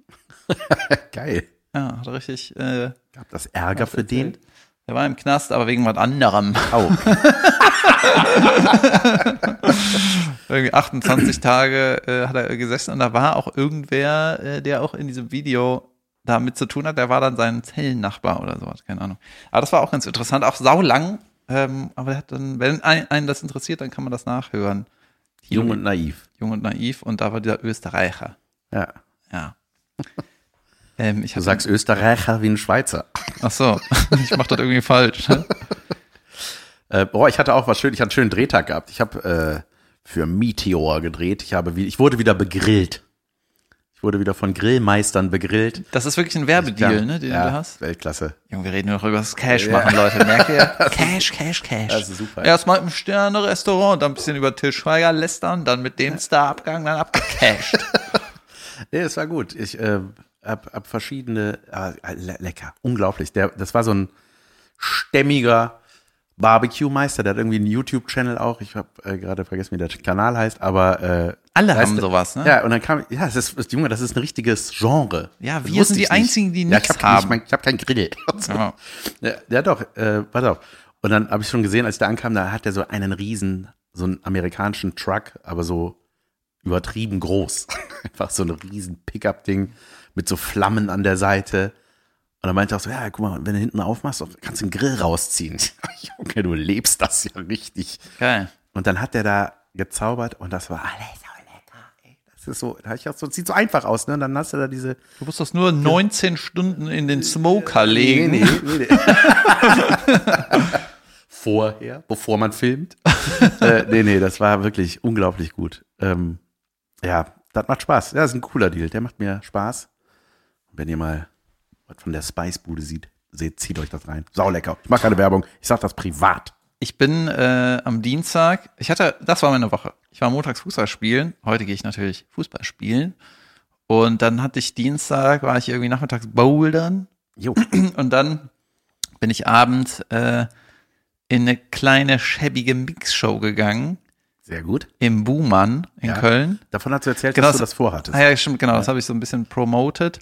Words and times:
Geil. 1.13 1.47
Ja, 1.73 1.99
hat 1.99 2.07
er 2.07 2.13
richtig, 2.13 2.53
äh, 2.57 2.91
Gab 3.13 3.29
das 3.29 3.45
Ärger 3.45 3.87
für 3.87 4.03
den? 4.03 4.37
Der 4.85 4.95
war 4.95 5.05
im 5.05 5.15
Knast, 5.15 5.53
aber 5.53 5.65
wegen 5.65 5.85
was 5.85 5.95
anderem. 5.97 6.53
Oh. 6.73 6.91
Irgendwie 10.47 10.73
28 10.73 11.39
Tage 11.39 12.01
äh, 12.07 12.27
hat 12.27 12.35
er 12.35 12.55
gesessen 12.57 12.91
und 12.91 12.99
da 12.99 13.13
war 13.13 13.35
auch 13.35 13.55
irgendwer, 13.57 14.39
äh, 14.41 14.61
der 14.61 14.81
auch 14.81 14.93
in 14.93 15.07
diesem 15.07 15.31
Video 15.31 15.89
da 16.23 16.39
mit 16.39 16.57
zu 16.57 16.65
tun 16.65 16.87
hat, 16.87 16.97
der 16.97 17.09
war 17.09 17.21
dann 17.21 17.35
sein 17.35 17.63
Zellennachbar 17.63 18.41
oder 18.41 18.59
sowas, 18.59 18.83
keine 18.83 19.01
Ahnung. 19.01 19.17
Aber 19.51 19.61
das 19.61 19.71
war 19.71 19.81
auch 19.81 19.91
ganz 19.91 20.05
interessant, 20.05 20.43
auch 20.43 20.55
saulang. 20.55 21.19
Ähm, 21.47 21.91
aber 21.95 22.13
er 22.13 22.17
hat 22.17 22.31
dann, 22.31 22.59
wenn 22.59 22.81
ein, 22.81 23.09
einen 23.11 23.27
das 23.27 23.43
interessiert, 23.43 23.81
dann 23.81 23.91
kann 23.91 24.03
man 24.03 24.11
das 24.11 24.25
nachhören. 24.25 24.87
Jung 25.43 25.69
und 25.69 25.83
naiv. 25.83 26.27
Jung 26.39 26.51
und 26.51 26.63
naiv 26.63 27.03
und 27.03 27.21
da 27.21 27.31
war 27.31 27.41
dieser 27.41 27.63
Österreicher. 27.63 28.37
Ja. 28.71 28.93
Ja. 29.31 29.55
ähm, 30.97 31.23
Du 31.25 31.41
sagst 31.41 31.67
Österreicher 31.67 32.41
wie 32.41 32.49
ein 32.49 32.57
Schweizer. 32.57 33.05
Ach 33.41 33.51
so, 33.51 33.79
ich 34.23 34.35
mach 34.35 34.47
das 34.47 34.59
irgendwie 34.59 34.81
falsch. 34.81 35.29
ne? 35.29 35.45
Äh, 36.89 37.05
boah, 37.05 37.27
ich 37.27 37.37
hatte 37.39 37.53
auch 37.53 37.67
was 37.67 37.79
schön, 37.79 37.93
ich 37.93 37.99
hatte 37.99 38.05
einen 38.05 38.11
schönen 38.11 38.29
Drehtag 38.29 38.67
gehabt. 38.67 38.89
Ich 38.89 39.01
habe 39.01 39.63
äh, 39.65 39.74
für 40.05 40.25
Meteor 40.25 41.01
gedreht. 41.01 41.43
Ich 41.43 41.53
habe 41.53 41.79
ich 41.81 41.99
wurde 41.99 42.19
wieder 42.19 42.33
begrillt. 42.35 43.01
Ich 43.95 44.03
wurde 44.03 44.19
wieder 44.19 44.35
von 44.35 44.53
Grillmeistern 44.53 45.31
begrillt. 45.31 45.83
Das 45.91 46.05
ist 46.05 46.15
wirklich 46.15 46.35
ein 46.35 46.47
Werbedeal, 46.47 47.05
ne, 47.05 47.19
den 47.19 47.31
ja, 47.31 47.49
du 47.49 47.53
hast. 47.53 47.81
Weltklasse. 47.81 48.35
Junge, 48.49 48.65
wir 48.65 48.73
reden 48.73 48.89
nur 48.89 48.97
noch 48.97 49.03
über 49.03 49.17
das 49.17 49.35
Cash 49.35 49.67
machen, 49.67 49.95
Leute. 49.95 50.23
Merkt 50.23 50.49
ihr? 50.49 50.65
Cash, 50.91 51.31
Cash, 51.31 51.63
Cash. 51.63 51.91
Das 51.91 52.09
ist 52.09 52.17
super. 52.17 52.45
Erstmal 52.45 52.79
im 52.79 52.89
Sterne-Restaurant, 52.89 54.01
dann 54.01 54.11
ein 54.11 54.15
bisschen 54.15 54.35
über 54.35 54.55
Til 54.55 54.73
Schweiger 54.73 55.11
lästern, 55.11 55.65
dann 55.65 55.81
mit 55.81 55.97
dem 55.97 56.19
Star 56.19 56.49
abgegangen, 56.49 56.85
dann 56.85 56.99
abgecashed. 56.99 57.79
Nee, 58.91 58.99
es 58.99 59.15
war 59.15 59.25
gut. 59.25 59.55
Ich 59.55 59.79
äh, 59.79 60.01
hab, 60.43 60.73
hab 60.73 60.85
verschiedene, 60.85 61.59
äh, 61.71 62.13
le 62.13 62.35
lecker, 62.39 62.73
unglaublich. 62.81 63.31
Der, 63.31 63.47
das 63.47 63.73
war 63.73 63.85
so 63.85 63.93
ein 63.93 64.09
stämmiger 64.77 65.79
Barbecue-Meister, 66.37 67.23
der 67.23 67.31
hat 67.31 67.37
irgendwie 67.37 67.57
einen 67.57 67.67
YouTube-Channel 67.67 68.37
auch. 68.37 68.59
Ich 68.59 68.75
habe 68.75 68.89
äh, 69.03 69.17
gerade 69.17 69.45
vergessen, 69.45 69.71
wie 69.71 69.77
der 69.77 69.87
Kanal 69.87 70.37
heißt, 70.37 70.61
aber 70.61 71.01
äh, 71.01 71.33
Alle 71.53 71.75
haben 71.77 71.99
sowas, 71.99 72.35
ne? 72.35 72.45
Ja, 72.45 72.63
und 72.63 72.71
dann 72.71 72.81
kam, 72.81 73.05
ja, 73.09 73.25
das 73.25 73.35
ist, 73.53 73.71
Junge, 73.71 73.87
das 73.87 74.01
ist 74.01 74.15
ein 74.15 74.19
richtiges 74.19 74.71
Genre. 74.77 75.29
Ja, 75.39 75.61
Das 75.61 75.71
wir 75.71 75.85
sind 75.85 75.95
die 75.95 76.03
ich 76.03 76.09
nicht. 76.09 76.11
Einzigen, 76.11 76.51
die 76.53 76.63
ja, 76.63 76.69
nichts 76.69 76.89
ich 76.89 76.95
hab, 77.01 77.23
haben. 77.23 77.33
Ich, 77.35 77.43
ich 77.45 77.53
habe 77.53 77.63
keinen 77.63 77.77
Grill. 77.77 78.09
So. 78.37 78.51
Ja. 78.51 78.73
Ja, 79.21 79.31
ja 79.49 79.61
doch, 79.61 79.81
äh, 79.95 80.23
pass 80.23 80.43
auf. 80.43 80.59
Und 81.01 81.11
dann 81.11 81.29
habe 81.29 81.43
ich 81.43 81.49
schon 81.49 81.63
gesehen, 81.63 81.85
als 81.85 81.99
der 81.99 82.09
ankam, 82.09 82.33
da 82.33 82.51
hat 82.51 82.65
er 82.65 82.73
so 82.73 82.85
einen 82.87 83.13
riesen, 83.13 83.69
so 83.93 84.03
einen 84.03 84.19
amerikanischen 84.23 84.95
Truck, 84.95 85.39
aber 85.43 85.63
so 85.63 86.01
übertrieben 86.63 87.19
groß. 87.21 87.67
Einfach 88.03 88.29
so 88.29 88.43
ein 88.43 88.49
riesen 88.49 89.01
Pickup-Ding 89.05 89.71
mit 90.15 90.27
so 90.27 90.35
Flammen 90.35 90.89
an 90.89 91.03
der 91.03 91.15
Seite. 91.15 91.71
Und 92.45 92.49
dann 92.49 92.55
meinte 92.57 92.75
er 92.75 92.77
auch 92.77 92.81
so, 92.81 92.91
ja, 92.91 93.09
guck 93.09 93.21
mal, 93.21 93.39
wenn 93.43 93.55
du 93.55 93.59
hinten 93.59 93.79
aufmachst, 93.79 94.23
kannst 94.39 94.61
du 94.61 94.67
den 94.67 94.69
Grill 94.69 95.01
rausziehen. 95.01 95.57
Junge, 96.19 96.43
du 96.43 96.53
lebst 96.53 97.01
das 97.01 97.23
ja 97.23 97.41
richtig. 97.41 97.97
Geil. 98.19 98.51
Und 98.71 98.85
dann 98.85 99.01
hat 99.01 99.15
der 99.15 99.23
da 99.23 99.53
gezaubert 99.73 100.35
und 100.35 100.53
das 100.53 100.69
war 100.69 100.83
alles 100.83 101.21
so 101.21 101.25
lecker. 101.39 101.83
Ey. 102.03 102.19
Das 102.35 102.47
ist 102.47 102.59
so, 102.59 102.77
da 102.83 102.93
ich 102.93 103.09
auch 103.09 103.17
so, 103.17 103.27
sieht 103.31 103.47
so 103.47 103.53
einfach 103.53 103.83
aus, 103.83 104.05
ne? 104.05 104.13
Und 104.13 104.19
dann 104.19 104.37
hast 104.37 104.53
du 104.53 104.57
da 104.57 104.67
diese, 104.67 104.93
Du 105.17 105.25
musst 105.25 105.39
das 105.39 105.55
nur 105.55 105.71
19 105.71 106.37
Stunden 106.37 106.87
in 106.87 107.07
den 107.07 107.23
Smoker 107.23 107.87
legen. 107.87 108.29
Nee, 108.29 108.45
nee, 108.63 108.77
nee. 108.77 108.87
Vorher, 111.27 112.03
bevor 112.07 112.37
man 112.37 112.51
filmt. 112.51 112.95
äh, 113.59 113.85
nee, 113.89 114.03
nee, 114.03 114.19
das 114.19 114.39
war 114.39 114.63
wirklich 114.63 115.03
unglaublich 115.03 115.53
gut. 115.53 115.83
Ähm, 115.99 116.37
ja, 117.03 117.25
das 117.53 117.67
macht 117.67 117.81
Spaß. 117.81 118.11
Ja, 118.11 118.21
das 118.21 118.29
ist 118.29 118.35
ein 118.35 118.41
cooler 118.41 118.69
Deal. 118.69 118.87
Der 118.87 119.01
macht 119.01 119.17
mir 119.17 119.41
Spaß. 119.41 119.89
Wenn 120.73 120.87
ihr 120.89 120.97
mal 120.97 121.27
was 121.87 121.97
von 122.01 122.13
der 122.13 122.21
Spicebude 122.21 122.81
sieht, 122.81 123.07
seht, 123.31 123.59
zieht 123.59 123.79
euch 123.79 123.89
das 123.89 124.07
rein. 124.07 124.25
Sau 124.33 124.49
lecker. 124.49 124.77
Ich 124.83 124.89
mache 124.89 125.03
keine 125.03 125.17
Werbung. 125.17 125.45
Ich 125.61 125.67
sag 125.67 125.79
das 125.81 125.93
privat. 125.93 126.53
Ich 126.79 126.97
bin 126.97 127.27
äh, 127.27 127.81
am 127.83 128.01
Dienstag, 128.01 128.69
ich 128.77 128.91
hatte, 128.91 129.15
das 129.21 129.41
war 129.43 129.51
meine 129.51 129.71
Woche. 129.71 129.93
Ich 130.11 130.21
war 130.21 130.29
montags 130.29 130.59
Fußball 130.61 130.87
spielen. 130.87 131.33
Heute 131.43 131.65
gehe 131.65 131.73
ich 131.73 131.83
natürlich 131.83 132.25
Fußball 132.31 132.63
spielen. 132.63 133.13
Und 133.87 134.21
dann 134.21 134.41
hatte 134.41 134.59
ich 134.59 134.73
Dienstag, 134.75 135.43
war 135.43 135.57
ich 135.57 135.69
irgendwie 135.69 135.89
nachmittags 135.89 136.27
bouldern. 136.27 137.07
Jo. 137.35 137.53
Und 137.97 138.09
dann 138.11 138.49
bin 139.19 139.29
ich 139.29 139.47
abends 139.47 139.99
äh, 140.09 140.45
in 141.27 141.41
eine 141.43 141.57
kleine 141.57 142.19
schäbige 142.19 142.75
Mixshow 142.75 143.39
gegangen 143.39 143.97
Sehr 144.41 144.61
gut. 144.61 144.87
im 144.99 145.23
Buhmann 145.23 145.87
in 146.01 146.09
Ja. 146.09 146.19
Köln. 146.19 146.59
Davon 146.71 146.93
hast 146.93 147.05
du 147.05 147.09
erzählt, 147.11 147.35
Genau, 147.35 147.47
dass 147.47 147.57
du 147.57 147.63
das- 147.63 147.73
vorhattest. 147.73 148.15
Ah 148.15 148.21
ja, 148.29 148.35
stimmt, 148.37 148.59
genau, 148.59 148.73
das 148.73 148.87
habe 148.87 148.99
ich 148.99 149.05
so 149.05 149.13
ein 149.13 149.19
bisschen 149.19 149.45
promoted. 149.45 150.19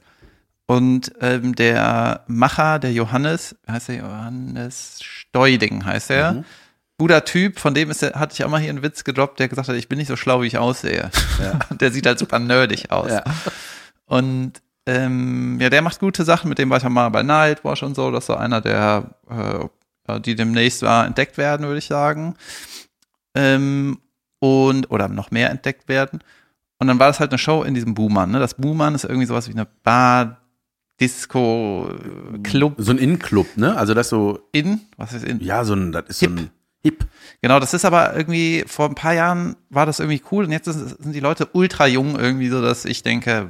Und 0.66 1.12
ähm, 1.20 1.56
der 1.56 2.24
Macher, 2.28 2.80
der 2.80 2.94
Johannes, 2.94 3.56
heißt 3.70 3.90
der 3.90 3.96
Johannes 3.98 5.00
Steuding, 5.02 5.86
heißt 5.86 6.10
er. 6.10 6.34
Mhm. 6.34 6.46
Guter 6.98 7.26
Typ, 7.26 7.60
von 7.60 7.74
dem 7.74 7.90
ist 7.90 8.02
der, 8.02 8.14
hatte 8.14 8.34
ich 8.34 8.44
auch 8.46 8.50
mal 8.50 8.62
hier 8.62 8.70
einen 8.70 8.84
Witz 8.84 9.04
gedroppt, 9.04 9.40
der 9.40 9.50
gesagt 9.50 9.68
hat, 9.68 9.76
ich 9.76 9.90
bin 9.90 9.98
nicht 9.98 10.08
so 10.08 10.16
schlau, 10.16 10.42
wie 10.42 10.48
ich 10.48 10.58
aussehe. 10.58 11.10
der 11.70 11.92
sieht 11.92 12.06
halt 12.06 12.20
super 12.20 12.40
nerdig 12.40 12.92
aus. 12.92 13.12
Ja. 13.12 13.24
Und 14.06 14.62
ähm, 14.86 15.60
ja, 15.60 15.70
der 15.70 15.82
macht 15.82 16.00
gute 16.00 16.24
Sachen, 16.24 16.50
mit 16.50 16.60
dem 16.60 16.70
war 16.70 16.78
ich 16.78 16.86
auch 16.86 16.90
mal 16.90 17.10
bei 17.10 17.24
Nightwash 17.24 17.84
und 17.84 17.96
so. 17.96 18.12
Das 18.12 18.24
ist 18.24 18.28
so 18.28 18.36
einer, 18.36 18.62
der, 18.62 19.16
äh, 19.30 19.66
ja, 20.08 20.20
die 20.20 20.36
demnächst 20.36 20.82
war, 20.82 21.06
entdeckt 21.06 21.38
werden, 21.38 21.66
würde 21.66 21.80
ich 21.80 21.88
sagen. 21.88 22.36
Ähm, 23.36 24.00
und, 24.40 24.92
oder 24.92 25.08
noch 25.08 25.32
mehr 25.32 25.50
entdeckt 25.50 25.88
werden. 25.88 26.20
Und 26.78 26.88
dann 26.88 27.00
war 27.00 27.08
das 27.08 27.20
halt 27.20 27.32
eine 27.32 27.38
Show 27.38 27.64
in 27.64 27.74
diesem 27.74 27.94
Buhmann. 27.94 28.32
Ne? 28.32 28.40
Das 28.40 28.56
Buhmann 28.56 28.94
ist 28.94 29.06
irgendwie 29.06 29.26
sowas 29.26 29.48
wie 29.48 29.54
eine 29.54 29.68
Bar, 29.84 30.43
Disco, 31.04 31.90
äh, 32.34 32.40
Club 32.40 32.76
So 32.78 32.92
ein 32.92 32.98
In-Club, 32.98 33.58
ne? 33.58 33.76
Also 33.76 33.94
das 33.94 34.10
so, 34.10 34.40
in, 34.52 34.80
was 34.98 35.14
ist 35.14 35.26
in? 35.26 35.40
ja, 35.42 35.66
so 35.66 35.74
ein, 35.74 35.92
das 35.92 36.06
ist 36.08 36.20
so 36.20 36.28
ein 36.28 36.50
Hip. 36.82 37.06
Genau, 37.42 37.60
das 37.60 37.74
ist 37.74 37.86
aber 37.86 38.16
irgendwie, 38.16 38.64
vor 38.68 38.88
ein 38.90 38.96
paar 38.96 39.14
Jahren 39.14 39.56
war 39.70 39.86
das 39.86 40.00
irgendwie 40.00 40.22
cool 40.32 40.46
und 40.46 40.52
jetzt 40.52 40.66
sind 40.66 41.14
die 41.14 41.20
Leute 41.20 41.48
ultra 41.54 41.88
jung 41.88 42.20
irgendwie 42.20 42.50
so, 42.50 42.62
dass 42.62 42.86
ich 42.86 43.04
denke, 43.04 43.50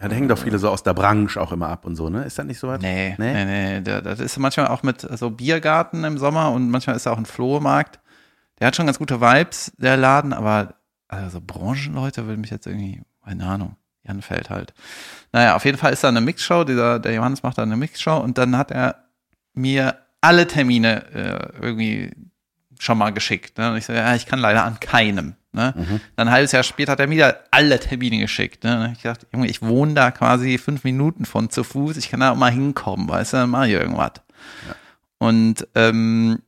Ja, 0.00 0.08
da 0.08 0.14
hängen 0.14 0.28
doch 0.28 0.38
viele 0.38 0.58
so 0.58 0.68
aus 0.70 0.82
der 0.84 0.94
Branche 0.94 1.40
auch 1.40 1.52
immer 1.52 1.68
ab 1.68 1.84
und 1.86 1.96
so, 1.96 2.08
ne? 2.08 2.24
Ist 2.24 2.38
das 2.38 2.46
nicht 2.46 2.58
so 2.58 2.68
was? 2.68 2.80
Nee, 2.80 3.16
nee, 3.18 3.44
nee. 3.44 3.80
Der, 3.80 4.00
das 4.00 4.20
ist 4.20 4.38
manchmal 4.38 4.68
auch 4.68 4.82
mit 4.82 5.00
so 5.18 5.30
Biergarten 5.30 6.04
im 6.04 6.18
Sommer 6.18 6.52
und 6.52 6.70
manchmal 6.70 6.96
ist 6.96 7.06
er 7.06 7.12
auch 7.12 7.18
ein 7.18 7.26
Flohmarkt. 7.26 7.98
Der 8.60 8.68
hat 8.68 8.76
schon 8.76 8.86
ganz 8.86 8.98
gute 8.98 9.20
Vibes, 9.20 9.72
der 9.76 9.96
Laden, 9.96 10.32
aber 10.32 10.74
also 11.08 11.40
Branchenleute 11.40 12.26
würde 12.26 12.40
mich 12.40 12.50
jetzt 12.50 12.66
irgendwie, 12.66 13.02
keine 13.24 13.44
Ahnung, 13.46 13.76
Jan 14.04 14.22
Feld 14.22 14.50
halt. 14.50 14.72
Naja, 15.32 15.56
auf 15.56 15.64
jeden 15.64 15.78
Fall 15.78 15.92
ist 15.92 16.04
da 16.04 16.08
eine 16.08 16.20
Mixshow, 16.20 16.64
dieser, 16.64 16.98
der 16.98 17.12
Johannes 17.12 17.42
macht 17.42 17.58
da 17.58 17.62
eine 17.62 17.76
Mixshow 17.76 18.18
und 18.18 18.38
dann 18.38 18.56
hat 18.56 18.70
er 18.70 19.04
mir 19.54 19.96
alle 20.20 20.46
Termine 20.46 21.04
äh, 21.14 21.62
irgendwie 21.62 22.12
schon 22.78 22.98
mal 22.98 23.10
geschickt. 23.10 23.58
Ne? 23.58 23.70
Und 23.72 23.76
ich 23.76 23.86
so, 23.86 23.92
ja, 23.92 24.14
ich 24.14 24.26
kann 24.26 24.38
leider 24.38 24.64
an 24.64 24.80
keinem. 24.80 25.34
Ne? 25.52 25.74
Dann 26.16 26.28
ein 26.28 26.32
halbes 26.32 26.52
Jahr 26.52 26.62
später 26.62 26.92
hat 26.92 27.00
er 27.00 27.06
mir 27.06 27.16
wieder 27.16 27.40
alle 27.50 27.80
Termine 27.80 28.18
geschickt. 28.18 28.64
Ne? 28.64 28.92
Ich 28.96 29.02
dachte, 29.02 29.26
Junge, 29.32 29.48
ich 29.48 29.62
wohne 29.62 29.94
da 29.94 30.10
quasi 30.10 30.58
fünf 30.58 30.84
Minuten 30.84 31.24
von 31.24 31.50
zu 31.50 31.64
Fuß, 31.64 31.96
ich 31.96 32.10
kann 32.10 32.20
da 32.20 32.32
auch 32.32 32.36
mal 32.36 32.52
hinkommen, 32.52 33.08
weißt 33.08 33.32
du, 33.32 33.36
dann 33.38 33.50
mach 33.50 33.64
ich 33.64 33.72
irgendwas. 33.72 34.12
Und 35.18 35.66
ähm, 35.74 36.42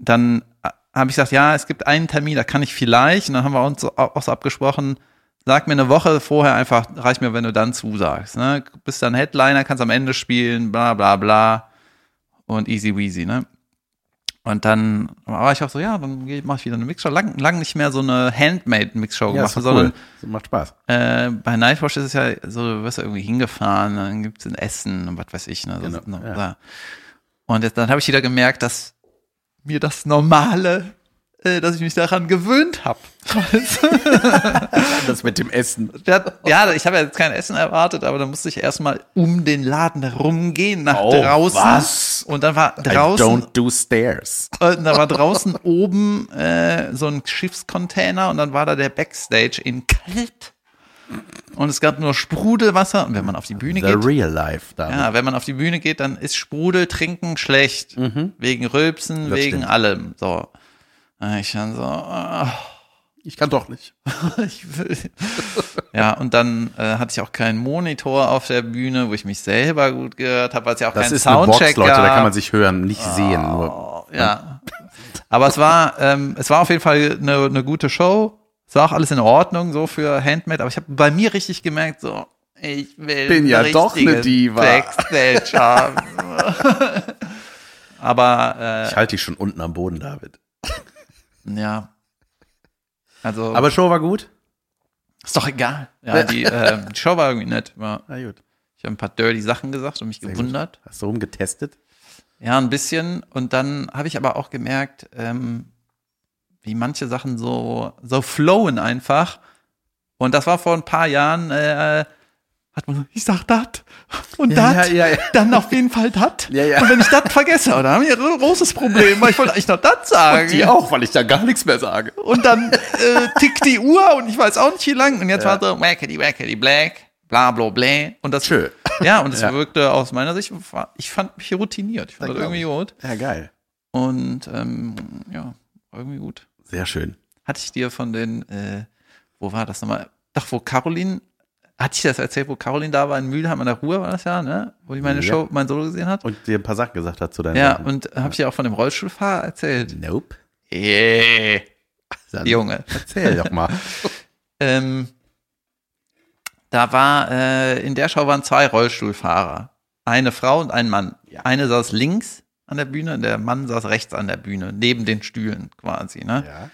dann 0.00 0.42
habe 0.94 1.10
ich 1.10 1.16
gesagt, 1.16 1.32
ja, 1.32 1.54
es 1.54 1.66
gibt 1.66 1.86
einen 1.86 2.08
Termin, 2.08 2.36
da 2.36 2.44
kann 2.44 2.62
ich 2.62 2.74
vielleicht. 2.74 3.28
Und 3.28 3.34
dann 3.34 3.44
haben 3.44 3.52
wir 3.52 3.64
uns 3.64 3.84
auch 3.84 4.22
so 4.22 4.32
abgesprochen, 4.32 4.98
sag 5.46 5.66
mir 5.68 5.72
eine 5.72 5.88
Woche 5.88 6.20
vorher 6.20 6.54
einfach, 6.54 6.86
reicht 6.96 7.20
mir, 7.22 7.32
wenn 7.32 7.44
du 7.44 7.52
dann 7.52 7.72
zusagst. 7.72 8.36
Ne? 8.36 8.64
Bist 8.84 9.00
dann 9.00 9.14
Headliner, 9.14 9.64
kannst 9.64 9.80
am 9.80 9.90
Ende 9.90 10.12
spielen, 10.12 10.72
bla 10.72 10.92
bla 10.94 11.16
bla. 11.16 11.70
Und 12.46 12.68
easy 12.68 12.94
weasy, 12.96 13.24
ne? 13.24 13.46
Und 14.44 14.64
dann 14.64 15.08
war 15.24 15.50
ich 15.50 15.60
auch 15.64 15.70
so, 15.70 15.80
ja, 15.80 15.98
dann 15.98 16.24
mache 16.44 16.58
ich 16.58 16.64
wieder 16.66 16.76
eine 16.76 16.84
Mixshow. 16.84 17.08
Lang, 17.08 17.36
lang 17.38 17.58
nicht 17.58 17.74
mehr 17.74 17.90
so 17.90 17.98
eine 17.98 18.32
Handmade-Mixshow 18.32 19.30
Ja, 19.30 19.32
gemacht, 19.32 19.56
doch 19.56 19.62
sondern 19.62 19.86
cool. 19.86 19.92
Das 20.20 20.30
macht 20.30 20.46
Spaß. 20.46 20.74
äh, 20.86 21.30
bei 21.30 21.56
Nightwatch 21.56 21.96
ist 21.96 22.04
es 22.04 22.12
ja 22.12 22.30
so, 22.48 22.62
du 22.62 22.82
wirst 22.84 22.98
ja 22.98 23.04
irgendwie 23.04 23.22
hingefahren, 23.22 23.96
dann 23.96 24.22
gibt's 24.22 24.46
ein 24.46 24.54
Essen 24.54 25.08
und 25.08 25.18
was 25.18 25.26
weiß 25.32 25.48
ich. 25.48 25.66
Ne, 25.66 25.80
so, 25.82 26.00
Genau, 26.00 26.18
so, 26.18 26.24
ja. 26.24 26.56
Und 27.46 27.64
jetzt, 27.64 27.76
dann 27.76 27.88
habe 27.90 27.98
ich 27.98 28.06
wieder 28.06 28.22
gemerkt, 28.22 28.62
dass 28.62 28.94
mir 29.64 29.80
das 29.80 30.06
Normale, 30.06 30.94
dass 31.60 31.74
ich 31.76 31.80
mich 31.80 31.94
daran 31.94 32.28
gewöhnt 32.28 32.84
habe. 32.84 32.98
Das 35.06 35.22
mit 35.22 35.38
dem 35.38 35.50
Essen. 35.50 35.90
ja, 36.46 36.72
ich 36.72 36.86
habe 36.86 36.96
ja 36.96 37.02
jetzt 37.02 37.16
kein 37.16 37.32
Essen 37.32 37.56
erwartet, 37.56 38.04
aber 38.04 38.18
dann 38.18 38.30
musste 38.30 38.48
ich 38.48 38.62
erstmal 38.62 39.00
um 39.14 39.44
den 39.44 39.62
Laden 39.62 40.02
herumgehen, 40.02 40.84
nach 40.84 41.00
Oh, 41.00 41.10
draußen. 41.10 41.60
was? 41.60 42.22
Und 42.26 42.42
dann 42.44 42.54
war 42.56 42.74
I 42.78 42.82
draußen 42.82 43.26
don't 43.42 43.46
do 43.52 43.70
stairs. 43.70 44.48
und 44.60 44.84
da 44.84 44.96
war 44.96 45.06
draußen 45.06 45.56
oben 45.62 46.28
äh, 46.30 46.94
so 46.94 47.06
ein 47.08 47.22
Schiffscontainer 47.24 48.30
und 48.30 48.36
dann 48.36 48.52
war 48.52 48.66
da 48.66 48.76
der 48.76 48.88
Backstage 48.88 49.60
in 49.62 49.86
kalt. 49.86 50.52
Und 51.54 51.68
es 51.68 51.80
gab 51.80 52.00
nur 52.00 52.14
Sprudelwasser. 52.14 53.06
Und 53.06 53.14
wenn 53.14 53.24
man 53.24 53.36
auf 53.36 53.46
die 53.46 53.54
Bühne 53.54 53.80
The 53.80 53.86
geht, 53.94 54.04
real 54.04 54.28
life. 54.30 54.74
Damit. 54.74 54.96
ja, 54.98 55.12
wenn 55.12 55.24
man 55.24 55.36
auf 55.36 55.44
die 55.44 55.52
Bühne 55.52 55.78
geht, 55.78 56.00
dann 56.00 56.16
ist 56.16 56.34
Sprudel 56.36 56.86
trinken 56.88 57.36
schlecht. 57.36 57.96
Wegen 58.38 58.66
Rülpsen, 58.66 59.30
Das 59.30 59.38
wegen 59.38 59.58
stimmt. 59.58 59.70
allem. 59.70 60.14
So. 60.18 60.48
Ich 61.40 61.52
dann 61.52 61.74
so, 61.74 61.82
ah, 61.82 62.52
Ich 63.24 63.36
kann 63.36 63.48
doch 63.50 63.68
nicht. 63.68 63.94
ich 64.46 64.78
will. 64.78 64.96
ja, 65.92 66.12
und 66.12 66.34
dann 66.34 66.70
äh, 66.76 66.96
hatte 66.98 67.12
ich 67.12 67.20
auch 67.20 67.32
keinen 67.32 67.58
Monitor 67.58 68.30
auf 68.30 68.46
der 68.46 68.62
Bühne, 68.62 69.08
wo 69.08 69.14
ich 69.14 69.24
mich 69.24 69.40
selber 69.40 69.92
gut 69.92 70.16
gehört 70.16 70.54
habe, 70.54 70.66
weil 70.66 70.74
es 70.74 70.80
ja 70.80 70.88
auch 70.90 70.94
Das 70.94 71.08
keinen 71.08 71.18
Soundcheck 71.18 71.74
Box, 71.74 71.76
Leute, 71.76 71.90
da 71.92 72.02
gab. 72.06 72.14
kann 72.14 72.22
man 72.24 72.32
sich 72.32 72.52
hören, 72.52 72.82
nicht 72.82 73.02
sehen. 73.02 73.42
Nur. 73.42 74.06
Ja. 74.12 74.60
Aber 75.28 75.46
es 75.48 75.58
war, 75.58 75.98
ähm, 75.98 76.36
es 76.38 76.50
war 76.50 76.60
auf 76.60 76.68
jeden 76.68 76.82
Fall 76.82 77.18
eine, 77.20 77.46
eine 77.46 77.64
gute 77.64 77.88
Show. 77.88 78.38
Es 78.68 78.74
war 78.74 78.84
auch 78.86 78.92
alles 78.92 79.10
in 79.10 79.18
Ordnung, 79.18 79.72
so 79.72 79.86
für 79.86 80.22
Handmade. 80.22 80.62
Aber 80.62 80.68
ich 80.70 80.76
habe 80.76 80.86
bei 80.88 81.10
mir 81.10 81.32
richtig 81.34 81.62
gemerkt, 81.62 82.00
so, 82.00 82.26
ich 82.60 82.96
will 82.98 83.28
Bin 83.28 83.46
ja 83.46 83.62
doch 83.64 83.96
eine 83.96 84.20
Diva. 84.20 84.60
Backstage 84.60 85.58
haben. 85.58 85.96
Aber 88.00 88.86
Ich 88.90 88.96
halte 88.96 89.16
dich 89.16 89.22
schon 89.22 89.34
unten 89.34 89.60
am 89.60 89.72
Boden, 89.72 89.98
David. 90.00 90.38
Ja. 91.48 91.94
Also, 93.22 93.54
Aber 93.54 93.70
Show 93.70 93.90
war 93.90 94.00
gut? 94.00 94.30
ist 95.24 95.36
doch 95.36 95.48
egal. 95.48 95.88
Ja, 96.02 96.22
die, 96.22 96.44
äh, 96.44 96.84
die 96.92 96.96
Show 96.98 97.16
war 97.16 97.30
irgendwie 97.30 97.48
nett. 97.48 97.72
War, 97.76 98.04
Na 98.06 98.22
gut. 98.22 98.42
ich 98.76 98.84
habe 98.84 98.94
ein 98.94 98.96
paar 98.96 99.08
dirty 99.08 99.40
Sachen 99.40 99.72
gesagt 99.72 100.00
und 100.00 100.08
mich 100.08 100.20
gewundert. 100.20 100.80
Hast 100.86 101.02
du 101.02 101.06
rumgetestet? 101.06 101.78
Ja, 102.38 102.58
ein 102.58 102.70
bisschen. 102.70 103.24
Und 103.30 103.52
dann 103.52 103.90
habe 103.92 104.06
ich 104.06 104.16
aber 104.16 104.36
auch 104.36 104.50
gemerkt, 104.50 105.08
ähm, 105.16 105.72
wie 106.62 106.74
manche 106.74 107.08
Sachen 107.08 107.38
so, 107.38 107.92
so 108.02 108.22
flowen 108.22 108.78
einfach. 108.78 109.40
Und 110.18 110.34
das 110.34 110.46
war 110.46 110.58
vor 110.58 110.74
ein 110.74 110.84
paar 110.84 111.06
Jahren, 111.06 111.50
äh, 111.50 112.04
hat 112.76 112.86
man 112.86 112.96
so, 112.96 113.04
ich 113.12 113.24
sag 113.24 113.42
dat 113.44 113.82
und 114.36 114.50
Ja, 114.50 114.74
dat, 114.74 114.92
ja, 114.92 115.06
ja. 115.08 115.16
dann 115.32 115.52
auf 115.54 115.72
jeden 115.72 115.90
Fall 115.90 116.10
dat. 116.10 116.48
Ja, 116.52 116.64
ja. 116.64 116.82
Und 116.82 116.90
wenn 116.90 117.00
ich 117.00 117.08
dat 117.08 117.32
vergesse, 117.32 117.70
dann 117.70 117.86
haben 117.86 118.04
wir 118.04 118.12
ein 118.18 118.38
großes 118.38 118.74
Problem, 118.74 119.20
weil 119.20 119.30
ich 119.30 119.38
wollte 119.38 119.52
eigentlich 119.52 119.66
noch 119.68 119.80
dat 119.80 120.06
sagen. 120.06 120.64
auch, 120.64 120.90
weil 120.90 121.02
ich 121.02 121.10
da 121.10 121.22
gar 121.22 121.42
nichts 121.42 121.64
mehr 121.64 121.78
sage. 121.78 122.12
Und 122.12 122.44
dann 122.44 122.70
äh, 122.72 123.28
tickt 123.40 123.64
die 123.64 123.78
Uhr 123.78 124.14
und 124.16 124.28
ich 124.28 124.36
weiß 124.36 124.58
auch 124.58 124.72
nicht 124.72 124.86
wie 124.86 124.92
lang. 124.92 125.20
Und 125.20 125.28
jetzt 125.30 125.44
war 125.46 125.58
so 125.60 125.80
wackety 125.80 126.18
wackety 126.18 126.54
black, 126.54 126.96
bla 127.28 127.50
bla 127.50 127.70
bla. 127.70 128.10
Und 128.20 128.32
das 128.32 128.46
Schön. 128.46 128.70
Ja, 129.00 129.20
und 129.20 129.32
es 129.34 129.40
Ja. 129.40 129.52
wirkte 129.52 129.90
aus 129.92 130.12
meiner 130.12 130.34
Sicht, 130.34 130.52
ich 130.96 131.10
fand 131.10 131.36
mich 131.38 131.52
routiniert. 131.54 132.10
Ich 132.10 132.16
fand 132.16 132.28
Ja, 132.28 132.34
das 132.34 132.42
irgendwie 132.44 132.62
gut. 132.62 132.94
Ja, 133.02 133.14
geil. 133.14 133.50
Und 133.90 134.48
ähm, 134.52 134.94
ja, 135.32 135.54
irgendwie 135.92 136.18
gut. 136.18 136.46
Sehr 136.64 136.84
schön. 136.84 137.16
Hatte 137.46 137.60
ich 137.64 137.72
dir 137.72 137.90
von 137.90 138.12
den, 138.12 138.46
äh, 138.48 138.84
wo 139.38 139.52
war 139.52 139.64
das 139.64 139.80
nochmal? 139.80 140.10
Doch, 140.34 140.44
wo 140.50 140.60
Caroline, 140.60 141.20
hatte 141.78 141.96
ich 141.96 142.02
das 142.02 142.18
erzählt, 142.18 142.48
wo 142.48 142.56
Caroline 142.56 142.90
da 142.90 143.08
war 143.08 143.18
in 143.18 143.26
Mülheim 143.26 143.60
an 143.60 143.66
der 143.66 143.74
Ruhr, 143.76 144.00
war 144.00 144.10
das 144.10 144.24
ja, 144.24 144.42
ne? 144.42 144.74
Wo 144.84 144.94
die 144.94 145.02
meine 145.02 145.20
Ja. 145.20 145.22
Show, 145.32 145.48
mein 145.50 145.68
Solo 145.68 145.84
gesehen 145.84 146.06
hat. 146.06 146.24
Und 146.24 146.36
dir 146.46 146.58
ein 146.58 146.62
paar 146.62 146.76
Sachen 146.76 146.94
gesagt 146.94 147.20
hat 147.20 147.34
zu 147.34 147.42
deinen 147.42 147.56
Ja, 147.56 147.72
Sachen. 147.72 147.84
und 147.86 148.10
habe 148.14 148.30
ich 148.30 148.36
dir 148.36 148.48
auch 148.48 148.54
von 148.54 148.64
dem 148.64 148.72
Rollstuhlfahrer 148.74 149.44
erzählt. 149.44 149.94
Nope. 150.00 150.36
Yeah. 150.72 151.60
Dann 152.32 152.46
Junge. 152.46 152.84
Erzähl 152.92 153.36
doch 153.36 153.50
mal. 153.50 153.68
Ähm, 154.58 155.08
da 156.70 156.90
war, 156.90 157.30
äh, 157.30 157.80
in 157.86 157.94
der 157.94 158.08
Show 158.08 158.26
waren 158.26 158.42
zwei 158.42 158.66
Rollstuhlfahrer. 158.66 159.70
Eine 160.06 160.32
Frau 160.32 160.60
und 160.60 160.70
ein 160.70 160.88
Mann. 160.88 161.14
Eine 161.44 161.68
saß 161.68 161.92
links 161.92 162.42
an 162.66 162.78
der 162.78 162.86
Bühne, 162.86 163.18
der 163.18 163.36
Mann 163.36 163.68
saß 163.68 163.84
rechts 163.84 164.14
an 164.14 164.28
der 164.28 164.38
Bühne, 164.38 164.72
neben 164.72 165.04
den 165.04 165.22
Stühlen 165.22 165.68
quasi, 165.76 166.24
ne? 166.24 166.42
Ja. 166.46 166.70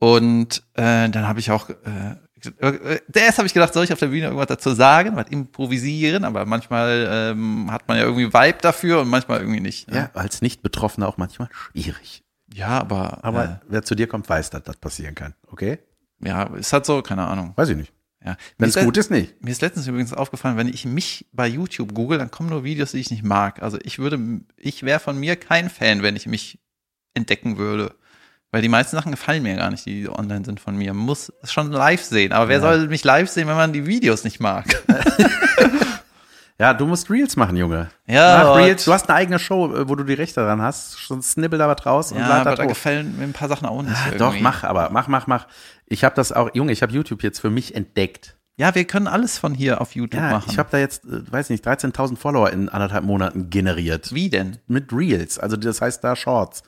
Und 0.00 0.62
äh, 0.74 1.08
dann 1.08 1.26
habe 1.26 1.40
ich 1.40 1.50
auch, 1.50 1.70
äh, 1.70 2.16
äh, 2.60 3.00
erst 3.14 3.38
habe 3.38 3.46
ich 3.46 3.54
gedacht, 3.54 3.72
soll 3.74 3.84
ich 3.84 3.92
auf 3.92 3.98
der 3.98 4.08
Bühne 4.08 4.26
irgendwas 4.26 4.46
dazu 4.46 4.70
sagen, 4.70 5.16
was 5.16 5.28
improvisieren, 5.28 6.24
aber 6.24 6.44
manchmal 6.44 7.06
ähm, 7.10 7.70
hat 7.70 7.88
man 7.88 7.96
ja 7.96 8.04
irgendwie 8.04 8.32
Vibe 8.32 8.58
dafür 8.60 9.00
und 9.00 9.08
manchmal 9.08 9.40
irgendwie 9.40 9.60
nicht. 9.60 9.90
Ne? 9.90 9.96
ja, 9.96 10.10
als 10.14 10.42
Nicht-Betroffener 10.42 11.08
auch 11.08 11.16
manchmal 11.16 11.48
schwierig. 11.52 12.22
ja, 12.52 12.78
aber, 12.80 13.24
Aber 13.24 13.60
wer 13.68 13.82
zu 13.82 13.94
dir 13.94 14.06
kommt, 14.06 14.28
weiß, 14.28 14.50
dass 14.50 14.62
das 14.62 14.76
passieren 14.76 15.14
kann. 15.14 15.34
Okay? 15.48 15.78
äh, 16.22 16.28
ja, 16.28 16.44
ist 16.54 16.72
halt 16.72 16.86
so, 16.86 17.02
keine 17.02 17.26
Ahnung. 17.26 17.52
Weiß 17.56 17.68
ich 17.68 17.76
nicht. 17.76 17.92
Ja. 18.24 18.36
Wenn 18.58 18.68
es 18.68 18.76
gut 18.76 18.96
ist, 18.96 19.10
nicht. 19.10 19.42
Mir 19.42 19.52
ist 19.52 19.62
letztens 19.62 19.86
übrigens 19.86 20.12
aufgefallen, 20.12 20.56
wenn 20.56 20.68
ich 20.68 20.84
mich 20.84 21.26
bei 21.32 21.46
YouTube 21.46 21.94
google, 21.94 22.18
dann 22.18 22.30
kommen 22.30 22.48
nur 22.48 22.64
Videos, 22.64 22.90
die 22.90 22.98
ich 22.98 23.10
nicht 23.10 23.22
mag. 23.22 23.62
Also 23.62 23.78
ich 23.82 23.98
würde, 23.98 24.40
ich 24.56 24.82
wäre 24.82 24.98
von 24.98 25.18
mir 25.18 25.36
kein 25.36 25.70
Fan, 25.70 26.02
wenn 26.02 26.16
ich 26.16 26.26
mich 26.26 26.58
entdecken 27.14 27.58
würde. 27.58 27.94
Weil 28.50 28.62
die 28.62 28.68
meisten 28.68 28.96
Sachen 28.96 29.12
gefallen 29.12 29.42
mir 29.42 29.56
gar 29.56 29.70
nicht, 29.70 29.84
die 29.84 30.08
online 30.08 30.44
sind 30.44 30.58
von 30.58 30.74
mir. 30.76 30.94
Man 30.94 31.04
muss 31.04 31.30
es 31.42 31.52
schon 31.52 31.70
live 31.70 32.02
sehen. 32.02 32.32
Aber 32.32 32.48
wer 32.48 32.56
Ja. 32.56 32.62
soll 32.62 32.88
mich 32.88 33.04
live 33.04 33.28
sehen, 33.28 33.46
wenn 33.46 33.56
man 33.56 33.72
die 33.74 33.86
Videos 33.86 34.24
nicht 34.24 34.40
mag? 34.40 34.64
Ja, 36.60 36.74
du 36.74 36.86
musst 36.86 37.08
Reels 37.08 37.36
machen, 37.36 37.56
Junge. 37.56 37.88
Ja, 38.08 38.42
Mach 38.42 38.56
Reels. 38.56 38.84
Du 38.84 38.92
hast 38.92 39.08
eine 39.08 39.16
eigene 39.16 39.38
Show, 39.38 39.72
äh, 39.76 39.88
wo 39.88 39.94
du 39.94 40.02
die 40.02 40.14
Rechte 40.14 40.40
dran 40.40 40.60
hast. 40.60 41.06
Sonst 41.06 41.30
snibbel 41.30 41.56
da 41.56 41.68
was 41.68 41.86
raus 41.86 42.10
und 42.10 42.18
ja, 42.18 42.26
lad 42.28 42.46
aber 42.48 42.56
da 42.56 42.64
gefallen 42.64 43.16
mir 43.16 43.22
ein 43.22 43.32
paar 43.32 43.46
Sachen 43.48 43.64
auch 43.68 43.80
nicht. 43.80 43.94
Ah, 43.94 44.10
doch, 44.18 44.34
mach 44.40 44.64
aber. 44.64 44.90
Mach, 44.90 45.06
mach, 45.06 45.28
mach. 45.28 45.46
Ich 45.86 46.02
habe 46.02 46.16
das 46.16 46.32
auch, 46.32 46.50
Junge, 46.54 46.72
ich 46.72 46.82
habe 46.82 46.92
YouTube 46.92 47.22
jetzt 47.22 47.38
für 47.38 47.50
mich 47.50 47.76
entdeckt. 47.76 48.34
Ja, 48.56 48.74
wir 48.74 48.84
können 48.86 49.06
alles 49.06 49.38
von 49.38 49.54
hier 49.54 49.80
auf 49.80 49.94
YouTube 49.94 50.20
Ja, 50.20 50.30
machen. 50.32 50.48
ich 50.50 50.58
habe 50.58 50.68
da 50.72 50.78
jetzt, 50.78 51.04
äh, 51.04 51.30
weiß 51.30 51.50
nicht, 51.50 51.64
13.000 51.64 52.16
Follower 52.16 52.50
in 52.50 52.68
anderthalb 52.68 53.04
Monaten 53.04 53.50
generiert. 53.50 54.12
Wie 54.12 54.28
denn? 54.28 54.56
Mit 54.66 54.92
Reels. 54.92 55.38
Also 55.38 55.56
das 55.56 55.80
heißt 55.80 56.02
da 56.02 56.16
Shorts. 56.16 56.64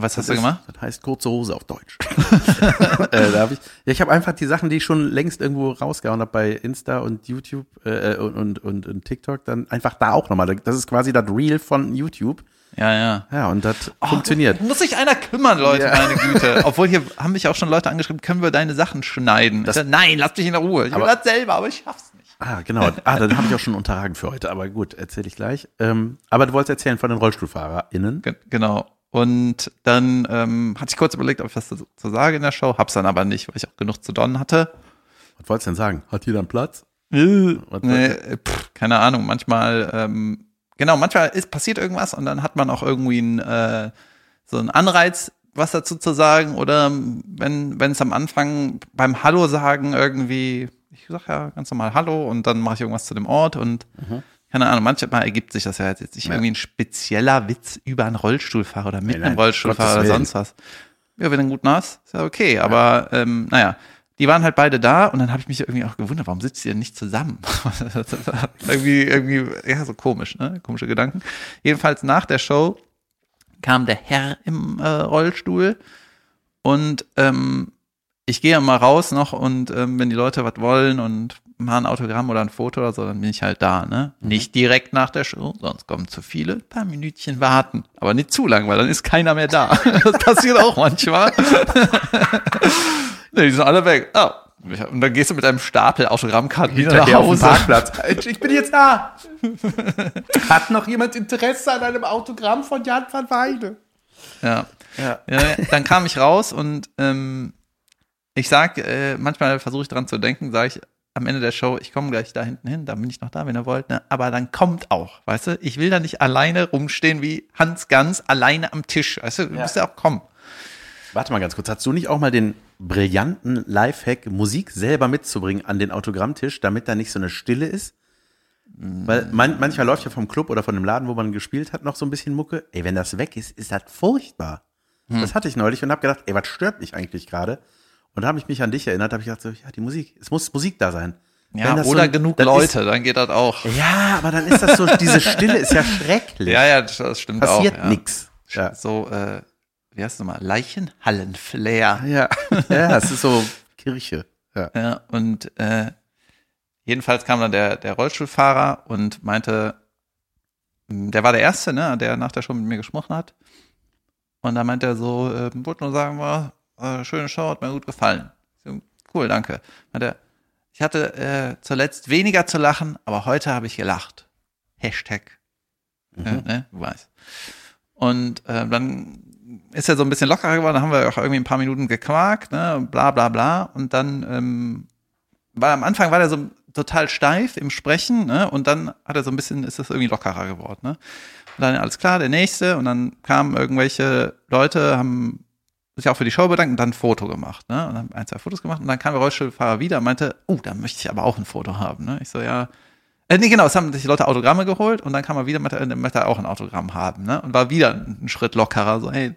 Was 0.00 0.16
hast 0.16 0.28
Das 0.28 0.36
du 0.36 0.42
gemacht? 0.42 0.60
Ist, 0.66 0.76
das 0.76 0.82
heißt 0.82 1.02
kurze 1.02 1.28
Hose 1.28 1.54
auf 1.54 1.64
Deutsch. 1.64 1.98
äh, 3.10 3.32
da 3.32 3.40
hab 3.40 3.50
ich, 3.52 3.58
ja, 3.84 3.92
ich 3.92 4.00
habe 4.00 4.12
einfach 4.12 4.32
die 4.32 4.46
Sachen, 4.46 4.70
die 4.70 4.76
ich 4.76 4.84
schon 4.84 5.10
längst 5.10 5.40
irgendwo 5.40 5.72
rausgehauen 5.72 6.20
habe 6.20 6.30
bei 6.30 6.52
Insta 6.52 6.98
und 6.98 7.26
YouTube 7.28 7.66
äh, 7.84 8.16
und, 8.16 8.34
und, 8.36 8.58
und, 8.60 8.86
und 8.86 9.04
TikTok, 9.04 9.44
dann 9.44 9.68
einfach 9.70 9.94
da 9.94 10.12
auch 10.12 10.28
nochmal. 10.30 10.54
Das 10.56 10.76
ist 10.76 10.86
quasi 10.86 11.12
das 11.12 11.24
Reel 11.28 11.58
von 11.58 11.94
YouTube. 11.94 12.44
Ja, 12.76 12.92
ja. 12.94 13.26
Ja, 13.32 13.48
und 13.48 13.64
das 13.64 13.90
funktioniert. 14.04 14.60
Muss 14.60 14.78
sich 14.78 14.96
einer 14.96 15.14
kümmern, 15.16 15.58
Leute, 15.58 15.86
Ja. 15.86 15.96
meine 15.98 16.14
Güte. 16.14 16.60
Obwohl 16.64 16.86
hier 16.86 17.02
haben 17.16 17.32
mich 17.32 17.48
auch 17.48 17.56
schon 17.56 17.70
Leute 17.70 17.90
angeschrieben, 17.90 18.20
können 18.20 18.40
wir 18.42 18.50
deine 18.52 18.74
Sachen 18.74 19.02
schneiden? 19.02 19.64
Das- 19.64 19.74
sag, 19.74 19.88
nein, 19.88 20.18
lass 20.18 20.36
mich 20.36 20.46
in 20.46 20.54
Ruhe. 20.54 20.86
Ich 20.86 20.94
will 20.94 21.02
Aber- 21.02 21.12
das 21.14 21.24
selber, 21.24 21.54
aber 21.54 21.68
ich 21.68 21.82
schaff's 21.84 22.12
nicht. 22.14 22.36
Ah, 22.38 22.60
genau. 22.62 22.88
Ah, 23.02 23.18
dann 23.18 23.36
habe 23.36 23.48
ich 23.48 23.54
auch 23.54 23.58
schon 23.58 23.74
unterragen 23.74 24.14
für 24.14 24.30
heute. 24.30 24.48
Aber 24.52 24.68
gut, 24.68 24.94
erzähle 24.94 25.26
ich 25.26 25.34
gleich. 25.34 25.66
Ähm, 25.80 26.18
aber 26.30 26.46
du 26.46 26.52
wolltest 26.52 26.70
erzählen 26.70 26.98
von 26.98 27.10
den 27.10 27.18
RollstuhlfahrerInnen. 27.18 28.22
Ge- 28.22 28.36
Genau. 28.48 28.86
Und 29.20 29.70
dann 29.84 30.26
ähm, 30.30 30.74
hatte 30.78 30.90
ich 30.90 30.96
kurz 30.96 31.14
überlegt, 31.14 31.40
ob 31.40 31.48
ich 31.48 31.56
was 31.56 31.68
zu, 31.68 31.86
zu 31.96 32.10
sagen 32.10 32.36
in 32.36 32.42
der 32.42 32.52
Show, 32.52 32.76
hab's 32.78 32.94
dann 32.94 33.06
aber 33.06 33.24
nicht, 33.24 33.48
weil 33.48 33.56
ich 33.56 33.66
auch 33.68 33.76
genug 33.76 34.02
zu 34.04 34.12
donnen 34.12 34.38
hatte. 34.38 34.72
Was 35.38 35.48
wolltest 35.48 35.66
du 35.66 35.70
denn 35.70 35.76
sagen? 35.76 36.02
Hat 36.08 36.26
jeder 36.26 36.38
einen 36.40 36.48
Platz? 36.48 36.84
Was- 37.70 37.82
nee, 37.82 38.06
äh, 38.06 38.36
pff, 38.36 38.74
keine 38.74 38.98
Ahnung, 38.98 39.24
manchmal, 39.24 39.90
ähm, 39.92 40.46
genau, 40.76 40.96
manchmal 40.96 41.28
ist, 41.28 41.50
passiert 41.50 41.78
irgendwas 41.78 42.12
und 42.14 42.24
dann 42.26 42.42
hat 42.42 42.56
man 42.56 42.68
auch 42.70 42.82
irgendwie 42.82 43.20
ein, 43.20 43.38
äh, 43.38 43.90
so 44.44 44.58
einen 44.58 44.70
Anreiz, 44.70 45.32
was 45.54 45.70
dazu 45.72 45.96
zu 45.96 46.12
sagen 46.12 46.54
oder 46.54 46.90
wenn 46.90 47.80
wenn 47.80 47.90
es 47.92 48.00
am 48.00 48.12
Anfang 48.12 48.78
beim 48.92 49.22
Hallo 49.24 49.46
sagen 49.48 49.92
irgendwie, 49.94 50.68
ich 50.92 51.06
sag 51.08 51.26
ja 51.28 51.50
ganz 51.50 51.70
normal 51.70 51.94
Hallo 51.94 52.28
und 52.28 52.46
dann 52.46 52.60
mache 52.60 52.74
ich 52.74 52.80
irgendwas 52.82 53.06
zu 53.06 53.14
dem 53.14 53.26
Ort 53.26 53.56
und 53.56 53.86
keine 54.50 54.66
Ahnung, 54.68 54.82
manchmal 54.84 55.22
ergibt 55.22 55.52
sich 55.52 55.64
das 55.64 55.78
ja 55.78 55.88
jetzt 55.88 56.14
nicht 56.14 56.26
Ja. 56.26 56.34
irgendwie 56.34 56.52
ein 56.52 56.54
spezieller 56.54 57.48
Witz 57.48 57.80
über 57.84 58.04
einen 58.06 58.16
Rollstuhlfahrer 58.16 58.88
oder 58.88 59.00
mit 59.00 59.16
Nein, 59.16 59.22
einem 59.24 59.34
nein, 59.34 59.38
Rollstuhlfahrer 59.44 59.96
Gottes 59.96 60.08
oder 60.10 60.16
sonst 60.18 60.34
was. 60.34 60.54
Ja, 61.18 61.30
wenn 61.30 61.40
du 61.40 61.48
gut 61.48 61.60
hast, 61.64 62.00
ist 62.04 62.14
ja 62.14 62.24
okay, 62.24 62.58
aber 62.58 63.08
ähm, 63.12 63.48
naja, 63.50 63.76
die 64.18 64.26
waren 64.26 64.42
halt 64.42 64.54
beide 64.56 64.80
da 64.80 65.06
und 65.06 65.18
dann 65.18 65.30
habe 65.30 65.40
ich 65.40 65.48
mich 65.48 65.60
irgendwie 65.60 65.84
auch 65.84 65.96
gewundert, 65.96 66.26
warum 66.26 66.40
sitzt 66.40 66.64
ihr 66.64 66.72
denn 66.72 66.78
nicht 66.78 66.96
zusammen? 66.96 67.38
irgendwie, 68.66 69.02
irgendwie, 69.02 69.46
ja, 69.68 69.84
so 69.84 69.94
komisch, 69.94 70.36
ne? 70.38 70.60
Komische 70.62 70.86
Gedanken. 70.86 71.22
Jedenfalls 71.62 72.02
nach 72.02 72.24
der 72.24 72.38
Show 72.38 72.78
kam 73.62 73.86
der 73.86 73.96
Herr 73.96 74.38
im 74.44 74.78
äh, 74.78 74.86
Rollstuhl 74.88 75.78
und 76.62 77.04
ähm, 77.16 77.72
ich 78.26 78.40
gehe 78.42 78.60
mal 78.60 78.76
raus 78.76 79.10
noch 79.12 79.32
und 79.32 79.70
ähm, 79.70 79.98
wenn 79.98 80.10
die 80.10 80.16
Leute 80.16 80.44
was 80.44 80.54
wollen 80.58 81.00
und 81.00 81.36
mal 81.58 81.78
ein 81.78 81.86
Autogramm 81.86 82.30
oder 82.30 82.40
ein 82.40 82.48
Foto 82.48 82.80
oder 82.80 82.92
so, 82.92 83.04
dann 83.04 83.20
bin 83.20 83.30
ich 83.30 83.42
halt 83.42 83.60
da, 83.62 83.84
ne? 83.84 84.12
Nicht 84.20 84.54
direkt 84.54 84.92
nach 84.92 85.10
der 85.10 85.24
Show, 85.24 85.54
sonst 85.60 85.86
kommen 85.86 86.08
zu 86.08 86.22
viele, 86.22 86.54
ein 86.54 86.68
paar 86.68 86.84
Minütchen 86.84 87.40
warten. 87.40 87.84
Aber 87.96 88.14
nicht 88.14 88.32
zu 88.32 88.46
lang, 88.46 88.68
weil 88.68 88.78
dann 88.78 88.88
ist 88.88 89.02
keiner 89.02 89.34
mehr 89.34 89.48
da. 89.48 89.78
Das 90.04 90.18
passiert 90.18 90.58
auch 90.58 90.76
manchmal. 90.76 91.32
nee, 93.32 93.46
die 93.46 93.50
sind 93.50 93.62
alle 93.62 93.84
weg. 93.84 94.10
Oh. 94.14 94.30
Und 94.90 95.00
dann 95.00 95.12
gehst 95.12 95.30
du 95.30 95.34
mit 95.34 95.44
einem 95.44 95.58
Stapel 95.58 96.06
Autogrammkarten 96.06 96.76
wieder 96.76 96.90
nach 96.90 97.06
Hinterher 97.06 97.20
auf 97.20 97.26
Hause. 97.26 97.46
Parkplatz. 97.46 97.92
Ich 98.26 98.40
bin 98.40 98.50
jetzt 98.50 98.72
da. 98.72 99.14
Hat 100.48 100.70
noch 100.70 100.86
jemand 100.88 101.14
Interesse 101.16 101.72
an 101.72 101.82
einem 101.82 102.04
Autogramm 102.04 102.64
von 102.64 102.82
Jan 102.84 103.06
van 103.10 103.30
Weide? 103.30 103.76
Ja. 104.42 104.66
Ja. 104.96 105.20
ja, 105.28 105.40
dann 105.70 105.84
kam 105.84 106.06
ich 106.06 106.18
raus 106.18 106.52
und 106.52 106.90
ähm, 106.98 107.52
ich 108.34 108.48
sag, 108.48 108.78
äh, 108.78 109.16
manchmal 109.16 109.60
versuche 109.60 109.82
ich 109.82 109.88
dran 109.88 110.08
zu 110.08 110.18
denken, 110.18 110.50
sage 110.50 110.68
ich 110.68 110.80
am 111.18 111.26
Ende 111.26 111.40
der 111.40 111.52
Show, 111.52 111.78
ich 111.80 111.92
komme 111.92 112.10
gleich 112.10 112.32
da 112.32 112.42
hinten 112.42 112.68
hin, 112.68 112.86
dann 112.86 113.00
bin 113.00 113.10
ich 113.10 113.20
noch 113.20 113.30
da, 113.30 113.46
wenn 113.46 113.56
ihr 113.56 113.66
wollt, 113.66 113.88
ne? 113.90 114.02
aber 114.08 114.30
dann 114.30 114.50
kommt 114.52 114.90
auch, 114.90 115.20
weißt 115.26 115.46
du, 115.48 115.58
ich 115.60 115.78
will 115.78 115.90
da 115.90 116.00
nicht 116.00 116.20
alleine 116.20 116.70
rumstehen 116.70 117.20
wie 117.22 117.48
Hans 117.54 117.88
Ganz 117.88 118.22
alleine 118.26 118.72
am 118.72 118.86
Tisch, 118.86 119.20
weißt 119.22 119.40
du, 119.40 119.46
du 119.46 119.54
musst 119.54 119.76
ja 119.76 119.88
auch 119.88 119.96
kommen. 119.96 120.22
Warte 121.12 121.32
mal 121.32 121.38
ganz 121.38 121.54
kurz. 121.54 121.68
Hast 121.68 121.84
du 121.86 121.92
nicht 121.92 122.08
auch 122.08 122.18
mal 122.18 122.30
den 122.30 122.54
brillanten 122.78 123.64
Lifehack, 123.66 124.26
Musik 124.30 124.70
selber 124.70 125.08
mitzubringen 125.08 125.64
an 125.64 125.78
den 125.78 125.90
Autogrammtisch, 125.90 126.60
damit 126.60 126.86
da 126.86 126.94
nicht 126.94 127.10
so 127.10 127.18
eine 127.18 127.30
Stille 127.30 127.66
ist? 127.66 127.94
Weil 128.66 129.26
man, 129.32 129.58
manchmal 129.58 129.86
läuft 129.86 130.04
ja 130.04 130.10
vom 130.10 130.28
Club 130.28 130.50
oder 130.50 130.62
von 130.62 130.74
dem 130.74 130.84
Laden, 130.84 131.08
wo 131.08 131.14
man 131.14 131.32
gespielt 131.32 131.72
hat, 131.72 131.82
noch 131.82 131.96
so 131.96 132.04
ein 132.04 132.10
bisschen 132.10 132.34
Mucke. 132.34 132.66
Ey, 132.72 132.84
wenn 132.84 132.94
das 132.94 133.16
weg 133.16 133.36
ist, 133.36 133.50
ist 133.52 133.72
das 133.72 133.82
furchtbar. 133.86 134.64
Hm. 135.08 135.22
Das 135.22 135.34
hatte 135.34 135.48
ich 135.48 135.56
neulich 135.56 135.82
und 135.82 135.90
habe 135.90 136.02
gedacht, 136.02 136.20
ey, 136.26 136.34
was 136.34 136.46
stört 136.46 136.80
mich 136.80 136.94
eigentlich 136.94 137.26
gerade? 137.26 137.58
Und 138.14 138.22
da 138.22 138.28
habe 138.28 138.38
ich 138.38 138.48
mich 138.48 138.62
an 138.62 138.70
dich 138.70 138.86
erinnert, 138.86 139.12
habe 139.12 139.22
ich 139.22 139.26
gedacht, 139.26 139.42
so, 139.42 139.50
ja, 139.50 139.70
die 139.74 139.80
Musik, 139.80 140.16
es 140.20 140.30
muss 140.30 140.52
Musik 140.52 140.78
da 140.78 140.92
sein. 140.92 141.14
Ja, 141.54 141.74
das 141.74 141.86
oder 141.86 142.04
so, 142.04 142.10
genug 142.10 142.36
das 142.36 142.44
Leute, 142.46 142.84
dann 142.84 143.02
geht 143.02 143.16
das 143.16 143.30
auch. 143.30 143.64
Ist, 143.64 143.76
ja, 143.76 144.18
aber 144.18 144.30
dann 144.30 144.46
ist 144.46 144.62
das 144.62 144.76
so, 144.76 144.86
diese 144.96 145.20
Stille 145.20 145.56
ist 145.56 145.72
ja 145.72 145.82
schrecklich. 145.82 146.48
Ja, 146.48 146.66
ja, 146.66 146.82
das, 146.82 146.98
das 146.98 147.20
stimmt 147.20 147.40
Passiert 147.40 147.74
auch. 147.74 147.84
Ja. 147.84 147.88
nix. 147.88 148.30
Ja. 148.50 148.74
So, 148.74 149.08
äh, 149.08 149.42
wie 149.94 150.04
heißt 150.04 150.14
es 150.14 150.18
nochmal? 150.18 150.38
Leichenhallenflair. 150.40 152.02
Ja, 152.06 152.28
ja, 152.68 152.96
es 152.96 153.10
ist 153.10 153.22
so 153.22 153.42
Kirche. 153.76 154.26
Ja. 154.54 154.70
Ja, 154.74 155.00
und 155.08 155.50
äh, 155.58 155.92
jedenfalls 156.84 157.24
kam 157.24 157.40
dann 157.40 157.52
der, 157.52 157.76
der 157.76 157.94
Rollstuhlfahrer 157.94 158.84
und 158.88 159.22
meinte, 159.24 159.74
mh, 160.88 161.12
der 161.12 161.22
war 161.22 161.32
der 161.32 161.40
Erste, 161.40 161.72
ne, 161.72 161.96
der 161.96 162.16
nach 162.16 162.32
der 162.32 162.42
Show 162.42 162.52
mit 162.54 162.64
mir 162.64 162.76
gesprochen 162.76 163.14
hat. 163.16 163.34
Und 164.40 164.54
da 164.54 164.64
meinte 164.64 164.86
er 164.86 164.96
so, 164.96 165.32
äh, 165.32 165.50
wollte 165.54 165.84
nur 165.84 165.92
sagen, 165.92 166.18
war 166.18 166.52
äh, 166.80 167.04
schöne 167.04 167.28
Show, 167.28 167.50
hat 167.50 167.60
mir 167.60 167.70
gut 167.70 167.86
gefallen. 167.86 168.30
So, 168.64 168.80
cool, 169.14 169.28
danke. 169.28 169.60
Er, 169.92 170.16
ich 170.72 170.82
hatte 170.82 171.14
äh, 171.16 171.56
zuletzt 171.60 172.08
weniger 172.08 172.46
zu 172.46 172.58
lachen, 172.58 172.98
aber 173.04 173.24
heute 173.24 173.52
habe 173.52 173.66
ich 173.66 173.76
gelacht. 173.76 174.28
Hashtag. 174.76 175.38
Äh, 176.16 176.42
ne, 176.42 176.66
du 176.70 176.80
weißt. 176.80 177.08
Und 177.94 178.46
äh, 178.46 178.66
dann 178.66 179.22
ist 179.72 179.88
er 179.88 179.96
so 179.96 180.02
ein 180.02 180.10
bisschen 180.10 180.28
lockerer 180.28 180.56
geworden, 180.56 180.74
dann 180.74 180.82
haben 180.82 180.92
wir 180.92 181.08
auch 181.08 181.16
irgendwie 181.16 181.40
ein 181.40 181.44
paar 181.44 181.58
Minuten 181.58 181.88
gequakt, 181.88 182.52
ne, 182.52 182.86
bla 182.90 183.10
bla 183.10 183.28
bla. 183.28 183.62
Und 183.74 183.92
dann, 183.92 184.26
ähm, 184.28 184.88
weil 185.54 185.72
am 185.72 185.84
Anfang 185.84 186.10
war 186.10 186.20
er 186.20 186.28
so 186.28 186.50
total 186.74 187.08
steif 187.08 187.56
im 187.56 187.70
Sprechen, 187.70 188.26
ne? 188.26 188.50
Und 188.50 188.66
dann 188.66 188.92
hat 189.04 189.16
er 189.16 189.24
so 189.24 189.30
ein 189.30 189.36
bisschen, 189.36 189.64
ist 189.64 189.78
das 189.78 189.90
irgendwie 189.90 190.08
lockerer 190.08 190.46
geworden, 190.46 190.80
ne? 190.82 190.90
Und 190.90 191.62
dann 191.62 191.76
alles 191.76 191.98
klar, 191.98 192.18
der 192.18 192.28
nächste, 192.28 192.76
und 192.76 192.84
dann 192.84 193.20
kamen 193.22 193.56
irgendwelche 193.56 194.34
Leute, 194.48 194.96
haben 194.96 195.44
sich 196.00 196.08
auch 196.08 196.16
für 196.16 196.24
die 196.24 196.30
Show 196.30 196.48
bedankt 196.48 196.70
und 196.70 196.76
dann 196.78 196.90
ein 196.90 196.94
Foto 196.94 197.26
gemacht, 197.28 197.68
ne? 197.68 197.88
Und 197.88 197.94
dann 197.94 198.12
ein, 198.12 198.26
zwei 198.26 198.38
Fotos 198.38 198.62
gemacht 198.62 198.80
und 198.80 198.86
dann 198.86 198.98
kam 198.98 199.12
der 199.12 199.20
Rollstuhlfahrer 199.20 199.80
wieder 199.80 199.98
und 199.98 200.04
meinte, 200.04 200.36
oh, 200.46 200.58
da 200.62 200.74
möchte 200.74 201.00
ich 201.00 201.10
aber 201.10 201.24
auch 201.24 201.38
ein 201.38 201.44
Foto 201.44 201.78
haben, 201.78 202.04
ne? 202.04 202.18
Ich 202.20 202.28
so, 202.28 202.40
ja, 202.40 202.68
äh, 203.28 203.38
nee, 203.38 203.48
genau, 203.48 203.66
es 203.66 203.76
haben 203.76 203.92
sich 203.92 204.04
Leute 204.04 204.26
Autogramme 204.26 204.64
geholt 204.64 205.02
und 205.02 205.12
dann 205.12 205.22
kam 205.22 205.36
er 205.36 205.46
wieder, 205.46 205.58
meinte, 205.58 205.76
er 205.76 205.86
möchte 205.96 206.26
auch 206.26 206.38
ein 206.38 206.46
Autogramm 206.46 206.94
haben, 206.94 207.24
ne? 207.24 207.40
Und 207.42 207.52
war 207.54 207.70
wieder 207.70 207.92
einen 207.92 208.28
Schritt 208.28 208.54
lockerer, 208.54 209.00
so, 209.00 209.12
hey, 209.12 209.34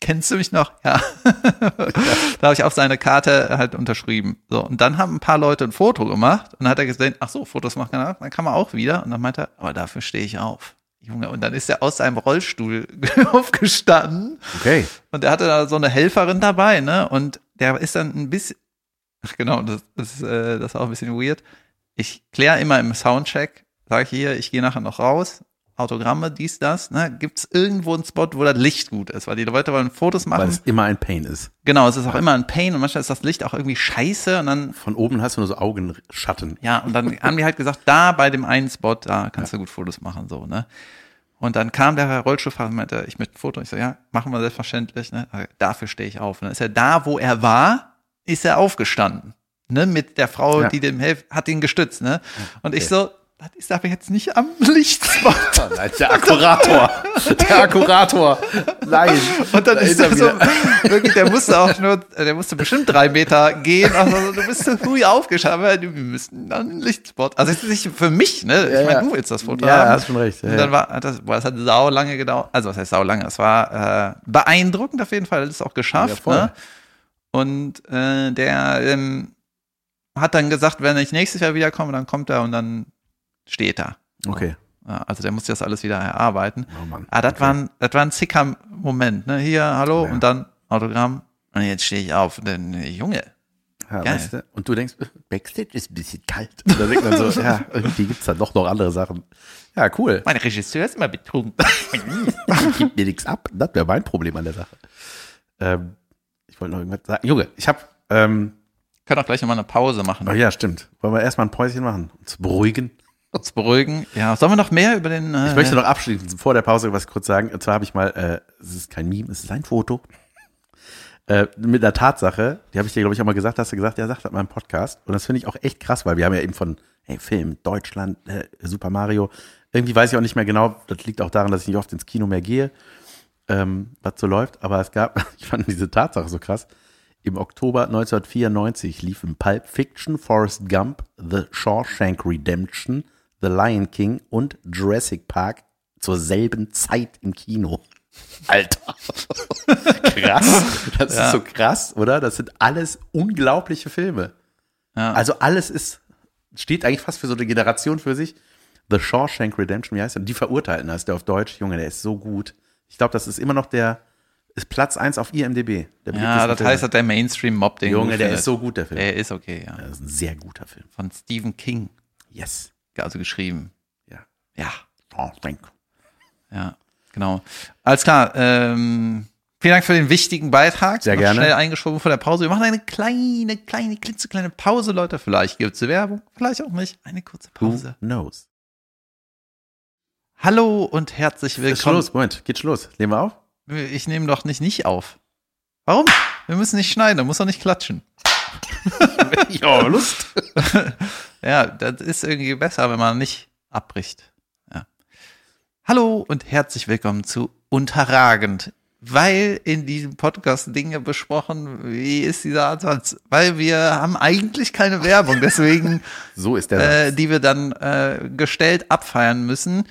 kennst 0.00 0.30
du 0.30 0.36
mich 0.36 0.52
noch? 0.52 0.72
Ja. 0.84 1.00
da 1.24 2.42
habe 2.42 2.54
ich 2.54 2.64
auf 2.64 2.72
seine 2.72 2.98
Karte 2.98 3.56
halt 3.56 3.74
unterschrieben. 3.74 4.38
So, 4.48 4.64
und 4.64 4.80
dann 4.80 4.98
haben 4.98 5.16
ein 5.16 5.20
paar 5.20 5.38
Leute 5.38 5.64
ein 5.64 5.72
Foto 5.72 6.04
gemacht 6.06 6.52
und 6.54 6.64
dann 6.64 6.70
hat 6.70 6.78
er 6.78 6.86
gesehen, 6.86 7.14
ach 7.20 7.28
so, 7.28 7.44
Fotos 7.44 7.76
machen 7.76 7.90
kann 7.92 8.00
er, 8.00 8.14
dann 8.14 8.30
kam 8.30 8.46
er 8.46 8.54
auch 8.54 8.72
wieder 8.72 9.04
und 9.04 9.10
dann 9.10 9.20
meinte 9.20 9.42
er, 9.42 9.48
aber 9.58 9.72
dafür 9.72 10.02
stehe 10.02 10.24
ich 10.24 10.38
auf. 10.38 10.76
Junge, 11.00 11.30
und 11.30 11.40
dann 11.40 11.54
ist 11.54 11.68
er 11.70 11.82
aus 11.82 11.98
seinem 11.98 12.18
Rollstuhl 12.18 12.86
aufgestanden 13.32 14.38
Okay. 14.60 14.86
und 15.12 15.24
er 15.24 15.30
hatte 15.30 15.46
da 15.46 15.66
so 15.66 15.76
eine 15.76 15.88
Helferin 15.88 16.40
dabei, 16.40 16.80
ne? 16.80 17.08
Und 17.08 17.40
der 17.54 17.78
ist 17.80 17.94
dann 17.94 18.14
ein 18.14 18.30
bisschen, 18.30 18.56
ach 19.22 19.36
genau, 19.36 19.62
das, 19.62 19.82
das, 19.96 20.22
äh, 20.22 20.58
das 20.58 20.72
ist 20.72 20.76
auch 20.76 20.84
ein 20.84 20.90
bisschen 20.90 21.18
weird. 21.20 21.42
Ich 21.94 22.24
kläre 22.32 22.60
immer 22.60 22.78
im 22.80 22.94
Soundcheck, 22.94 23.64
sage 23.88 24.02
ich 24.04 24.10
hier, 24.10 24.36
ich 24.36 24.50
gehe 24.50 24.60
nachher 24.62 24.80
noch 24.80 24.98
raus, 24.98 25.44
Autogramme, 25.78 26.30
dies, 26.30 26.58
das, 26.58 26.90
ne? 26.90 27.14
Gibt 27.18 27.38
es 27.38 27.48
irgendwo 27.52 27.94
einen 27.94 28.04
Spot, 28.04 28.28
wo 28.34 28.44
das 28.44 28.56
Licht 28.56 28.90
gut 28.90 29.10
ist? 29.10 29.26
Weil 29.26 29.36
die 29.36 29.44
Leute 29.44 29.72
wollen 29.72 29.90
Fotos 29.90 30.26
Weil 30.26 30.38
machen. 30.38 30.50
es 30.50 30.58
immer 30.64 30.82
ein 30.84 30.96
Pain 30.98 31.24
ist. 31.24 31.50
Genau, 31.64 31.88
es 31.88 31.96
ist 31.96 32.06
auch 32.06 32.14
immer 32.14 32.32
ein 32.34 32.46
Pain 32.46 32.74
und 32.74 32.80
manchmal 32.80 33.00
ist 33.00 33.10
das 33.10 33.22
Licht 33.22 33.44
auch 33.44 33.54
irgendwie 33.54 33.76
scheiße 33.76 34.40
und 34.40 34.46
dann, 34.46 34.72
Von 34.74 34.94
oben 34.96 35.22
hast 35.22 35.36
du 35.36 35.40
nur 35.40 35.48
so 35.48 35.56
Augenschatten. 35.56 36.58
ja, 36.60 36.78
und 36.78 36.92
dann 36.92 37.18
haben 37.20 37.36
die 37.36 37.44
halt 37.44 37.56
gesagt, 37.56 37.80
da 37.84 38.12
bei 38.12 38.30
dem 38.30 38.44
einen 38.44 38.68
Spot, 38.68 38.94
da 38.96 39.30
kannst 39.30 39.52
du 39.52 39.58
gut 39.58 39.70
Fotos 39.70 40.00
machen, 40.00 40.28
so, 40.28 40.46
ne? 40.46 40.66
Und 41.40 41.54
dann 41.54 41.70
kam 41.70 41.94
der 41.94 42.20
Rollstuhlfahrer 42.20 42.68
und 42.70 42.74
meinte, 42.74 43.04
ich 43.06 43.20
möchte 43.20 43.34
ein 43.36 43.38
Foto. 43.38 43.60
Ich 43.60 43.68
so, 43.68 43.76
ja, 43.76 43.96
machen 44.10 44.32
wir 44.32 44.40
selbstverständlich, 44.40 45.12
ne? 45.12 45.28
Dafür 45.58 45.86
stehe 45.86 46.08
ich 46.08 46.18
auf. 46.18 46.42
Und 46.42 46.46
dann 46.46 46.52
ist 46.52 46.60
er 46.60 46.68
da, 46.68 47.06
wo 47.06 47.16
er 47.20 47.42
war, 47.42 47.94
ist 48.24 48.44
er 48.44 48.58
aufgestanden. 48.58 49.34
Ne? 49.68 49.86
Mit 49.86 50.18
der 50.18 50.26
Frau, 50.26 50.62
Ja. 50.62 50.68
die 50.68 50.80
dem 50.80 50.98
hilft, 50.98 51.30
hat 51.30 51.46
ihn 51.46 51.60
gestützt, 51.60 52.02
ne? 52.02 52.20
Und 52.62 52.74
ich 52.74 52.88
so, 52.88 53.10
das 53.38 53.50
ist 53.56 53.70
aber 53.70 53.86
jetzt 53.88 54.10
nicht 54.10 54.36
am 54.36 54.48
Lichtspot. 54.58 55.34
Nein, 55.76 55.90
der 55.98 56.12
Akkurator. 56.12 56.90
Der 57.48 57.62
Akkurator. 57.62 58.38
Nein. 58.86 59.10
Und 59.52 59.66
dann 59.66 59.76
Da 59.76 59.80
ist 59.82 60.00
er 60.00 60.16
so, 60.16 60.24
wirklich, 60.82 61.14
der 61.14 61.30
musste 61.30 61.56
auch 61.58 61.78
nur, 61.78 61.98
der 61.98 62.34
musste 62.34 62.56
bestimmt 62.56 62.88
drei 62.88 63.08
Meter 63.08 63.52
gehen. 63.54 63.94
Also, 63.94 64.32
du 64.32 64.44
bist 64.44 64.64
so 64.64 64.76
früh 64.76 65.04
aufgestanden, 65.04 65.60
aber 65.68 65.80
wir 65.80 65.88
müssen 65.90 66.48
dann 66.48 66.70
einen 66.70 66.80
Lichtspot. 66.80 67.38
Also, 67.38 67.52
es 67.52 67.62
ist 67.62 67.68
nicht 67.86 67.96
für 67.96 68.10
mich, 68.10 68.44
ne? 68.44 68.66
Ich 68.66 68.72
Ja, 68.74 68.80
meine, 68.80 68.92
ja. 68.92 69.00
du 69.02 69.12
willst 69.12 69.30
das 69.30 69.42
Foto 69.42 69.64
Ja, 69.66 69.76
haben. 69.78 69.90
hast 69.90 70.06
schon 70.08 70.16
recht. 70.16 70.42
Ja, 70.42 70.50
Und 70.50 70.56
dann 70.56 70.72
war, 70.72 71.00
das, 71.00 71.20
boah, 71.20 71.36
das 71.36 71.44
hat 71.44 71.54
sau 71.58 71.90
lange 71.90 72.16
gedauert. 72.16 72.48
Also, 72.52 72.70
was 72.70 72.76
heißt 72.76 72.90
sau 72.90 73.04
lange? 73.04 73.24
Es 73.24 73.38
war 73.38 74.10
äh, 74.10 74.14
beeindruckend 74.26 75.00
auf 75.00 75.12
jeden 75.12 75.26
Fall, 75.26 75.42
das 75.46 75.50
ist 75.56 75.62
auch 75.62 75.66
Ja, 75.68 75.74
geschafft, 75.74 76.26
ne? 76.26 76.50
Und 77.30 77.82
äh, 77.88 78.32
der 78.32 78.80
ähm, 78.82 79.32
hat 80.18 80.34
dann 80.34 80.50
gesagt, 80.50 80.80
wenn 80.80 80.96
ich 80.96 81.12
nächstes 81.12 81.40
Jahr 81.40 81.54
wiederkomme, 81.54 81.92
dann 81.92 82.06
kommt 82.06 82.30
er 82.30 82.42
und 82.42 82.50
dann 82.50 82.86
steht 83.48 83.78
er. 83.80 83.96
Okay. 84.26 84.56
Also 84.84 85.22
der 85.22 85.32
muss 85.32 85.44
das 85.44 85.60
alles 85.60 85.82
wieder 85.82 85.96
erarbeiten. 85.98 86.66
Oh 86.82 86.86
Mann. 86.86 87.06
Ah, 87.10 87.20
das 87.20 87.32
Okay. 87.34 87.40
war 87.40 87.54
ein, 87.54 87.70
das 87.78 87.92
war 87.92 88.02
ein 88.02 88.10
zicker 88.10 88.56
Moment, 88.70 89.26
ne? 89.26 89.38
Hier, 89.38 89.62
hallo, 89.64 90.06
ja. 90.06 90.12
und 90.12 90.22
dann 90.22 90.46
Autogramm. 90.68 91.22
Und 91.54 91.62
jetzt 91.62 91.84
stehe 91.84 92.00
ich 92.02 92.14
auf. 92.14 92.40
Äh, 92.46 92.56
Junge, 92.88 93.22
Ja, 93.90 94.04
weißt 94.04 94.32
du? 94.34 94.44
Und 94.52 94.66
du 94.68 94.74
denkst, 94.74 94.94
Backstage 95.28 95.70
ist 95.72 95.90
ein 95.90 95.94
bisschen 95.94 96.22
kalt. 96.26 96.50
Und 96.66 96.80
dann 96.80 96.88
denkt 96.88 97.04
man 97.04 97.16
so, 97.30 97.40
ja, 97.40 97.60
irgendwie 97.72 98.06
gibt's 98.06 98.24
da 98.26 98.32
doch 98.34 98.54
noch 98.54 98.66
andere 98.66 98.90
Sachen. 98.90 99.24
Ja, 99.76 99.90
cool. 99.98 100.22
mein 100.24 100.36
Regisseur 100.38 100.84
ist 100.86 100.96
immer 100.96 101.08
betrunken. 101.08 101.52
Gib 102.78 102.96
mir 102.96 103.04
nichts 103.04 103.26
ab. 103.26 103.48
Das 103.52 103.70
wäre 103.74 103.84
mein 103.86 104.02
Problem 104.04 104.36
an 104.36 104.44
der 104.44 104.54
Sache. 104.54 104.76
Ähm, 105.60 105.96
ich 106.46 106.58
wollte 106.60 106.72
noch 106.72 106.78
irgendwas 106.80 107.00
sagen. 107.06 107.26
Junge, 107.26 107.48
ich 107.56 107.68
habe, 107.68 107.78
ähm, 108.10 108.54
Können 109.06 109.20
auch 109.20 109.26
gleich 109.26 109.40
nochmal 109.42 109.56
eine 109.58 109.64
Pause 109.64 110.02
machen. 110.02 110.26
oh 110.28 110.32
ja, 110.32 110.50
stimmt. 110.50 110.88
Wollen 111.00 111.14
wir 111.14 111.22
erstmal 111.22 111.46
ein 111.46 111.50
Päuschen 111.50 111.84
machen? 111.84 112.10
Uns 112.18 112.36
beruhigen. 112.38 112.90
Uns 113.30 113.52
beruhigen. 113.52 114.06
Ja, 114.14 114.36
sollen 114.36 114.52
wir 114.52 114.56
noch 114.56 114.70
mehr 114.70 114.96
über 114.96 115.10
den. 115.10 115.34
Äh, 115.34 115.48
Ich 115.50 115.54
möchte 115.54 115.74
noch 115.74 115.84
abschließend 115.84 116.40
vor 116.40 116.54
der 116.54 116.62
Pause 116.62 116.92
was 116.92 117.06
kurz 117.06 117.26
sagen. 117.26 117.50
Und 117.50 117.62
zwar 117.62 117.74
habe 117.74 117.84
ich 117.84 117.92
mal, 117.94 118.08
äh, 118.08 118.40
es 118.62 118.74
ist 118.74 118.90
kein 118.90 119.08
Meme, 119.08 119.30
es 119.30 119.44
ist 119.44 119.50
ein 119.50 119.64
Foto. 119.64 120.00
äh, 121.26 121.46
mit 121.58 121.84
einer 121.84 121.92
Tatsache, 121.92 122.60
die 122.72 122.78
habe 122.78 122.88
ich 122.88 122.94
dir, 122.94 123.00
glaube 123.02 123.14
ich, 123.14 123.20
auch 123.20 123.26
mal 123.26 123.34
gesagt, 123.34 123.58
hast 123.58 123.70
du 123.72 123.76
gesagt, 123.76 123.98
ja, 123.98 124.06
sagt 124.06 124.24
das 124.24 124.32
mal 124.32 124.40
im 124.40 124.46
Podcast. 124.46 125.00
Und 125.04 125.12
das 125.12 125.26
finde 125.26 125.38
ich 125.40 125.46
auch 125.46 125.56
echt 125.60 125.78
krass, 125.78 126.06
weil 126.06 126.16
wir 126.16 126.24
haben 126.24 126.32
ja 126.34 126.40
eben 126.40 126.54
von, 126.54 126.78
hey, 127.02 127.18
Film, 127.18 127.58
Deutschland, 127.62 128.16
äh, 128.28 128.44
Super 128.62 128.88
Mario. 128.88 129.28
Irgendwie 129.72 129.94
weiß 129.94 130.10
ich 130.10 130.16
auch 130.16 130.22
nicht 130.22 130.36
mehr 130.36 130.46
genau, 130.46 130.80
das 130.86 131.04
liegt 131.04 131.20
auch 131.20 131.28
daran, 131.30 131.50
dass 131.50 131.62
ich 131.62 131.68
nicht 131.68 131.76
oft 131.76 131.92
ins 131.92 132.06
Kino 132.06 132.26
mehr 132.26 132.40
gehe, 132.40 132.70
ähm, 133.48 133.90
was 134.02 134.14
so 134.16 134.26
läuft. 134.26 134.62
Aber 134.62 134.80
es 134.80 134.90
gab, 134.90 135.22
ich 135.38 135.46
fand 135.46 135.66
diese 135.66 135.90
Tatsache 135.90 136.30
so 136.30 136.38
krass. 136.38 136.66
Im 137.24 137.36
Oktober 137.36 137.82
1994 137.88 139.02
liefen 139.02 139.36
Pulp 139.36 139.66
Fiction, 139.66 140.16
Forrest 140.16 140.66
Gump, 140.66 141.02
The 141.18 141.42
Shawshank 141.50 142.24
Redemption, 142.24 143.04
The 143.40 143.48
Lion 143.48 143.90
King 143.90 144.20
und 144.30 144.58
Jurassic 144.64 145.28
Park 145.28 145.64
zur 146.00 146.18
selben 146.18 146.72
Zeit 146.72 147.18
im 147.22 147.32
Kino. 147.34 147.80
Alter. 148.46 148.94
krass. 149.66 150.62
Das 150.98 151.14
Ja. 151.14 151.26
ist 151.26 151.32
so 151.32 151.40
krass, 151.40 151.96
oder? 151.96 152.20
Das 152.20 152.36
sind 152.36 152.60
alles 152.60 152.98
unglaubliche 153.12 153.90
Filme. 153.90 154.32
Ja. 154.96 155.12
Also 155.12 155.38
alles 155.38 155.70
ist, 155.70 156.00
steht 156.54 156.84
eigentlich 156.84 157.00
fast 157.00 157.18
für 157.18 157.26
so 157.28 157.34
eine 157.34 157.46
Generation 157.46 157.98
für 157.98 158.14
sich. 158.16 158.34
The 158.90 158.98
Shawshank 158.98 159.58
Redemption, 159.58 159.98
wie 159.98 160.02
heißt 160.02 160.16
der? 160.16 160.22
Die 160.22 160.34
Verurteilten 160.34 160.90
heißt 160.90 161.08
der 161.08 161.14
auf 161.14 161.22
Deutsch. 161.22 161.58
Junge, 161.60 161.76
der 161.76 161.86
ist 161.86 162.02
so 162.02 162.16
gut. 162.16 162.54
Ich 162.88 162.96
glaube, 162.98 163.12
das 163.12 163.28
ist 163.28 163.38
immer 163.38 163.52
noch 163.54 163.66
der, 163.66 164.00
ist 164.54 164.68
Platz 164.70 164.96
eins 164.96 165.18
auf 165.18 165.34
IMDb. 165.34 165.86
Der 166.06 166.14
ja, 166.14 166.46
das 166.46 166.56
Filme. 166.56 166.72
heißt, 166.72 166.92
der 166.92 167.02
Mainstream-Mob 167.02 167.78
den 167.80 167.92
Junge, 167.92 168.10
der 168.16 168.18
findet. 168.28 168.38
ist 168.38 168.44
so 168.44 168.58
gut, 168.58 168.78
der 168.78 168.86
Film. 168.86 168.98
Der 168.98 169.14
ist 169.14 169.30
okay, 169.30 169.62
ja. 169.66 169.76
Das 169.76 169.90
ist 169.92 170.00
ein 170.00 170.08
sehr 170.08 170.34
guter 170.36 170.66
Film. 170.66 170.86
Von 170.90 171.10
Stephen 171.12 171.56
King, 171.56 171.90
Yes. 172.30 172.72
Also 172.96 173.18
geschrieben. 173.18 173.72
Ja. 174.10 174.18
Ja, 174.56 174.72
Shawshank. 175.14 175.60
ja, 176.50 176.76
genau. 177.12 177.42
Alles 177.82 178.02
klar. 178.02 178.32
Ähm, 178.34 179.26
vielen 179.60 179.72
Dank 179.72 179.84
für 179.84 179.92
den 179.94 180.08
wichtigen 180.08 180.50
Beitrag. 180.50 181.02
Sehr 181.02 181.14
Noch 181.14 181.20
gerne. 181.20 181.40
Schnell 181.40 181.52
eingeschoben 181.52 182.00
vor 182.00 182.10
der 182.10 182.16
Pause. 182.16 182.44
Wir 182.44 182.50
machen 182.50 182.62
eine 182.64 182.80
kleine, 182.80 183.56
kleine, 183.56 183.96
klitzekleine 183.96 184.50
Pause, 184.50 184.92
Leute. 184.92 185.18
Vielleicht 185.18 185.58
gibt's 185.58 185.80
Werbung, 185.82 186.22
vielleicht 186.36 186.62
auch 186.62 186.70
nicht. 186.70 186.98
Eine 187.04 187.22
kurze 187.22 187.48
Who 187.60 187.70
Pause. 187.70 187.96
knows? 188.00 188.48
Hallo 190.40 190.84
und 190.84 191.18
herzlich 191.18 191.58
Ist 191.58 191.62
willkommen. 191.62 191.94
Schluss, 191.96 192.14
Moment, 192.14 192.44
geht 192.44 192.58
Schluss. 192.58 192.88
Nehmen 192.98 193.12
wir 193.12 193.20
auf? 193.22 193.32
Ich 193.66 194.06
nehme 194.08 194.26
doch 194.26 194.44
nicht 194.44 194.60
nicht 194.60 194.86
auf. 194.86 195.18
Warum? 195.84 196.04
Wir 196.46 196.56
müssen 196.56 196.76
nicht 196.76 196.92
schneiden, 196.92 197.18
da 197.18 197.24
muss 197.24 197.38
doch 197.38 197.44
nicht 197.44 197.60
klatschen. 197.60 198.02
ja, 199.48 199.80
Lust. 199.82 200.26
Ja, 201.42 201.66
das 201.66 202.00
ist 202.00 202.24
irgendwie 202.24 202.54
besser, 202.56 202.90
wenn 202.90 202.98
man 202.98 203.16
nicht 203.16 203.48
abbricht. 203.70 204.32
Ja. 204.74 204.86
Hallo 205.84 206.24
und 206.26 206.50
herzlich 206.50 206.88
willkommen 206.88 207.22
zu 207.22 207.50
Unterragend. 207.68 208.72
Weil 209.00 209.60
in 209.62 209.86
diesem 209.86 210.16
Podcast 210.16 210.74
Dinge 210.74 210.98
besprochen, 210.98 211.92
wie 211.92 212.22
ist 212.22 212.42
dieser 212.42 212.66
Ansatz? 212.70 213.16
Weil 213.30 213.56
wir 213.56 213.78
haben 213.78 214.16
eigentlich 214.16 214.72
keine 214.72 215.04
Werbung, 215.04 215.40
deswegen, 215.40 216.02
So 216.34 216.56
ist 216.56 216.72
der 216.72 217.06
äh, 217.06 217.12
die 217.12 217.30
wir 217.30 217.38
dann 217.38 217.70
äh, 217.70 218.28
gestellt 218.36 218.90
abfeiern 218.90 219.46
müssen. 219.46 219.84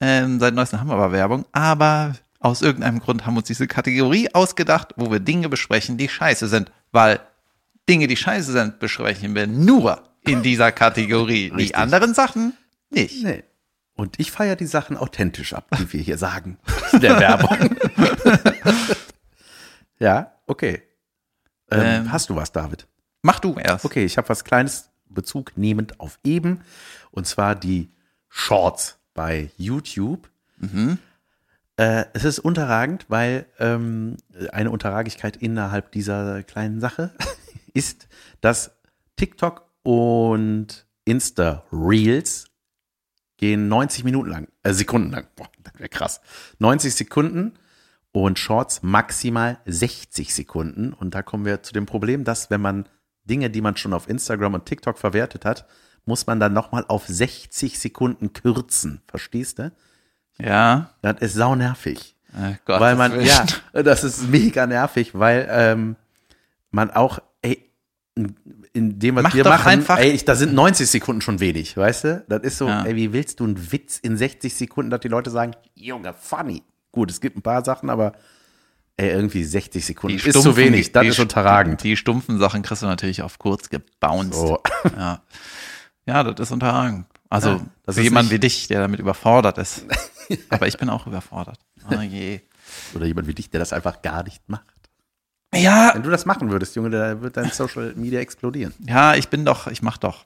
Ähm, 0.00 0.38
seit 0.38 0.54
neuestem 0.54 0.78
haben 0.78 0.86
wir 0.86 0.94
aber 0.94 1.10
Werbung, 1.10 1.44
aber 1.50 2.12
aus 2.38 2.62
irgendeinem 2.62 3.00
Grund 3.00 3.26
haben 3.26 3.34
wir 3.34 3.38
uns 3.38 3.48
diese 3.48 3.66
Kategorie 3.66 4.32
ausgedacht, 4.32 4.94
wo 4.96 5.10
wir 5.10 5.18
Dinge 5.18 5.48
besprechen, 5.48 5.98
die 5.98 6.08
scheiße 6.08 6.46
sind. 6.46 6.70
Weil 6.92 7.18
Dinge, 7.88 8.06
die 8.06 8.16
scheiße 8.16 8.52
sind, 8.52 8.78
besprechen 8.78 9.34
wir 9.34 9.48
nur 9.48 10.00
in 10.26 10.42
dieser 10.42 10.72
Kategorie. 10.72 11.50
Die 11.50 11.56
Richtig. 11.56 11.76
anderen 11.76 12.14
Sachen 12.14 12.54
nicht. 12.90 13.24
Nee. 13.24 13.44
Und 13.94 14.18
ich 14.18 14.30
feiere 14.32 14.56
die 14.56 14.66
Sachen 14.66 14.96
authentisch 14.96 15.52
ab, 15.52 15.68
die 15.78 15.92
wir 15.92 16.00
hier 16.00 16.18
sagen. 16.18 16.58
In 16.92 17.00
der 17.00 17.20
Werbung. 17.20 17.76
ja, 20.00 20.32
okay. 20.46 20.82
Ähm, 21.70 21.80
Ähm. 21.80 22.12
hast 22.12 22.28
du 22.28 22.34
was, 22.34 22.50
David? 22.50 22.88
Mach 23.22 23.38
du 23.38 23.54
erst. 23.54 23.84
Okay, 23.84 24.04
ich 24.04 24.18
habe 24.18 24.28
was 24.28 24.44
Kleines 24.44 24.90
Bezug 25.08 25.56
nehmend 25.56 26.00
auf 26.00 26.18
eben. 26.24 26.62
Und 27.12 27.26
zwar 27.26 27.54
die 27.54 27.88
Shorts 28.28 28.98
bei 29.14 29.50
YouTube. 29.56 30.28
Äh, 31.76 32.04
es 32.14 32.24
ist 32.24 32.38
unterragend, 32.40 33.06
weil 33.08 33.46
ähm, 33.58 34.16
eine 34.52 34.70
Unterragigkeit 34.70 35.36
innerhalb 35.36 35.92
dieser 35.92 36.42
kleinen 36.42 36.80
Sache 36.80 37.12
ist, 37.74 38.08
dass 38.40 38.72
TikTok 39.16 39.63
und 39.84 40.86
Insta 41.04 41.62
Reels 41.70 42.46
gehen 43.36 43.68
90 43.68 44.02
Minuten 44.04 44.30
lang, 44.30 44.48
äh, 44.64 44.72
Sekunden 44.72 45.12
lang. 45.12 45.28
Boah, 45.36 45.48
das 45.62 45.74
wäre 45.78 45.88
krass. 45.88 46.20
90 46.58 46.94
Sekunden 46.94 47.54
und 48.12 48.38
Shorts 48.38 48.82
maximal 48.82 49.58
60 49.66 50.34
Sekunden. 50.34 50.92
Und 50.92 51.14
da 51.14 51.22
kommen 51.22 51.44
wir 51.44 51.62
zu 51.62 51.72
dem 51.72 51.86
Problem, 51.86 52.24
dass 52.24 52.50
wenn 52.50 52.60
man 52.60 52.88
Dinge, 53.24 53.50
die 53.50 53.60
man 53.60 53.76
schon 53.76 53.92
auf 53.92 54.08
Instagram 54.08 54.54
und 54.54 54.66
TikTok 54.66 54.98
verwertet 54.98 55.44
hat, 55.44 55.66
muss 56.06 56.26
man 56.26 56.40
dann 56.40 56.52
nochmal 56.52 56.84
auf 56.88 57.06
60 57.06 57.78
Sekunden 57.78 58.32
kürzen. 58.32 59.02
Verstehst 59.08 59.58
du? 59.58 59.72
Ja. 60.38 60.90
Das 61.02 61.20
ist 61.20 61.34
sau 61.34 61.54
nervig. 61.54 62.16
Äh, 62.36 62.54
Gott, 62.64 62.80
weil 62.80 62.96
man, 62.96 63.20
ja, 63.20 63.44
das 63.72 64.04
ist 64.04 64.28
mega 64.28 64.66
nervig, 64.66 65.14
weil 65.14 65.46
ähm, 65.50 65.96
man 66.70 66.90
auch, 66.90 67.20
in- 68.16 68.98
dem, 68.98 69.16
was 69.16 69.22
Mach 69.24 69.34
wir 69.34 69.44
doch 69.44 69.50
machen, 69.50 69.66
einfach- 69.68 69.98
ey, 69.98 70.10
ich, 70.12 70.24
da 70.24 70.34
sind 70.34 70.54
90 70.54 70.88
Sekunden 70.88 71.20
schon 71.20 71.40
wenig, 71.40 71.76
weißt 71.76 72.04
du? 72.04 72.24
Das 72.28 72.42
ist 72.42 72.58
so, 72.58 72.68
Ja. 72.68 72.84
ey, 72.84 72.94
wie 72.96 73.12
willst 73.12 73.40
du 73.40 73.44
einen 73.44 73.72
Witz 73.72 73.98
in 73.98 74.16
60 74.16 74.54
Sekunden, 74.54 74.90
dass 74.90 75.00
die 75.00 75.08
Leute 75.08 75.30
sagen, 75.30 75.52
Junge, 75.74 76.12
funny. 76.14 76.62
Gut, 76.92 77.10
es 77.10 77.20
gibt 77.20 77.36
ein 77.36 77.42
paar 77.42 77.64
Sachen, 77.64 77.90
aber 77.90 78.12
ey, 78.96 79.10
irgendwie 79.10 79.42
60 79.42 79.84
Sekunden 79.84 80.16
ist 80.16 80.42
zu 80.42 80.56
wenig, 80.56 80.92
das 80.92 81.02
die 81.02 81.08
ist 81.08 81.18
unterragend. 81.18 81.82
Die, 81.82 81.88
die 81.90 81.96
stumpfen 81.96 82.38
Sachen 82.38 82.62
kriegst 82.62 82.82
du 82.82 82.86
natürlich 82.86 83.22
auf 83.22 83.38
kurz 83.38 83.68
gebounced. 83.68 84.34
So. 84.34 84.60
Ja. 84.96 85.22
ja, 86.06 86.22
das 86.22 86.48
ist 86.48 86.52
unterragend. 86.52 87.06
Also 87.30 87.48
Ja, 87.50 87.60
das 87.84 87.96
ist 87.96 88.04
jemand 88.04 88.26
nicht- 88.30 88.34
wie 88.36 88.38
dich, 88.40 88.68
der 88.68 88.80
damit 88.80 89.00
überfordert 89.00 89.58
ist. 89.58 89.84
Aber 90.50 90.68
ich 90.68 90.78
bin 90.78 90.88
auch 90.88 91.06
überfordert. 91.08 91.58
Oh 91.90 92.00
je. 92.00 92.40
Oder 92.94 93.06
jemand 93.06 93.26
wie 93.26 93.34
dich, 93.34 93.50
der 93.50 93.58
das 93.60 93.72
einfach 93.72 94.02
gar 94.02 94.22
nicht 94.22 94.48
macht. 94.48 94.73
Ja, 95.54 95.92
Wenn 95.94 96.02
du 96.02 96.10
das 96.10 96.26
machen 96.26 96.50
würdest, 96.50 96.76
Junge, 96.76 96.90
da 96.90 97.20
wird 97.20 97.36
dein 97.36 97.50
Social 97.50 97.92
Media 97.96 98.20
explodieren. 98.20 98.74
ja, 98.86 99.14
ich 99.14 99.28
bin 99.28 99.44
doch, 99.44 99.66
ich 99.66 99.82
mach 99.82 99.98
doch. 99.98 100.24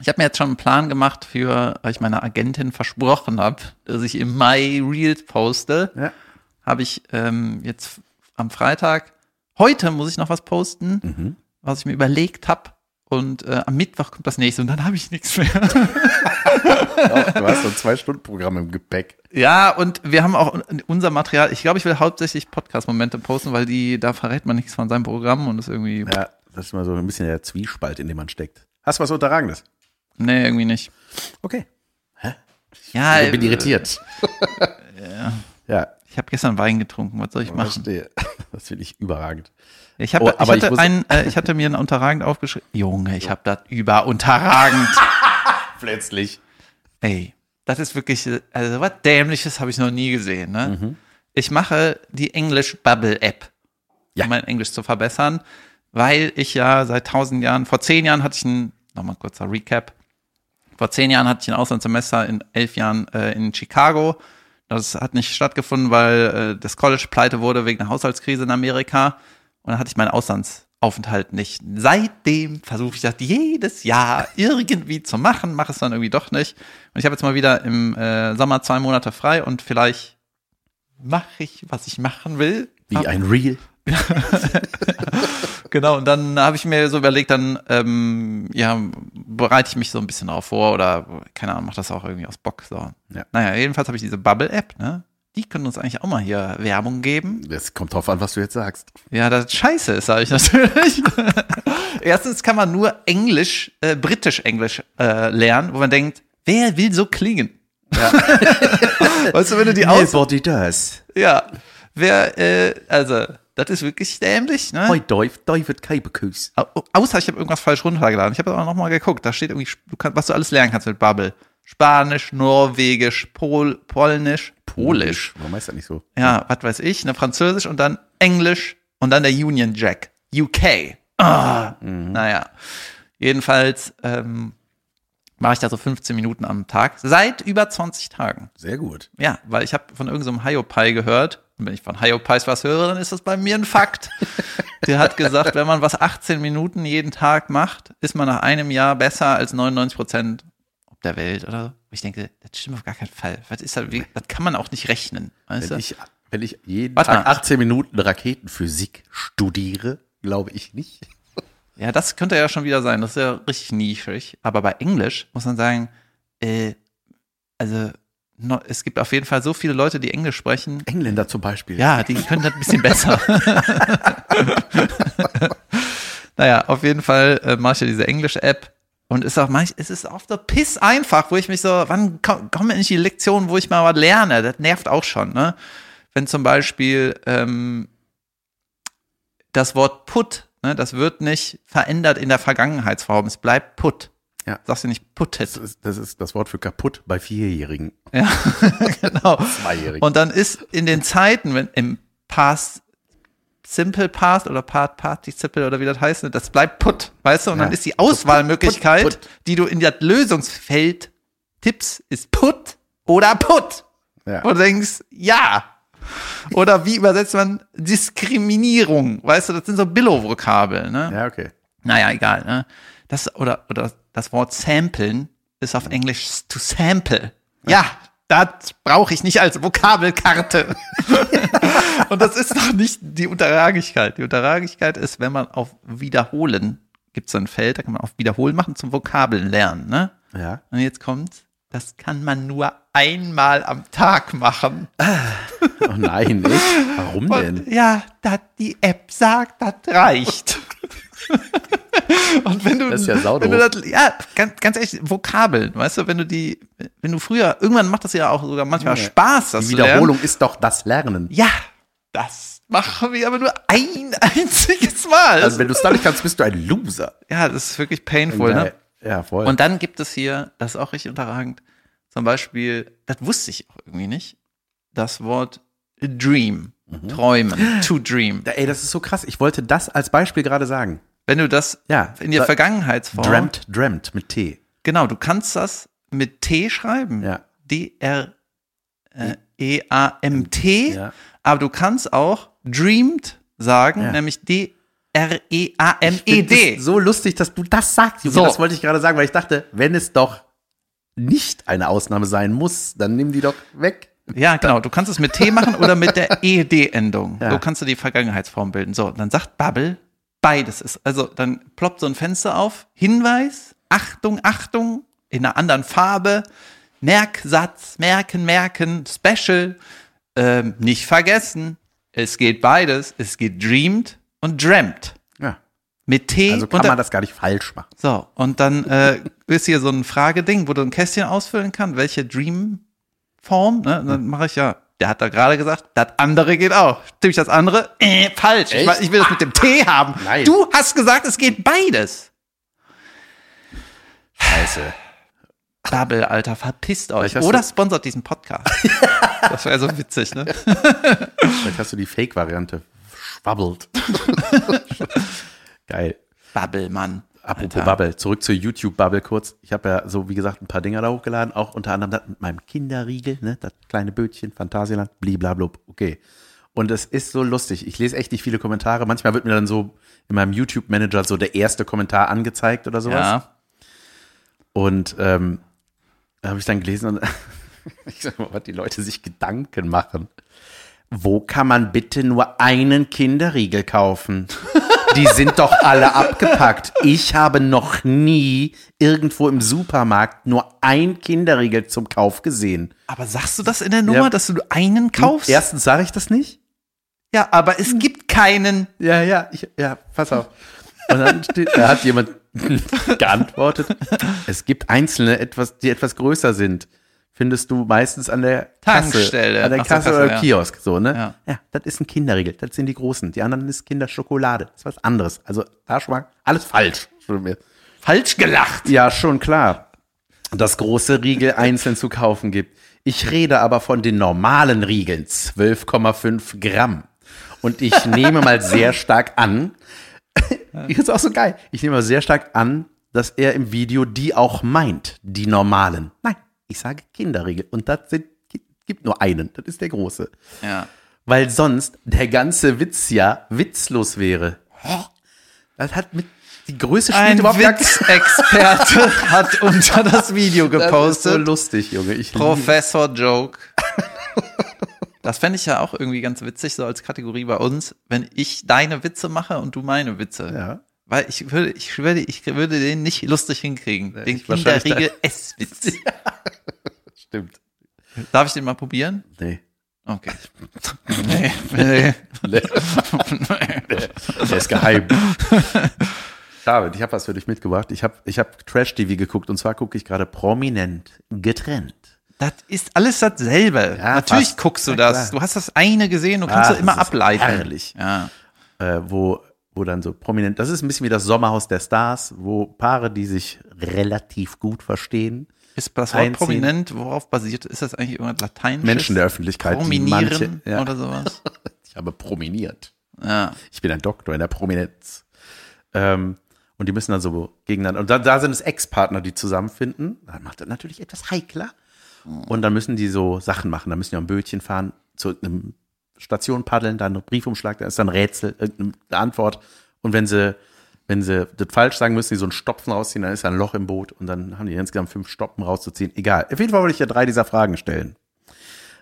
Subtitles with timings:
[0.00, 3.62] Ich habe mir jetzt schon einen Plan gemacht für, weil ich meiner Agentin versprochen habe,
[3.84, 5.92] dass ich im Mai Reels poste.
[5.94, 6.12] Ja.
[6.66, 8.00] Habe ich ähm, jetzt
[8.36, 9.12] am Freitag,
[9.58, 11.36] heute muss ich noch was posten, Mhm.
[11.62, 12.70] was ich mir überlegt habe.
[13.16, 15.46] Und äh, am Mittwoch kommt das nächste und dann habe ich nichts mehr.
[15.52, 19.18] Doch, du hast so ein Zwei-Stunden-Programm im Gepäck.
[19.32, 21.52] Ja, und wir haben auch unser Material.
[21.52, 25.02] Ich glaube, ich will hauptsächlich Podcast-Momente posten, weil die, da verrät man nichts von seinem
[25.02, 28.16] Programm und ist irgendwie, Ja, das ist mal so ein bisschen der Zwiespalt, in dem
[28.16, 28.66] man steckt.
[28.82, 29.64] Hast du was Unterragendes?
[30.16, 30.92] nee, irgendwie nicht.
[31.42, 31.66] Okay.
[32.92, 34.00] Ja, Ich bin äh, irritiert.
[35.66, 35.92] ja.
[36.08, 37.70] ich habe gestern Wein getrunken, was soll ich machen?
[37.70, 38.10] Verstehe.
[38.52, 39.50] Das finde ich überragend.
[39.98, 42.22] Ich, hab, Oh, ich, aber ich hatte muss- ein, äh, ich hatte mir ein unterragend
[42.24, 42.68] aufgeschrieben.
[42.72, 44.88] Junge, ich habe das über unterragend.
[45.80, 46.40] Plötzlich.
[47.00, 47.34] Ey,
[47.64, 50.52] das ist wirklich, äh, also was Dämliches habe ich noch nie gesehen.
[50.52, 50.78] Ne?
[50.80, 50.96] Mhm.
[51.32, 53.50] Ich mache die English Bubble App,
[54.14, 54.24] Ja.
[54.24, 55.40] um mein Englisch zu verbessern,
[55.92, 59.92] weil ich ja seit tausend Jahren, vor zehn Jahren hatte ich ein, nochmal kurzer Recap,
[60.76, 64.16] vor zehn Jahren hatte ich ein Auslandssemester in elf Jahren äh, in Chicago.
[64.68, 69.18] Das hat nicht stattgefunden, weil äh, das College pleite wurde wegen einer Haushaltskrise in Amerika.
[69.64, 71.60] Und dann hatte ich meinen Auslandsaufenthalt nicht.
[71.74, 76.56] Seitdem versuche ich das jedes Jahr irgendwie zu machen, mache es dann irgendwie doch nicht.
[76.94, 80.16] Und ich habe jetzt mal wieder im äh, Sommer zwei Monate frei und vielleicht
[81.02, 82.70] mache ich, was ich machen will.
[82.88, 83.58] Wie ein Reel.
[85.74, 88.80] Genau, und dann habe ich mir so überlegt, dann ähm, ja,
[89.12, 91.04] bereite ich mich so ein bisschen darauf vor oder
[91.34, 92.62] keine Ahnung, mache das auch irgendwie aus Bock.
[92.62, 92.92] So.
[93.12, 93.26] Ja.
[93.32, 95.02] Naja, jedenfalls habe ich diese Bubble-App, ne?
[95.36, 97.42] Die können uns eigentlich auch mal hier Werbung geben.
[97.48, 98.88] Das kommt drauf an, was du jetzt sagst.
[99.10, 101.02] Ja, das scheiße ist, sage ich natürlich.
[102.00, 107.06] Erstens kann man nur Englisch, äh, britisch-Englisch äh, lernen, wo man denkt, wer will so
[107.06, 107.50] klingen?
[109.32, 110.12] weißt du, wenn du die aus...
[110.12, 111.02] Nobody does.
[111.16, 111.44] Ja,
[111.94, 113.24] wer, äh, also,
[113.54, 114.88] das ist wirklich dämlich, ne?
[114.88, 116.52] Hi, Dave, David Kabekus.
[116.56, 118.32] Au- Außer ich habe irgendwas falsch runtergeladen.
[118.32, 119.24] Ich habe aber noch mal geguckt.
[119.24, 121.34] Da steht irgendwie, du kannst, was du alles lernen kannst mit Bubble.
[121.64, 125.34] Spanisch, Norwegisch, Pol, Polnisch, Polisch.
[125.38, 126.02] Warum heißt das nicht so?
[126.18, 130.10] Ja, was weiß ich, ne, Französisch und dann Englisch und dann der Union Jack.
[130.34, 130.96] UK.
[131.18, 132.46] Ah, Naja.
[133.18, 134.52] Jedenfalls ähm,
[135.38, 136.94] mache ich da so 15 Minuten am Tag.
[136.98, 138.50] Seit über 20 Tagen.
[138.56, 139.10] Sehr gut.
[139.18, 141.42] Ja, weil ich habe von irgendeinem so Hiopai gehört.
[141.56, 144.10] Und wenn ich von Hiopais was höre, dann ist das bei mir ein Fakt.
[144.86, 148.70] Der hat gesagt, wenn man was 18 Minuten jeden Tag macht, ist man nach einem
[148.70, 150.44] Jahr besser als 99 Prozent
[151.04, 151.72] der Welt oder so.
[151.90, 153.38] Ich denke, das stimmt auf gar keinen Fall.
[153.48, 155.30] Was ist das, wie, das kann man auch nicht rechnen.
[155.46, 155.80] Weißt Wenn du?
[155.80, 155.96] ich,
[156.30, 157.30] wenn ich jeden Warte Tag mal.
[157.30, 161.06] 18 Minuten Raketenphysik studiere, glaube ich nicht.
[161.76, 163.00] Ja, das könnte ja schon wieder sein.
[163.00, 164.38] Das ist ja richtig nischig.
[164.42, 165.88] Aber bei Englisch muss man sagen,
[166.38, 166.74] äh,
[167.58, 167.90] also
[168.36, 170.86] no, es gibt auf jeden Fall so viele Leute, die Englisch sprechen.
[170.86, 171.76] Engländer zum Beispiel.
[171.76, 173.18] Ja, die können das ein bisschen besser.
[176.36, 178.73] naja, auf jeden Fall äh, mache ich ja diese Englisch-App
[179.08, 182.20] und ist auch manch, es ist auf der Piss einfach, wo ich mich so, wann
[182.22, 184.42] ko- kommen endlich die Lektionen, wo ich mal was lerne?
[184.42, 185.54] Das nervt auch schon, ne?
[186.14, 187.88] Wenn zum Beispiel ähm,
[189.52, 194.10] das Wort put, ne, das wird nicht verändert in der Vergangenheitsform, es bleibt put.
[194.46, 194.60] Ja.
[194.64, 197.92] Sagst du nicht put Das ist, das ist das Wort für kaputt bei Vierjährigen.
[198.12, 198.28] Ja,
[199.00, 199.36] genau.
[199.62, 200.02] Zweijährigen.
[200.06, 201.98] Und dann ist in den Zeiten, wenn im
[202.28, 202.82] Past
[203.66, 207.52] Simple Past oder Part Participle oder wie das heißt, ne, das bleibt put, weißt du?
[207.52, 207.74] Und dann Ja.
[207.74, 211.10] ist die Auswahlmöglichkeit, Put, put, die du in das Lösungsfeld
[211.62, 213.84] tippst, ist put oder put.
[214.26, 214.42] Ja.
[214.42, 215.64] Und du denkst, ja.
[216.52, 219.20] Oder wie übersetzt man Diskriminierung?
[219.22, 221.10] Weißt du, das sind so Billo-Vokabeln, ne?
[221.12, 221.50] ja, okay.
[221.82, 222.44] Naja, egal.
[222.44, 222.66] Ne?
[223.08, 225.28] Das, oder, oder das Wort samplen
[225.60, 227.32] ist auf Englisch to sample.
[227.66, 227.84] Ja,
[228.28, 230.74] das brauche ich nicht als Vokabelkarte.
[232.08, 234.18] Und das ist noch nicht die Unterragigkeit.
[234.18, 236.80] Die Unterragigkeit ist, wenn man auf Wiederholen,
[237.12, 239.88] gibt es so ein Feld, da kann man auf Wiederholen machen zum Vokabeln lernen.
[239.88, 240.10] Ne?
[240.36, 240.62] Ja.
[240.70, 244.88] Und jetzt kommt, das kann man nur einmal am Tag machen.
[245.80, 246.64] Oh nein, nicht?
[246.96, 247.58] Warum denn?
[247.58, 250.60] Und ja, dat die App sagt, das reicht.
[252.44, 255.98] Und wenn du, Das ist ja wenn du das, ja, ganz, ganz ehrlich, Vokabeln, weißt
[255.98, 256.58] du, wenn du die,
[257.00, 259.04] wenn du früher, irgendwann macht das ja auch sogar manchmal Ja.
[259.04, 259.72] Spaß, das Die.
[259.72, 261.28] Wiederholung ist doch das Lernen.
[261.30, 261.48] Ja,
[262.12, 265.42] das machen wir aber nur ein einziges Mal.
[265.42, 267.14] Also wenn du es da nicht kannst, bist du ein Loser.
[267.30, 268.74] ja, das ist wirklich painful, ne?
[269.02, 269.46] Ja, voll.
[269.46, 271.62] Und dann gibt es hier, das ist auch richtig unterragend,
[272.08, 274.36] zum Beispiel, das wusste ich auch irgendwie nicht,
[274.92, 275.60] das Wort
[276.00, 277.08] dream, Mhm.
[277.08, 278.42] träumen, to dream.
[278.44, 279.24] Ey, das ist so krass.
[279.24, 281.00] Ich wollte das als Beispiel gerade sagen.
[281.26, 282.14] Wenn du das Ja.
[282.20, 284.60] in der Vergangenheitsform, Dreamt, dreamt mit T.
[284.82, 287.40] genau, du kannst das mit T schreiben, Ja.
[289.58, 291.12] D-R-E-A-M-T, Ja.
[291.42, 294.12] aber du kannst auch dreamed sagen, Ja.
[294.12, 294.74] nämlich D-R-E-A-M-E-D.
[296.76, 298.24] es so lustig, dass du das sagst.
[298.24, 298.44] So.
[298.44, 300.42] Das wollte ich gerade sagen, weil ich dachte, wenn es doch
[301.16, 304.10] nicht eine Ausnahme sein muss, dann nimm die doch weg.
[304.34, 304.80] Ja, genau.
[304.80, 307.38] Du kannst es mit T machen oder mit der ED-Endung.
[307.40, 307.50] Ja.
[307.52, 308.94] So kannst du die Vergangenheitsform bilden.
[308.94, 309.98] So, dann sagt Bubble,
[310.44, 311.00] beides ist.
[311.04, 312.86] Also dann ploppt so ein Fenster auf.
[312.92, 316.42] Hinweis, Achtung, Achtung, in einer anderen Farbe.
[317.00, 319.76] Merksatz, merken, merken, Special.
[320.36, 321.78] Ähm, nicht vergessen,
[322.12, 323.14] es geht beides.
[323.16, 325.14] Es geht dreamed und dreamt.
[325.38, 325.56] Ja.
[326.04, 327.88] Mit T Also kann man das gar nicht falsch machen.
[327.96, 331.96] so, und dann äh, ist hier so ein Frageding, wo du ein Kästchen ausfüllen kannst,
[331.96, 334.04] welche Dream-Form, ne?
[334.06, 337.00] Dann mache ich ja, der hat da gerade gesagt, das andere geht auch.
[337.22, 337.90] Ich das andere?
[337.98, 338.72] Äh, falsch.
[338.72, 340.14] Ich, ich will das mit dem T haben.
[340.24, 340.44] Nein.
[340.44, 342.30] Du hast gesagt, es geht beides.
[344.34, 344.92] Scheiße.
[345.90, 347.36] Bubble, Alter, verpisst euch.
[347.36, 348.66] Oder du- sponsert diesen Podcast.
[349.42, 350.44] das wäre so witzig, ne?
[351.36, 352.82] Vielleicht hast du die Fake-Variante.
[353.42, 353.88] Schwabbelt.
[355.86, 356.16] Geil.
[356.54, 357.22] Bubble, Mann.
[357.44, 357.84] Apropos Alter.
[357.84, 359.56] Bubble, zurück zur YouTube-Bubble kurz.
[359.60, 362.22] Ich habe ja so, wie gesagt, ein paar Dinger da hochgeladen, auch unter anderem das
[362.26, 366.18] mit meinem Kinderriegel, ne, das kleine Bötchen, Phantasialand, bliblablub, okay.
[366.72, 367.86] Und es ist so lustig.
[367.86, 369.06] Ich lese echt nicht viele Kommentare.
[369.06, 369.94] Manchmal wird mir dann so
[370.28, 373.20] in meinem YouTube-Manager so der erste Kommentar angezeigt oder sowas.
[373.20, 373.54] Ja.
[374.72, 375.60] Und ähm,
[376.40, 377.20] da habe ich dann gelesen und
[378.06, 380.28] ich sag mal, was die Leute sich Gedanken machen.
[381.10, 384.48] Wo kann man bitte nur einen Kinderriegel kaufen?
[385.16, 386.92] Die sind doch alle abgepackt.
[387.02, 392.94] Ich habe noch nie irgendwo im Supermarkt nur ein Kinderriegel zum Kauf gesehen.
[393.06, 394.30] Aber sagst du das in der Nummer, Ja.
[394.30, 395.48] dass du einen kaufst?
[395.48, 396.60] Erstens sage ich das nicht.
[397.34, 398.86] Ja, aber es gibt keinen.
[398.98, 400.48] Ja, ja, ich, ja, pass auf.
[401.08, 402.30] Und dann steht, da hat jemand
[403.18, 403.88] geantwortet,
[404.46, 406.88] es gibt einzelne, etwas, die etwas größer sind.
[407.36, 409.64] Findest du meistens an der Kasse, Tankstelle.
[409.64, 410.40] an der Ach Kasse, Kasse, oder ja.
[410.40, 411.14] Kiosk, so, ne?
[411.14, 411.34] Ja.
[411.52, 411.60] Ja.
[411.72, 413.32] das ist ein Kinderriegel, das sind die großen.
[413.32, 415.40] Die anderen ist Kinderschokolade, das ist was anderes.
[415.44, 417.08] Also, da schon mal alles falsch.
[418.00, 418.88] Falsch gelacht.
[418.88, 419.90] Ja, schon klar.
[420.52, 422.78] Dass große Riegel einzeln zu kaufen gibt.
[423.02, 427.04] Ich rede aber von den normalen Riegeln, 12,5 Gramm.
[427.62, 429.72] Und ich nehme mal sehr stark an,
[430.88, 434.34] ist auch so geil, ich nehme mal sehr stark an, dass er im Video die
[434.34, 436.10] auch meint, die normalen.
[436.22, 436.36] Nein,
[436.68, 437.66] ich sage Kinderriegel.
[437.70, 438.24] Und das sind,
[438.86, 440.30] gibt nur einen, das ist der große.
[440.62, 440.88] Ja.
[441.26, 444.58] Weil sonst der ganze Witz ja witzlos wäre.
[444.80, 445.04] Hä?
[445.76, 446.26] Das hat mit,
[446.68, 451.46] die Größe spielt Ein überhaupt Witzexperte hat unter das Video Das ist so gepostet.
[451.46, 452.14] lustig, Junge.
[452.14, 453.58] Ich liebe- Professor Joke.
[455.22, 458.66] Das fände ich ja auch irgendwie ganz witzig, so als Kategorie bei uns, wenn ich
[458.66, 460.50] deine Witze mache und du meine Witze.
[460.54, 460.80] Ja.
[461.14, 464.14] Weil ich würde, ich schwöre, ich würde den nicht lustig hinkriegen.
[464.14, 465.92] Den ich Kinderriegel S-Witz.
[467.16, 467.54] Stimmt.
[468.32, 469.24] Darf ich den mal probieren?
[469.38, 469.60] Nee.
[470.06, 470.32] Okay.
[471.28, 472.14] nee, nee.
[472.46, 472.60] nee.
[474.48, 475.06] Der ist geheim.
[476.64, 477.90] David, ich habe was für dich mitgebracht.
[477.92, 481.94] Ich habe ich hab Trash-TV geguckt und zwar gucke ich gerade prominent getrennt.
[482.38, 483.96] Das ist alles dasselbe.
[483.98, 484.58] Ja, Natürlich fast.
[484.58, 485.28] guckst du Ja, das.
[485.30, 485.30] klar.
[485.32, 487.42] Du hast das eine gesehen, du kannst Ah, du immer ableiten.
[487.44, 487.94] herrlich.
[487.98, 488.28] Ja.
[488.78, 489.40] Äh, wo,
[489.74, 493.10] wo dann so prominent, das ist ein bisschen wie das Sommerhaus der Stars, wo Paare,
[493.10, 497.64] die sich relativ gut verstehen, Ist das Wort prominent, worauf basiert?
[497.64, 498.86] Ist das eigentlich irgendwas Lateinisches?
[498.86, 501.42] Menschen der Öffentlichkeit, Prominieren manche, ja, oder sowas?
[501.88, 502.92] ich habe prominiert.
[503.22, 503.52] Ja.
[503.72, 505.24] Ich bin ein Doktor in der Prominenz.
[505.92, 506.36] Ähm,
[506.76, 508.00] und die müssen dann so gegeneinander.
[508.00, 510.18] Und da, da sind es Ex-Partner, die zusammenfinden.
[510.26, 511.70] Dann macht das natürlich etwas heikler.
[512.24, 513.90] Und dann müssen die so Sachen machen.
[513.90, 515.74] Dann müssen die am Bötchen fahren, zu einem
[516.24, 519.60] Station paddeln, dann einen Briefumschlag, da ist dann ein Rätsel, irgendeine Antwort.
[520.02, 520.56] Und wenn sie,
[521.06, 523.56] wenn sie das falsch sagen, müssen die so einen Stopfen rausziehen, dann ist da ein
[523.58, 526.12] Loch im Boot und dann haben die insgesamt fünf Stoppen rauszuziehen.
[526.16, 526.46] Egal.
[526.50, 528.16] Auf jeden Fall wollte ich ja drei dieser Fragen stellen.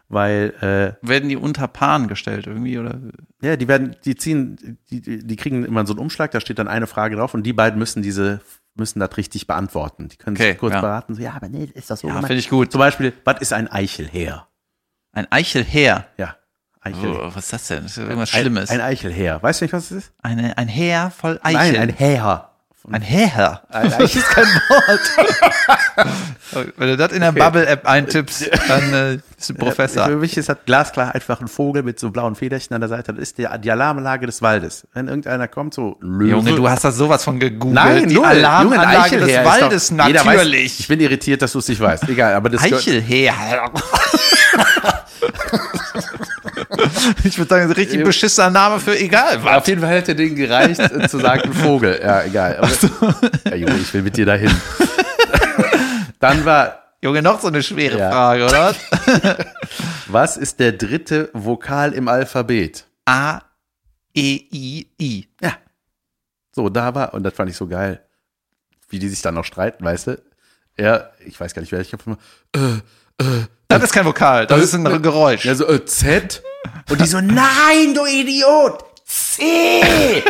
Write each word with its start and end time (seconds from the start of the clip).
Weil 0.08 0.52
äh, 1.02 1.06
Werden 1.08 1.30
die 1.30 1.36
unter 1.36 1.68
Paaren 1.68 2.06
gestellt 2.06 2.46
irgendwie 2.46 2.78
oder? 2.78 3.00
ja, 3.40 3.56
die 3.56 3.66
werden, 3.66 3.96
die 4.04 4.14
ziehen, 4.14 4.78
die, 4.90 5.00
die 5.00 5.36
kriegen 5.36 5.64
immer 5.64 5.86
so 5.86 5.94
einen 5.94 6.00
Umschlag, 6.00 6.32
da 6.32 6.40
steht 6.40 6.58
dann 6.58 6.68
eine 6.68 6.86
Frage 6.86 7.16
drauf 7.16 7.32
und 7.32 7.44
die 7.44 7.54
beiden 7.54 7.78
müssen 7.78 8.02
diese, 8.02 8.40
müssen 8.74 9.00
das 9.00 9.16
richtig 9.16 9.46
beantworten. 9.46 10.08
Die 10.08 10.16
können 10.16 10.36
Okay, 10.36 10.50
sich 10.50 10.58
kurz 10.58 10.74
ja. 10.74 10.80
beraten, 10.82 11.14
so, 11.14 11.22
ja, 11.22 11.32
aber 11.32 11.48
nee, 11.48 11.64
ist 11.72 11.90
das 11.90 12.00
so? 12.00 12.08
Ja, 12.08 12.16
finde 12.20 12.34
ich 12.34 12.50
gut. 12.50 12.70
Zum 12.72 12.80
Beispiel, 12.80 13.14
was 13.24 13.40
ist 13.40 13.54
ein 13.54 13.68
Eichelheer? 13.68 14.48
Ein 15.12 15.28
Eichelheer. 15.30 16.06
Ja, 16.18 16.36
Eichel. 16.85 17.11
Oh, 17.11 17.30
was 17.33 17.45
ist 17.45 17.53
das 17.53 17.66
denn? 17.68 17.83
Das 17.85 17.93
ist 17.93 17.99
irgendwas 17.99 18.35
ein, 18.35 18.41
Schlimmes. 18.41 18.70
Ein 18.70 18.80
Eichelheer. 18.80 19.41
Weißt 19.43 19.61
du 19.61 19.64
nicht, 19.66 19.72
was 19.72 19.91
es 19.93 20.05
ist? 20.05 20.12
Eine, 20.22 20.59
ein 20.59 20.66
Heer 20.68 21.12
voll 21.16 21.39
Eichel. 21.43 21.72
Nein, 21.72 21.76
ein 21.80 21.89
Heer. 21.91 22.49
ein 22.91 23.03
Heer. 23.03 23.62
Ein 23.68 23.93
Eichel 23.93 24.07
ist 24.18 24.28
kein 24.28 24.45
Wort. 24.45 25.01
Wenn 26.76 26.89
du 26.89 26.97
das 26.97 27.12
in 27.12 27.20
der 27.20 27.30
Bubble-App 27.30 27.87
eintippst, 27.87 28.51
dann 28.66 28.93
äh, 28.93 29.18
bist 29.37 29.51
du 29.51 29.55
Professor. 29.55 30.07
Für 30.07 30.16
mich 30.16 30.37
ist 30.37 30.49
das 30.49 30.57
glasklar 30.66 31.14
einfach 31.14 31.41
ein 31.41 31.47
Vogel 31.47 31.85
mit 31.85 32.01
so 32.01 32.11
blauen 32.11 32.35
Federchen 32.35 32.74
an 32.74 32.80
der 32.80 32.89
Seite. 32.89 33.14
Das 33.14 33.22
ist 33.22 33.39
die, 33.39 33.47
die 33.62 33.70
Alarmanlage 33.70 34.26
des 34.26 34.43
Waldes. 34.43 34.87
Wenn 34.93 35.07
irgendeiner 35.07 35.47
kommt, 35.47 35.74
so 35.74 35.97
Löwe. 36.01 36.30
Junge, 36.30 36.57
du 36.57 36.68
hast 36.68 36.83
das 36.85 36.97
sowas 36.97 37.22
von 37.22 37.39
gegoogelt. 37.39 37.74
Nein, 37.74 38.09
die 38.09 38.14
null. 38.16 38.24
Junge, 38.24 38.26
Alarmanlage 38.26 39.18
des 39.18 39.28
Eichelheer 39.28 39.43
ist 39.43 39.61
Waldes, 39.61 39.89
doch- 39.97 40.07
jeder 40.09 40.20
weiß- 40.22 40.24
natürlich. 40.24 40.80
ich 40.80 40.89
bin 40.89 40.99
irritiert, 40.99 41.43
dass 41.43 41.53
du 41.53 41.61
es 41.61 41.68
nicht 41.68 41.80
weißt. 41.80 42.09
Egal, 42.09 42.35
aber 42.35 42.51
das 42.51 42.61
Eichelheer. 42.61 43.70
ich 47.24 47.39
würde 47.39 47.49
sagen, 47.49 47.72
richtig 47.72 48.05
beschissener 48.05 48.51
Name 48.51 48.80
für 48.80 48.99
egal 48.99 49.39
Auf 49.39 49.45
was. 49.45 49.66
jeden 49.66 49.80
Fall 49.80 49.91
hätte 49.91 50.14
den 50.14 50.35
gereicht, 50.37 50.80
äh, 50.80 51.09
zu 51.09 51.18
sagen 51.18 51.53
Vogel. 51.53 52.01
Ja, 52.03 52.22
egal. 52.24 52.57
Aber, 52.59 52.70
ja, 53.45 53.55
Junge, 53.57 53.76
ich 53.78 53.93
will 53.95 54.03
mit 54.03 54.16
dir 54.16 54.26
dahin. 54.26 54.51
Dann 56.20 56.45
war, 56.45 56.78
Junge, 57.03 57.22
noch 57.22 57.41
so 57.41 57.49
eine 57.49 57.62
schwere 57.62 57.99
Ja. 57.99 58.11
Frage, 58.11 58.45
oder? 58.45 58.74
was 60.07 60.37
ist 60.37 60.61
der 60.61 60.72
dritte 60.72 61.30
Vokal 61.33 61.93
im 61.93 62.09
Alphabet? 62.09 62.87
A, 63.07 63.41
E, 64.14 64.41
I, 64.53 64.87
I. 65.01 65.28
Ja. 65.41 65.55
So, 66.55 66.68
da 66.68 66.95
war, 66.95 67.14
und 67.14 67.22
das 67.24 67.35
fand 67.35 67.51
ich 67.51 67.57
so 67.57 67.66
geil, 67.66 68.03
wie 68.91 68.99
die 68.99 69.09
sich 69.09 69.22
dann 69.22 69.35
noch 69.35 69.45
streiten, 69.45 69.83
weißt 69.85 70.07
du? 70.09 70.22
Er, 70.76 71.12
ich 71.24 71.39
weiß 71.41 71.55
gar 71.55 71.62
nicht, 71.62 71.72
wer, 71.72 71.80
ich 71.80 71.93
habe 71.93 72.03
immer, 72.07 72.18
Das 73.74 73.84
ist 73.84 73.92
kein 73.92 74.04
Vokal, 74.04 74.46
das 74.46 74.62
ist 74.62 74.74
ein 74.74 75.02
Geräusch. 75.02 75.44
ja, 75.44 75.54
so, 75.54 75.66
äh, 75.68 75.84
Z. 75.84 76.42
Und 76.90 77.00
die 77.00 77.06
so, 77.06 77.20
nein, 77.20 77.94
du 77.94 78.06
Idiot! 78.06 78.84
C! 79.04 80.22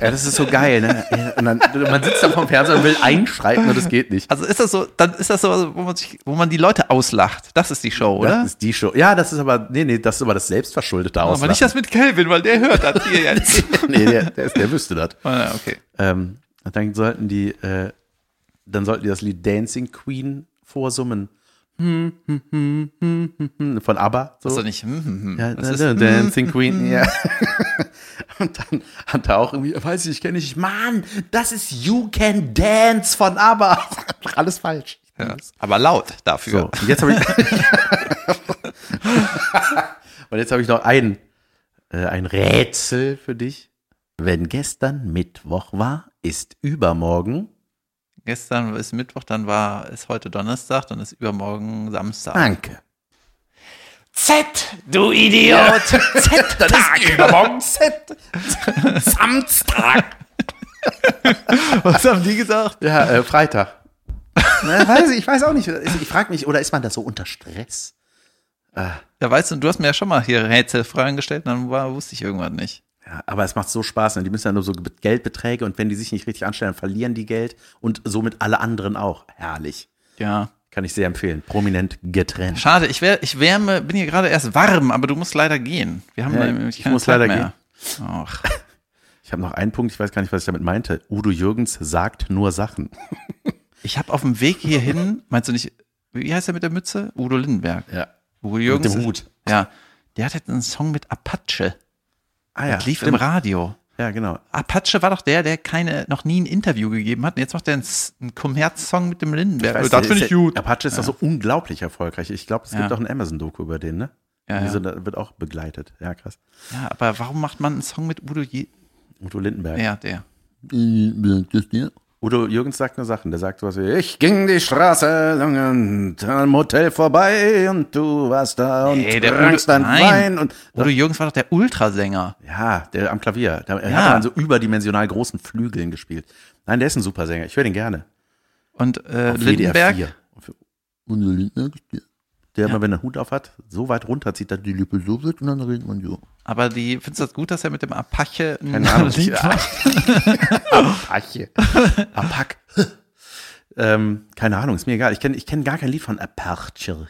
ja, 0.00 0.10
das 0.10 0.26
ist 0.26 0.34
so 0.34 0.44
geil, 0.44 0.80
ne? 0.80 1.04
Ja, 1.10 1.30
Und 1.36 1.44
dann, 1.44 1.60
man 1.90 2.02
sitzt 2.02 2.22
da 2.22 2.30
vorm 2.30 2.48
Fernseher 2.48 2.76
und 2.76 2.84
will 2.84 2.96
einschreiten 3.00 3.68
und 3.68 3.76
das 3.76 3.88
geht 3.88 4.10
nicht. 4.10 4.28
Also 4.28 4.44
ist 4.46 4.58
das 4.58 4.72
so, 4.72 4.86
dann 4.96 5.14
ist 5.14 5.30
das 5.30 5.40
so, 5.42 5.74
wo 5.76 5.82
man, 5.82 5.94
sich, 5.94 6.18
wo 6.24 6.34
man 6.34 6.50
die 6.50 6.56
Leute 6.56 6.90
auslacht. 6.90 7.50
Das 7.54 7.70
ist 7.70 7.84
die 7.84 7.90
Show, 7.92 8.16
oder? 8.16 8.30
Das 8.38 8.46
ist 8.46 8.62
die 8.62 8.72
Show. 8.72 8.92
Ja, 8.96 9.14
das 9.14 9.32
ist 9.32 9.38
aber, 9.38 9.68
nee, 9.70 9.84
nee, 9.84 9.98
das 9.98 10.16
ist 10.16 10.22
aber 10.22 10.34
das 10.34 10.48
selbstverschuldete 10.48 11.20
Aber 11.20 11.32
Auslachen. 11.32 11.50
nicht 11.50 11.62
das 11.62 11.74
mit 11.74 11.88
Kelvin, 11.88 12.28
weil 12.28 12.42
der 12.42 12.58
hört 12.58 12.82
das 12.82 13.06
hier 13.06 13.20
jetzt. 13.20 13.62
nee, 13.88 14.04
der, 14.04 14.30
der, 14.30 14.44
ist, 14.46 14.56
der 14.56 14.70
wüsste 14.72 14.96
das. 14.96 15.10
Ah, 15.22 15.52
okay. 15.54 15.76
Ähm, 15.98 16.38
dann 16.72 16.94
sollten 16.94 17.28
die, 17.28 17.50
äh, 17.62 17.92
dann 18.66 18.84
sollten 18.84 19.04
die 19.04 19.08
das 19.08 19.20
Lied 19.20 19.46
Dancing 19.46 19.92
Queen 19.92 20.46
vorsummen. 20.64 21.28
Hm, 21.80 22.12
hm, 22.26 22.42
hm, 22.50 22.90
hm, 23.00 23.32
hm, 23.38 23.50
hm, 23.58 23.80
Von 23.80 23.96
ABBA. 23.96 24.36
So. 24.40 24.48
Das 24.48 24.52
ist 24.52 24.58
doch 24.58 24.64
nicht. 24.64 24.84
Ja, 25.38 25.54
das 25.54 25.68
da- 25.68 25.72
ist, 25.74 25.80
da- 25.80 25.94
Dancing 25.94 26.50
Queen, 26.50 26.90
ja. 26.90 27.06
Und 28.38 28.58
dann 28.58 28.82
hat 29.06 29.28
er 29.28 29.38
auch 29.38 29.52
irgendwie, 29.54 29.74
weiß 29.82 30.04
ich, 30.06 30.20
kenne 30.20 30.36
ich, 30.38 30.56
Mann, 30.56 31.04
das 31.30 31.52
ist 31.52 31.70
You 31.72 32.08
Can 32.10 32.52
Dance 32.54 33.16
von 33.16 33.38
ABBA. 33.38 33.78
Alles 34.36 34.58
falsch. 34.58 34.98
ja, 35.18 35.36
aber 35.58 35.78
laut 35.78 36.14
dafür. 36.24 36.60
So, 36.60 36.64
und 36.82 36.88
jetzt 36.88 37.02
habe 37.02 37.12
ich. 37.12 37.18
und 40.30 40.38
jetzt 40.38 40.52
habe 40.52 40.62
ich 40.62 40.68
noch 40.68 40.84
ein, 40.84 41.18
äh, 41.90 42.06
ein 42.06 42.26
Rätsel 42.26 43.16
für 43.16 43.34
dich. 43.34 43.70
Wenn 44.18 44.48
gestern 44.48 45.12
Mittwoch 45.12 45.72
war, 45.72 46.10
ist 46.22 46.56
übermorgen. 46.62 47.48
Gestern 48.24 48.76
ist 48.76 48.92
Mittwoch, 48.92 49.24
dann 49.24 49.46
war 49.46 49.90
es 49.90 50.08
heute 50.08 50.30
Donnerstag, 50.30 50.86
dann 50.88 51.00
ist 51.00 51.12
übermorgen 51.12 51.90
Samstag. 51.90 52.34
Danke. 52.34 52.80
Z, 54.12 54.44
du 54.86 55.12
Idiot! 55.12 55.82
Z, 55.82 56.00
das 56.58 56.72
ist 56.72 57.10
übermorgen 57.10 57.60
Z. 57.60 58.16
Samstag. 59.00 60.04
Was 61.82 62.04
haben 62.04 62.22
die 62.22 62.36
gesagt? 62.36 62.82
Ja, 62.82 63.10
äh, 63.10 63.22
Freitag. 63.22 63.80
Na, 64.62 64.86
weiß 64.86 65.10
ich, 65.10 65.18
ich 65.18 65.26
weiß 65.26 65.42
auch 65.44 65.52
nicht. 65.52 65.68
Ich 65.68 66.08
frage 66.08 66.30
mich, 66.32 66.46
oder 66.46 66.60
ist 66.60 66.72
man 66.72 66.82
da 66.82 66.90
so 66.90 67.00
unter 67.00 67.26
Stress? 67.26 67.94
Ja, 68.76 69.00
weißt 69.18 69.50
du, 69.52 69.56
du 69.56 69.68
hast 69.68 69.78
mir 69.78 69.88
ja 69.88 69.94
schon 69.94 70.08
mal 70.08 70.22
hier 70.22 70.44
Rätselfragen 70.44 71.16
gestellt, 71.16 71.46
dann 71.46 71.70
war, 71.70 71.92
wusste 71.94 72.14
ich 72.14 72.22
irgendwann 72.22 72.54
nicht. 72.54 72.82
Ja, 73.12 73.22
aber 73.26 73.42
es 73.44 73.56
macht 73.56 73.68
so 73.68 73.82
Spaß. 73.82 74.16
Ne? 74.16 74.22
Die 74.22 74.30
müssen 74.30 74.46
ja 74.46 74.52
nur 74.52 74.62
so 74.62 74.72
Geldbeträge 75.00 75.64
und 75.64 75.76
wenn 75.78 75.88
die 75.88 75.96
sich 75.96 76.12
nicht 76.12 76.28
richtig 76.28 76.46
anstellen, 76.46 76.74
verlieren 76.74 77.12
die 77.14 77.26
Geld 77.26 77.56
und 77.80 78.00
somit 78.04 78.36
alle 78.38 78.60
anderen 78.60 78.96
auch. 78.96 79.24
Herrlich. 79.34 79.88
Ja. 80.18 80.50
Kann 80.70 80.84
ich 80.84 80.94
sehr 80.94 81.06
empfehlen. 81.08 81.42
Prominent 81.44 81.98
getrennt. 82.04 82.60
Schade, 82.60 82.86
ich, 82.86 83.02
wär, 83.02 83.20
ich 83.24 83.40
wärme, 83.40 83.80
bin 83.82 83.96
hier 83.96 84.06
gerade 84.06 84.28
erst 84.28 84.54
warm, 84.54 84.92
aber 84.92 85.08
du 85.08 85.16
musst 85.16 85.34
leider 85.34 85.58
gehen. 85.58 86.04
Wir 86.14 86.24
haben 86.24 86.34
Ja, 86.34 86.44
nämlich 86.46 86.78
ich 86.78 86.86
muss 86.86 87.02
Zeit 87.04 87.18
leider 87.18 87.34
mehr. 87.34 87.52
Ach, 88.06 88.42
Ich 89.24 89.32
habe 89.32 89.42
noch 89.42 89.52
einen 89.52 89.72
Punkt, 89.72 89.92
ich 89.92 89.98
weiß 89.98 90.12
gar 90.12 90.22
nicht, 90.22 90.32
was 90.32 90.42
ich 90.42 90.46
damit 90.46 90.62
meinte. 90.62 91.02
Udo 91.08 91.30
Jürgens 91.30 91.76
sagt 91.80 92.30
nur 92.30 92.52
Sachen. 92.52 92.90
ich 93.82 93.98
habe 93.98 94.12
auf 94.12 94.20
dem 94.22 94.40
Weg 94.40 94.58
hierhin, 94.58 95.22
meinst 95.28 95.48
du 95.48 95.52
nicht, 95.52 95.72
wie 96.12 96.32
heißt 96.34 96.48
er 96.48 96.54
mit 96.54 96.62
der 96.62 96.70
Mütze? 96.70 97.12
Udo 97.16 97.36
Lindenberg. 97.36 97.84
Ja. 97.92 98.08
Udo 98.42 98.58
Jürgens. 98.58 98.92
dem 98.92 99.00
ist- 99.00 99.06
Hut. 99.06 99.30
Ja. 99.48 99.68
Der 100.16 100.24
hat 100.26 100.34
jetzt 100.34 100.48
einen 100.48 100.62
Song 100.62 100.90
mit 100.92 101.10
Apache. 101.10 101.74
Ah 102.54 102.66
ja. 102.68 102.76
Das 102.76 102.86
lief 102.86 102.98
stimmt. 102.98 103.08
im 103.10 103.14
Radio. 103.16 103.74
Ja, 103.98 104.10
genau. 104.12 104.38
Apache 104.50 105.02
war 105.02 105.10
doch 105.10 105.20
der, 105.20 105.42
der 105.42 105.58
keine, 105.58 106.06
noch 106.08 106.24
nie 106.24 106.40
ein 106.40 106.46
Interview 106.46 106.88
gegeben 106.88 107.26
hat. 107.26 107.36
Und 107.36 107.40
jetzt 107.40 107.52
macht 107.52 107.68
er 107.68 107.74
einen, 107.74 108.34
Kommerz-Song 108.34 109.10
mit 109.10 109.20
dem 109.20 109.34
Lindenberg. 109.34 109.74
Weißt 109.74 109.92
du, 109.92 109.96
das 109.98 110.06
finde 110.06 110.20
ist 110.24 110.24
ich 110.26 110.30
ja- 110.30 110.36
gut. 110.38 110.56
Apache 110.58 110.88
ist 110.88 110.96
doch 110.96 111.04
so 111.04 111.16
unglaublich 111.20 111.82
erfolgreich. 111.82 112.30
Ich 112.30 112.46
glaube, 112.46 112.64
es 112.64 112.70
gibt 112.70 112.82
Ja. 112.82 112.90
auch 112.96 112.98
ein 113.00 113.06
Amazon-Doku 113.10 113.62
über 113.62 113.78
den, 113.78 113.98
ne? 113.98 114.10
Ja, 114.48 114.60
Die 114.60 114.66
ja. 114.74 115.04
wird 115.04 115.16
auch 115.18 115.32
begleitet. 115.32 115.92
Ja, 116.00 116.14
krass. 116.14 116.38
Ja, 116.72 116.90
aber 116.90 117.18
warum 117.18 117.40
macht 117.40 117.60
man 117.60 117.74
einen 117.74 117.82
Song 117.82 118.06
mit 118.06 118.22
Udo 118.22 118.40
Je 118.40 118.68
Udo 119.22 119.38
Lindenberg. 119.38 119.78
Ja, 119.78 119.96
der. 119.96 120.24
Udo 122.22 122.46
Jürgens 122.46 122.76
sagt 122.76 122.98
nur 122.98 123.06
Sachen. 123.06 123.30
Der 123.30 123.40
sagt 123.40 123.60
sowas 123.60 123.78
wie, 123.78 123.92
ich 123.92 124.18
ging 124.18 124.46
die 124.46 124.60
Straße 124.60 125.34
lang 125.38 125.70
und 125.70 126.24
am 126.28 126.54
Hotel 126.54 126.90
vorbei 126.90 127.68
und 127.70 127.94
du 127.94 128.28
warst 128.28 128.58
da 128.58 128.88
und 128.88 128.98
Ey, 129.00 129.20
der 129.20 129.32
Udo- 129.32 129.78
nein. 129.78 130.02
Wein 130.02 130.38
und 130.38 130.54
Udo 130.74 130.90
Jürgens 130.90 131.18
war 131.18 131.28
doch 131.28 131.32
der 131.32 131.50
Ultrasänger. 131.50 132.36
ja, 132.46 132.84
der 132.92 133.10
am 133.10 133.20
Klavier. 133.22 133.64
Der, 133.66 133.76
er 133.82 133.90
Ja. 133.90 133.96
hat 134.04 134.12
dann 134.16 134.22
so 134.22 134.30
überdimensional 134.34 135.08
großen 135.08 135.38
Flügeln 135.38 135.90
gespielt. 135.90 136.26
Nein, 136.66 136.78
der 136.80 136.88
ist 136.88 136.96
ein 136.96 137.02
super 137.02 137.26
Sänger. 137.26 137.46
Ich 137.46 137.56
höre 137.56 137.64
den 137.64 137.72
gerne. 137.72 138.04
Und 138.72 139.02
äh, 139.06 139.32
Lindenberg. 139.36 139.96
WDR 139.96 140.08
4. 140.40 140.54
Und 141.06 141.20
der 141.20 141.28
Lindenberg, 141.30 141.72
der, 142.56 142.66
der 142.66 142.70
immer, 142.70 142.82
wenn 142.82 142.92
er 142.92 142.98
einen 142.98 143.02
Hut 143.02 143.16
auf 143.16 143.30
hat, 143.30 143.52
so 143.68 143.88
weit 143.88 144.08
runter 144.08 144.34
zieht, 144.34 144.50
dass 144.50 144.62
die 144.62 144.72
Lippe 144.72 145.00
so 145.04 145.22
wird 145.22 145.40
und 145.40 145.48
dann 145.48 145.60
redet 145.60 145.86
man 145.86 146.02
so. 146.02 146.20
Aber 146.44 146.68
die, 146.68 146.98
findest 147.00 147.20
du 147.20 147.24
das 147.24 147.34
gut, 147.34 147.50
dass 147.50 147.64
er 147.64 147.70
mit 147.70 147.82
dem 147.82 147.92
Apache 147.92 148.58
ein. 148.62 148.84
Lied 149.16 149.32
macht? 149.42 149.68
Apache. 150.72 151.50
Apak. 152.14 152.56
ähm, 153.76 154.26
keine 154.36 154.58
Ahnung, 154.58 154.76
ist 154.76 154.86
mir 154.86 154.94
egal. 154.94 155.12
Ich 155.12 155.20
kenne 155.20 155.36
ich 155.36 155.46
kenn 155.46 155.64
gar 155.64 155.78
kein 155.78 155.90
Lied 155.90 156.02
von 156.02 156.18
Apache. 156.18 157.08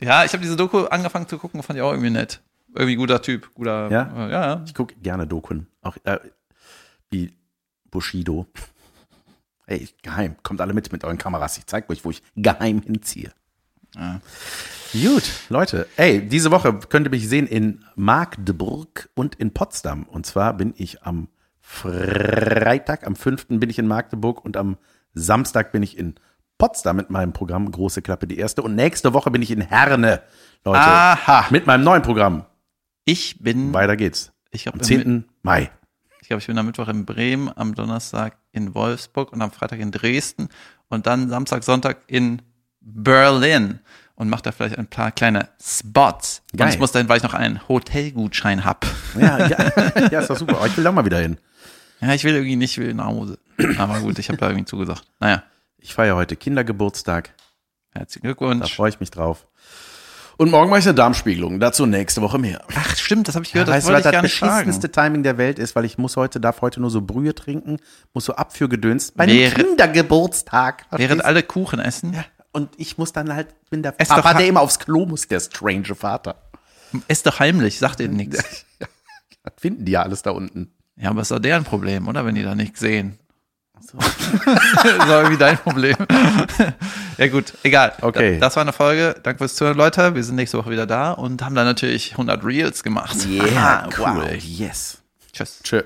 Ja, 0.00 0.24
ich 0.24 0.32
habe 0.32 0.42
diese 0.42 0.56
Doku 0.56 0.84
angefangen 0.84 1.26
zu 1.26 1.38
gucken, 1.38 1.62
fand 1.62 1.78
ich 1.78 1.82
auch 1.82 1.92
irgendwie 1.92 2.10
nett. 2.10 2.40
Irgendwie 2.74 2.96
guter 2.96 3.22
Typ, 3.22 3.54
guter. 3.54 3.90
Ja? 3.90 4.02
äh, 4.14 4.30
ja, 4.30 4.46
ja. 4.46 4.62
Ich 4.66 4.74
gucke 4.74 4.94
gerne 4.96 5.26
Dokun. 5.26 5.66
Auch 5.82 5.96
äh, 6.04 6.18
wie 7.10 7.34
Bushido. 7.90 8.46
Ey, 9.66 9.88
geheim. 10.02 10.36
Kommt 10.42 10.60
alle 10.60 10.72
mit 10.72 10.92
mit 10.92 11.04
euren 11.04 11.18
Kameras. 11.18 11.58
Ich 11.58 11.66
zeig 11.66 11.90
euch, 11.90 12.04
wo 12.04 12.10
ich 12.10 12.22
geheim 12.36 12.82
hinziehe. 12.82 13.32
Ja. 13.96 14.20
Gut, 14.92 15.24
Leute. 15.48 15.86
Ey, 15.96 16.26
diese 16.26 16.50
Woche 16.50 16.72
könnt 16.88 17.06
ihr 17.06 17.10
mich 17.10 17.28
sehen 17.28 17.46
in 17.46 17.84
Magdeburg 17.96 19.08
und 19.14 19.34
in 19.34 19.52
Potsdam. 19.52 20.04
Und 20.04 20.26
zwar 20.26 20.54
bin 20.54 20.72
ich 20.76 21.02
am 21.02 21.28
Freitag, 21.60 23.06
am 23.06 23.16
5. 23.16 23.46
bin 23.48 23.68
ich 23.68 23.78
in 23.78 23.88
Magdeburg 23.88 24.44
und 24.44 24.56
am 24.56 24.76
Samstag 25.14 25.72
bin 25.72 25.82
ich 25.82 25.98
in 25.98 26.14
Potsdam 26.58 26.96
mit 26.96 27.10
meinem 27.10 27.32
Programm 27.32 27.70
Große 27.70 28.02
Klappe, 28.02 28.26
die 28.26 28.38
erste. 28.38 28.62
Und 28.62 28.76
nächste 28.76 29.12
Woche 29.12 29.30
bin 29.30 29.42
ich 29.42 29.50
in 29.50 29.60
Herne, 29.62 30.22
Leute. 30.64 30.80
Aha. 30.80 31.46
Mit 31.50 31.66
meinem 31.66 31.84
neuen 31.84 32.02
Programm. 32.02 32.44
Ich 33.04 33.42
bin, 33.42 33.72
Weiter 33.74 33.96
geht's. 33.96 34.32
ich 34.50 34.62
glaube, 34.64 34.78
Am 34.78 34.84
10. 34.84 35.24
Mai. 35.42 35.70
ich, 36.20 36.28
glaub, 36.28 36.40
ich 36.40 36.46
bin 36.46 36.56
am 36.58 36.66
Mittwoch 36.66 36.88
in 36.88 37.04
Bremen, 37.04 37.50
am 37.54 37.74
Donnerstag 37.74 38.36
in 38.56 38.74
Wolfsburg 38.74 39.32
und 39.32 39.42
am 39.42 39.50
Freitag 39.52 39.78
in 39.80 39.92
Dresden 39.92 40.48
und 40.88 41.06
dann 41.06 41.28
Samstag, 41.28 41.62
Sonntag 41.64 41.98
in 42.06 42.42
Berlin 42.80 43.80
und 44.14 44.28
mache 44.30 44.42
da 44.42 44.52
vielleicht 44.52 44.78
ein 44.78 44.86
paar 44.86 45.12
kleine 45.12 45.48
Spots. 45.62 46.42
Geil. 46.56 46.66
Und 46.68 46.74
ich 46.74 46.78
muss 46.80 46.92
dahin, 46.92 47.08
weil 47.08 47.18
ich 47.18 47.22
noch 47.22 47.34
einen 47.34 47.66
Hotelgutschein 47.68 48.64
hab. 48.64 48.86
Ja, 49.18 49.46
ja, 49.46 50.08
ja, 50.10 50.20
ist 50.20 50.30
doch 50.30 50.36
super. 50.38 50.56
Aber 50.56 50.66
ich 50.66 50.76
will 50.76 50.84
da 50.84 50.92
mal 50.92 51.04
wieder 51.04 51.18
hin. 51.18 51.36
Ja, 52.00 52.14
ich 52.14 52.24
will 52.24 52.34
irgendwie 52.34 52.56
nicht, 52.56 52.72
ich 52.72 52.78
will 52.78 52.94
nach 52.94 53.06
Hause. 53.06 53.38
Aber 53.78 54.00
gut, 54.00 54.18
ich 54.18 54.28
habe 54.28 54.38
da 54.38 54.48
irgendwie 54.48 54.64
zugesagt. 54.66 55.04
Naja, 55.20 55.42
Ich 55.78 55.94
feiere 55.94 56.16
heute 56.16 56.36
Kindergeburtstag. 56.36 57.34
herzlichen 57.92 58.26
Da 58.26 58.32
Glückwunsch. 58.34 58.74
freue 58.74 58.88
ich 58.90 59.00
mich 59.00 59.10
drauf. 59.10 59.46
Und 60.38 60.50
morgen 60.50 60.68
mache 60.68 60.80
ich 60.80 60.86
eine 60.86 60.94
Darmspiegelung. 60.94 61.60
Dazu 61.60 61.86
nächste 61.86 62.20
Woche 62.20 62.38
mehr. 62.38 62.60
Ach, 62.74 62.94
stimmt, 62.96 63.26
das 63.26 63.34
habe 63.36 63.44
ich 63.46 63.52
gehört, 63.52 63.68
weißt 63.68 63.86
das 63.88 63.90
du, 63.90 63.92
was 63.94 63.94
wollte 63.94 64.00
ich 64.00 64.04
das 64.04 64.12
gar 64.12 64.22
nicht 64.22 64.38
sagen. 64.38 64.52
beschissenste 64.70 64.92
Timing 64.92 65.22
der 65.22 65.38
Welt 65.38 65.58
ist, 65.58 65.74
weil 65.74 65.84
ich 65.86 65.96
muss 65.96 66.16
heute, 66.16 66.40
darf 66.40 66.60
heute 66.60 66.80
nur 66.80 66.90
so 66.90 67.00
Brühe 67.00 67.34
trinken, 67.34 67.78
muss 68.12 68.26
so 68.26 68.34
Abführgedöns 68.34 69.12
bei 69.12 69.24
einem 69.24 69.36
Wäre- 69.36 69.54
Kindergeburtstag. 69.54 70.84
Während 70.90 71.24
alle 71.24 71.42
Kuchen 71.42 71.78
essen, 71.78 72.12
du? 72.12 72.18
ja, 72.18 72.24
und 72.52 72.68
ich 72.76 72.98
muss 72.98 73.12
dann 73.12 73.34
halt, 73.34 73.48
bin 73.70 73.82
der 73.82 73.94
Ess 73.98 74.08
Papa, 74.08 74.34
der 74.34 74.46
immer 74.46 74.60
aufs 74.60 74.78
Klo 74.78 75.06
muss, 75.06 75.26
der 75.28 75.40
strange 75.40 75.94
Vater. 75.94 76.36
ess 77.08 77.22
doch 77.22 77.38
heimlich, 77.40 77.78
sagt 77.78 78.00
denen 78.00 78.16
nichts. 78.16 78.64
Das 78.78 79.52
finden 79.58 79.84
die 79.86 79.92
ja 79.92 80.02
alles 80.02 80.22
da 80.22 80.32
unten. 80.32 80.70
Ja, 80.96 81.10
aber 81.10 81.22
ist 81.22 81.30
doch 81.30 81.38
deren 81.38 81.64
Problem, 81.64 82.08
oder? 82.08 82.24
Wenn 82.26 82.34
die 82.34 82.42
da 82.42 82.54
nichts 82.54 82.80
sehen. 82.80 83.18
So. 83.80 83.98
das 83.98 85.08
war 85.08 85.20
irgendwie 85.22 85.36
dein 85.38 85.58
Problem. 85.58 85.96
ja, 87.18 87.28
gut, 87.28 87.52
egal. 87.62 87.92
Okay. 88.00 88.38
Da- 88.38 88.46
Das 88.46 88.56
war 88.56 88.62
eine 88.62 88.72
Folge. 88.72 89.14
Danke 89.22 89.38
fürs 89.38 89.54
Zuhören, 89.54 89.76
Leute. 89.76 90.14
Wir 90.14 90.24
sind 90.24 90.34
nächste 90.36 90.58
Woche 90.58 90.70
wieder 90.70 90.86
da 90.86 91.12
und 91.12 91.42
haben 91.42 91.54
dann 91.54 91.66
natürlich 91.66 92.12
100 92.12 92.44
Reels 92.44 92.82
gemacht. 92.82 93.16
Yeah, 93.26 93.84
Ah, 93.84 93.88
cool. 93.98 94.22
wow, 94.22 94.32
yes. 94.42 94.98
Tschüss. 95.32 95.60
Tschö. 95.62 95.82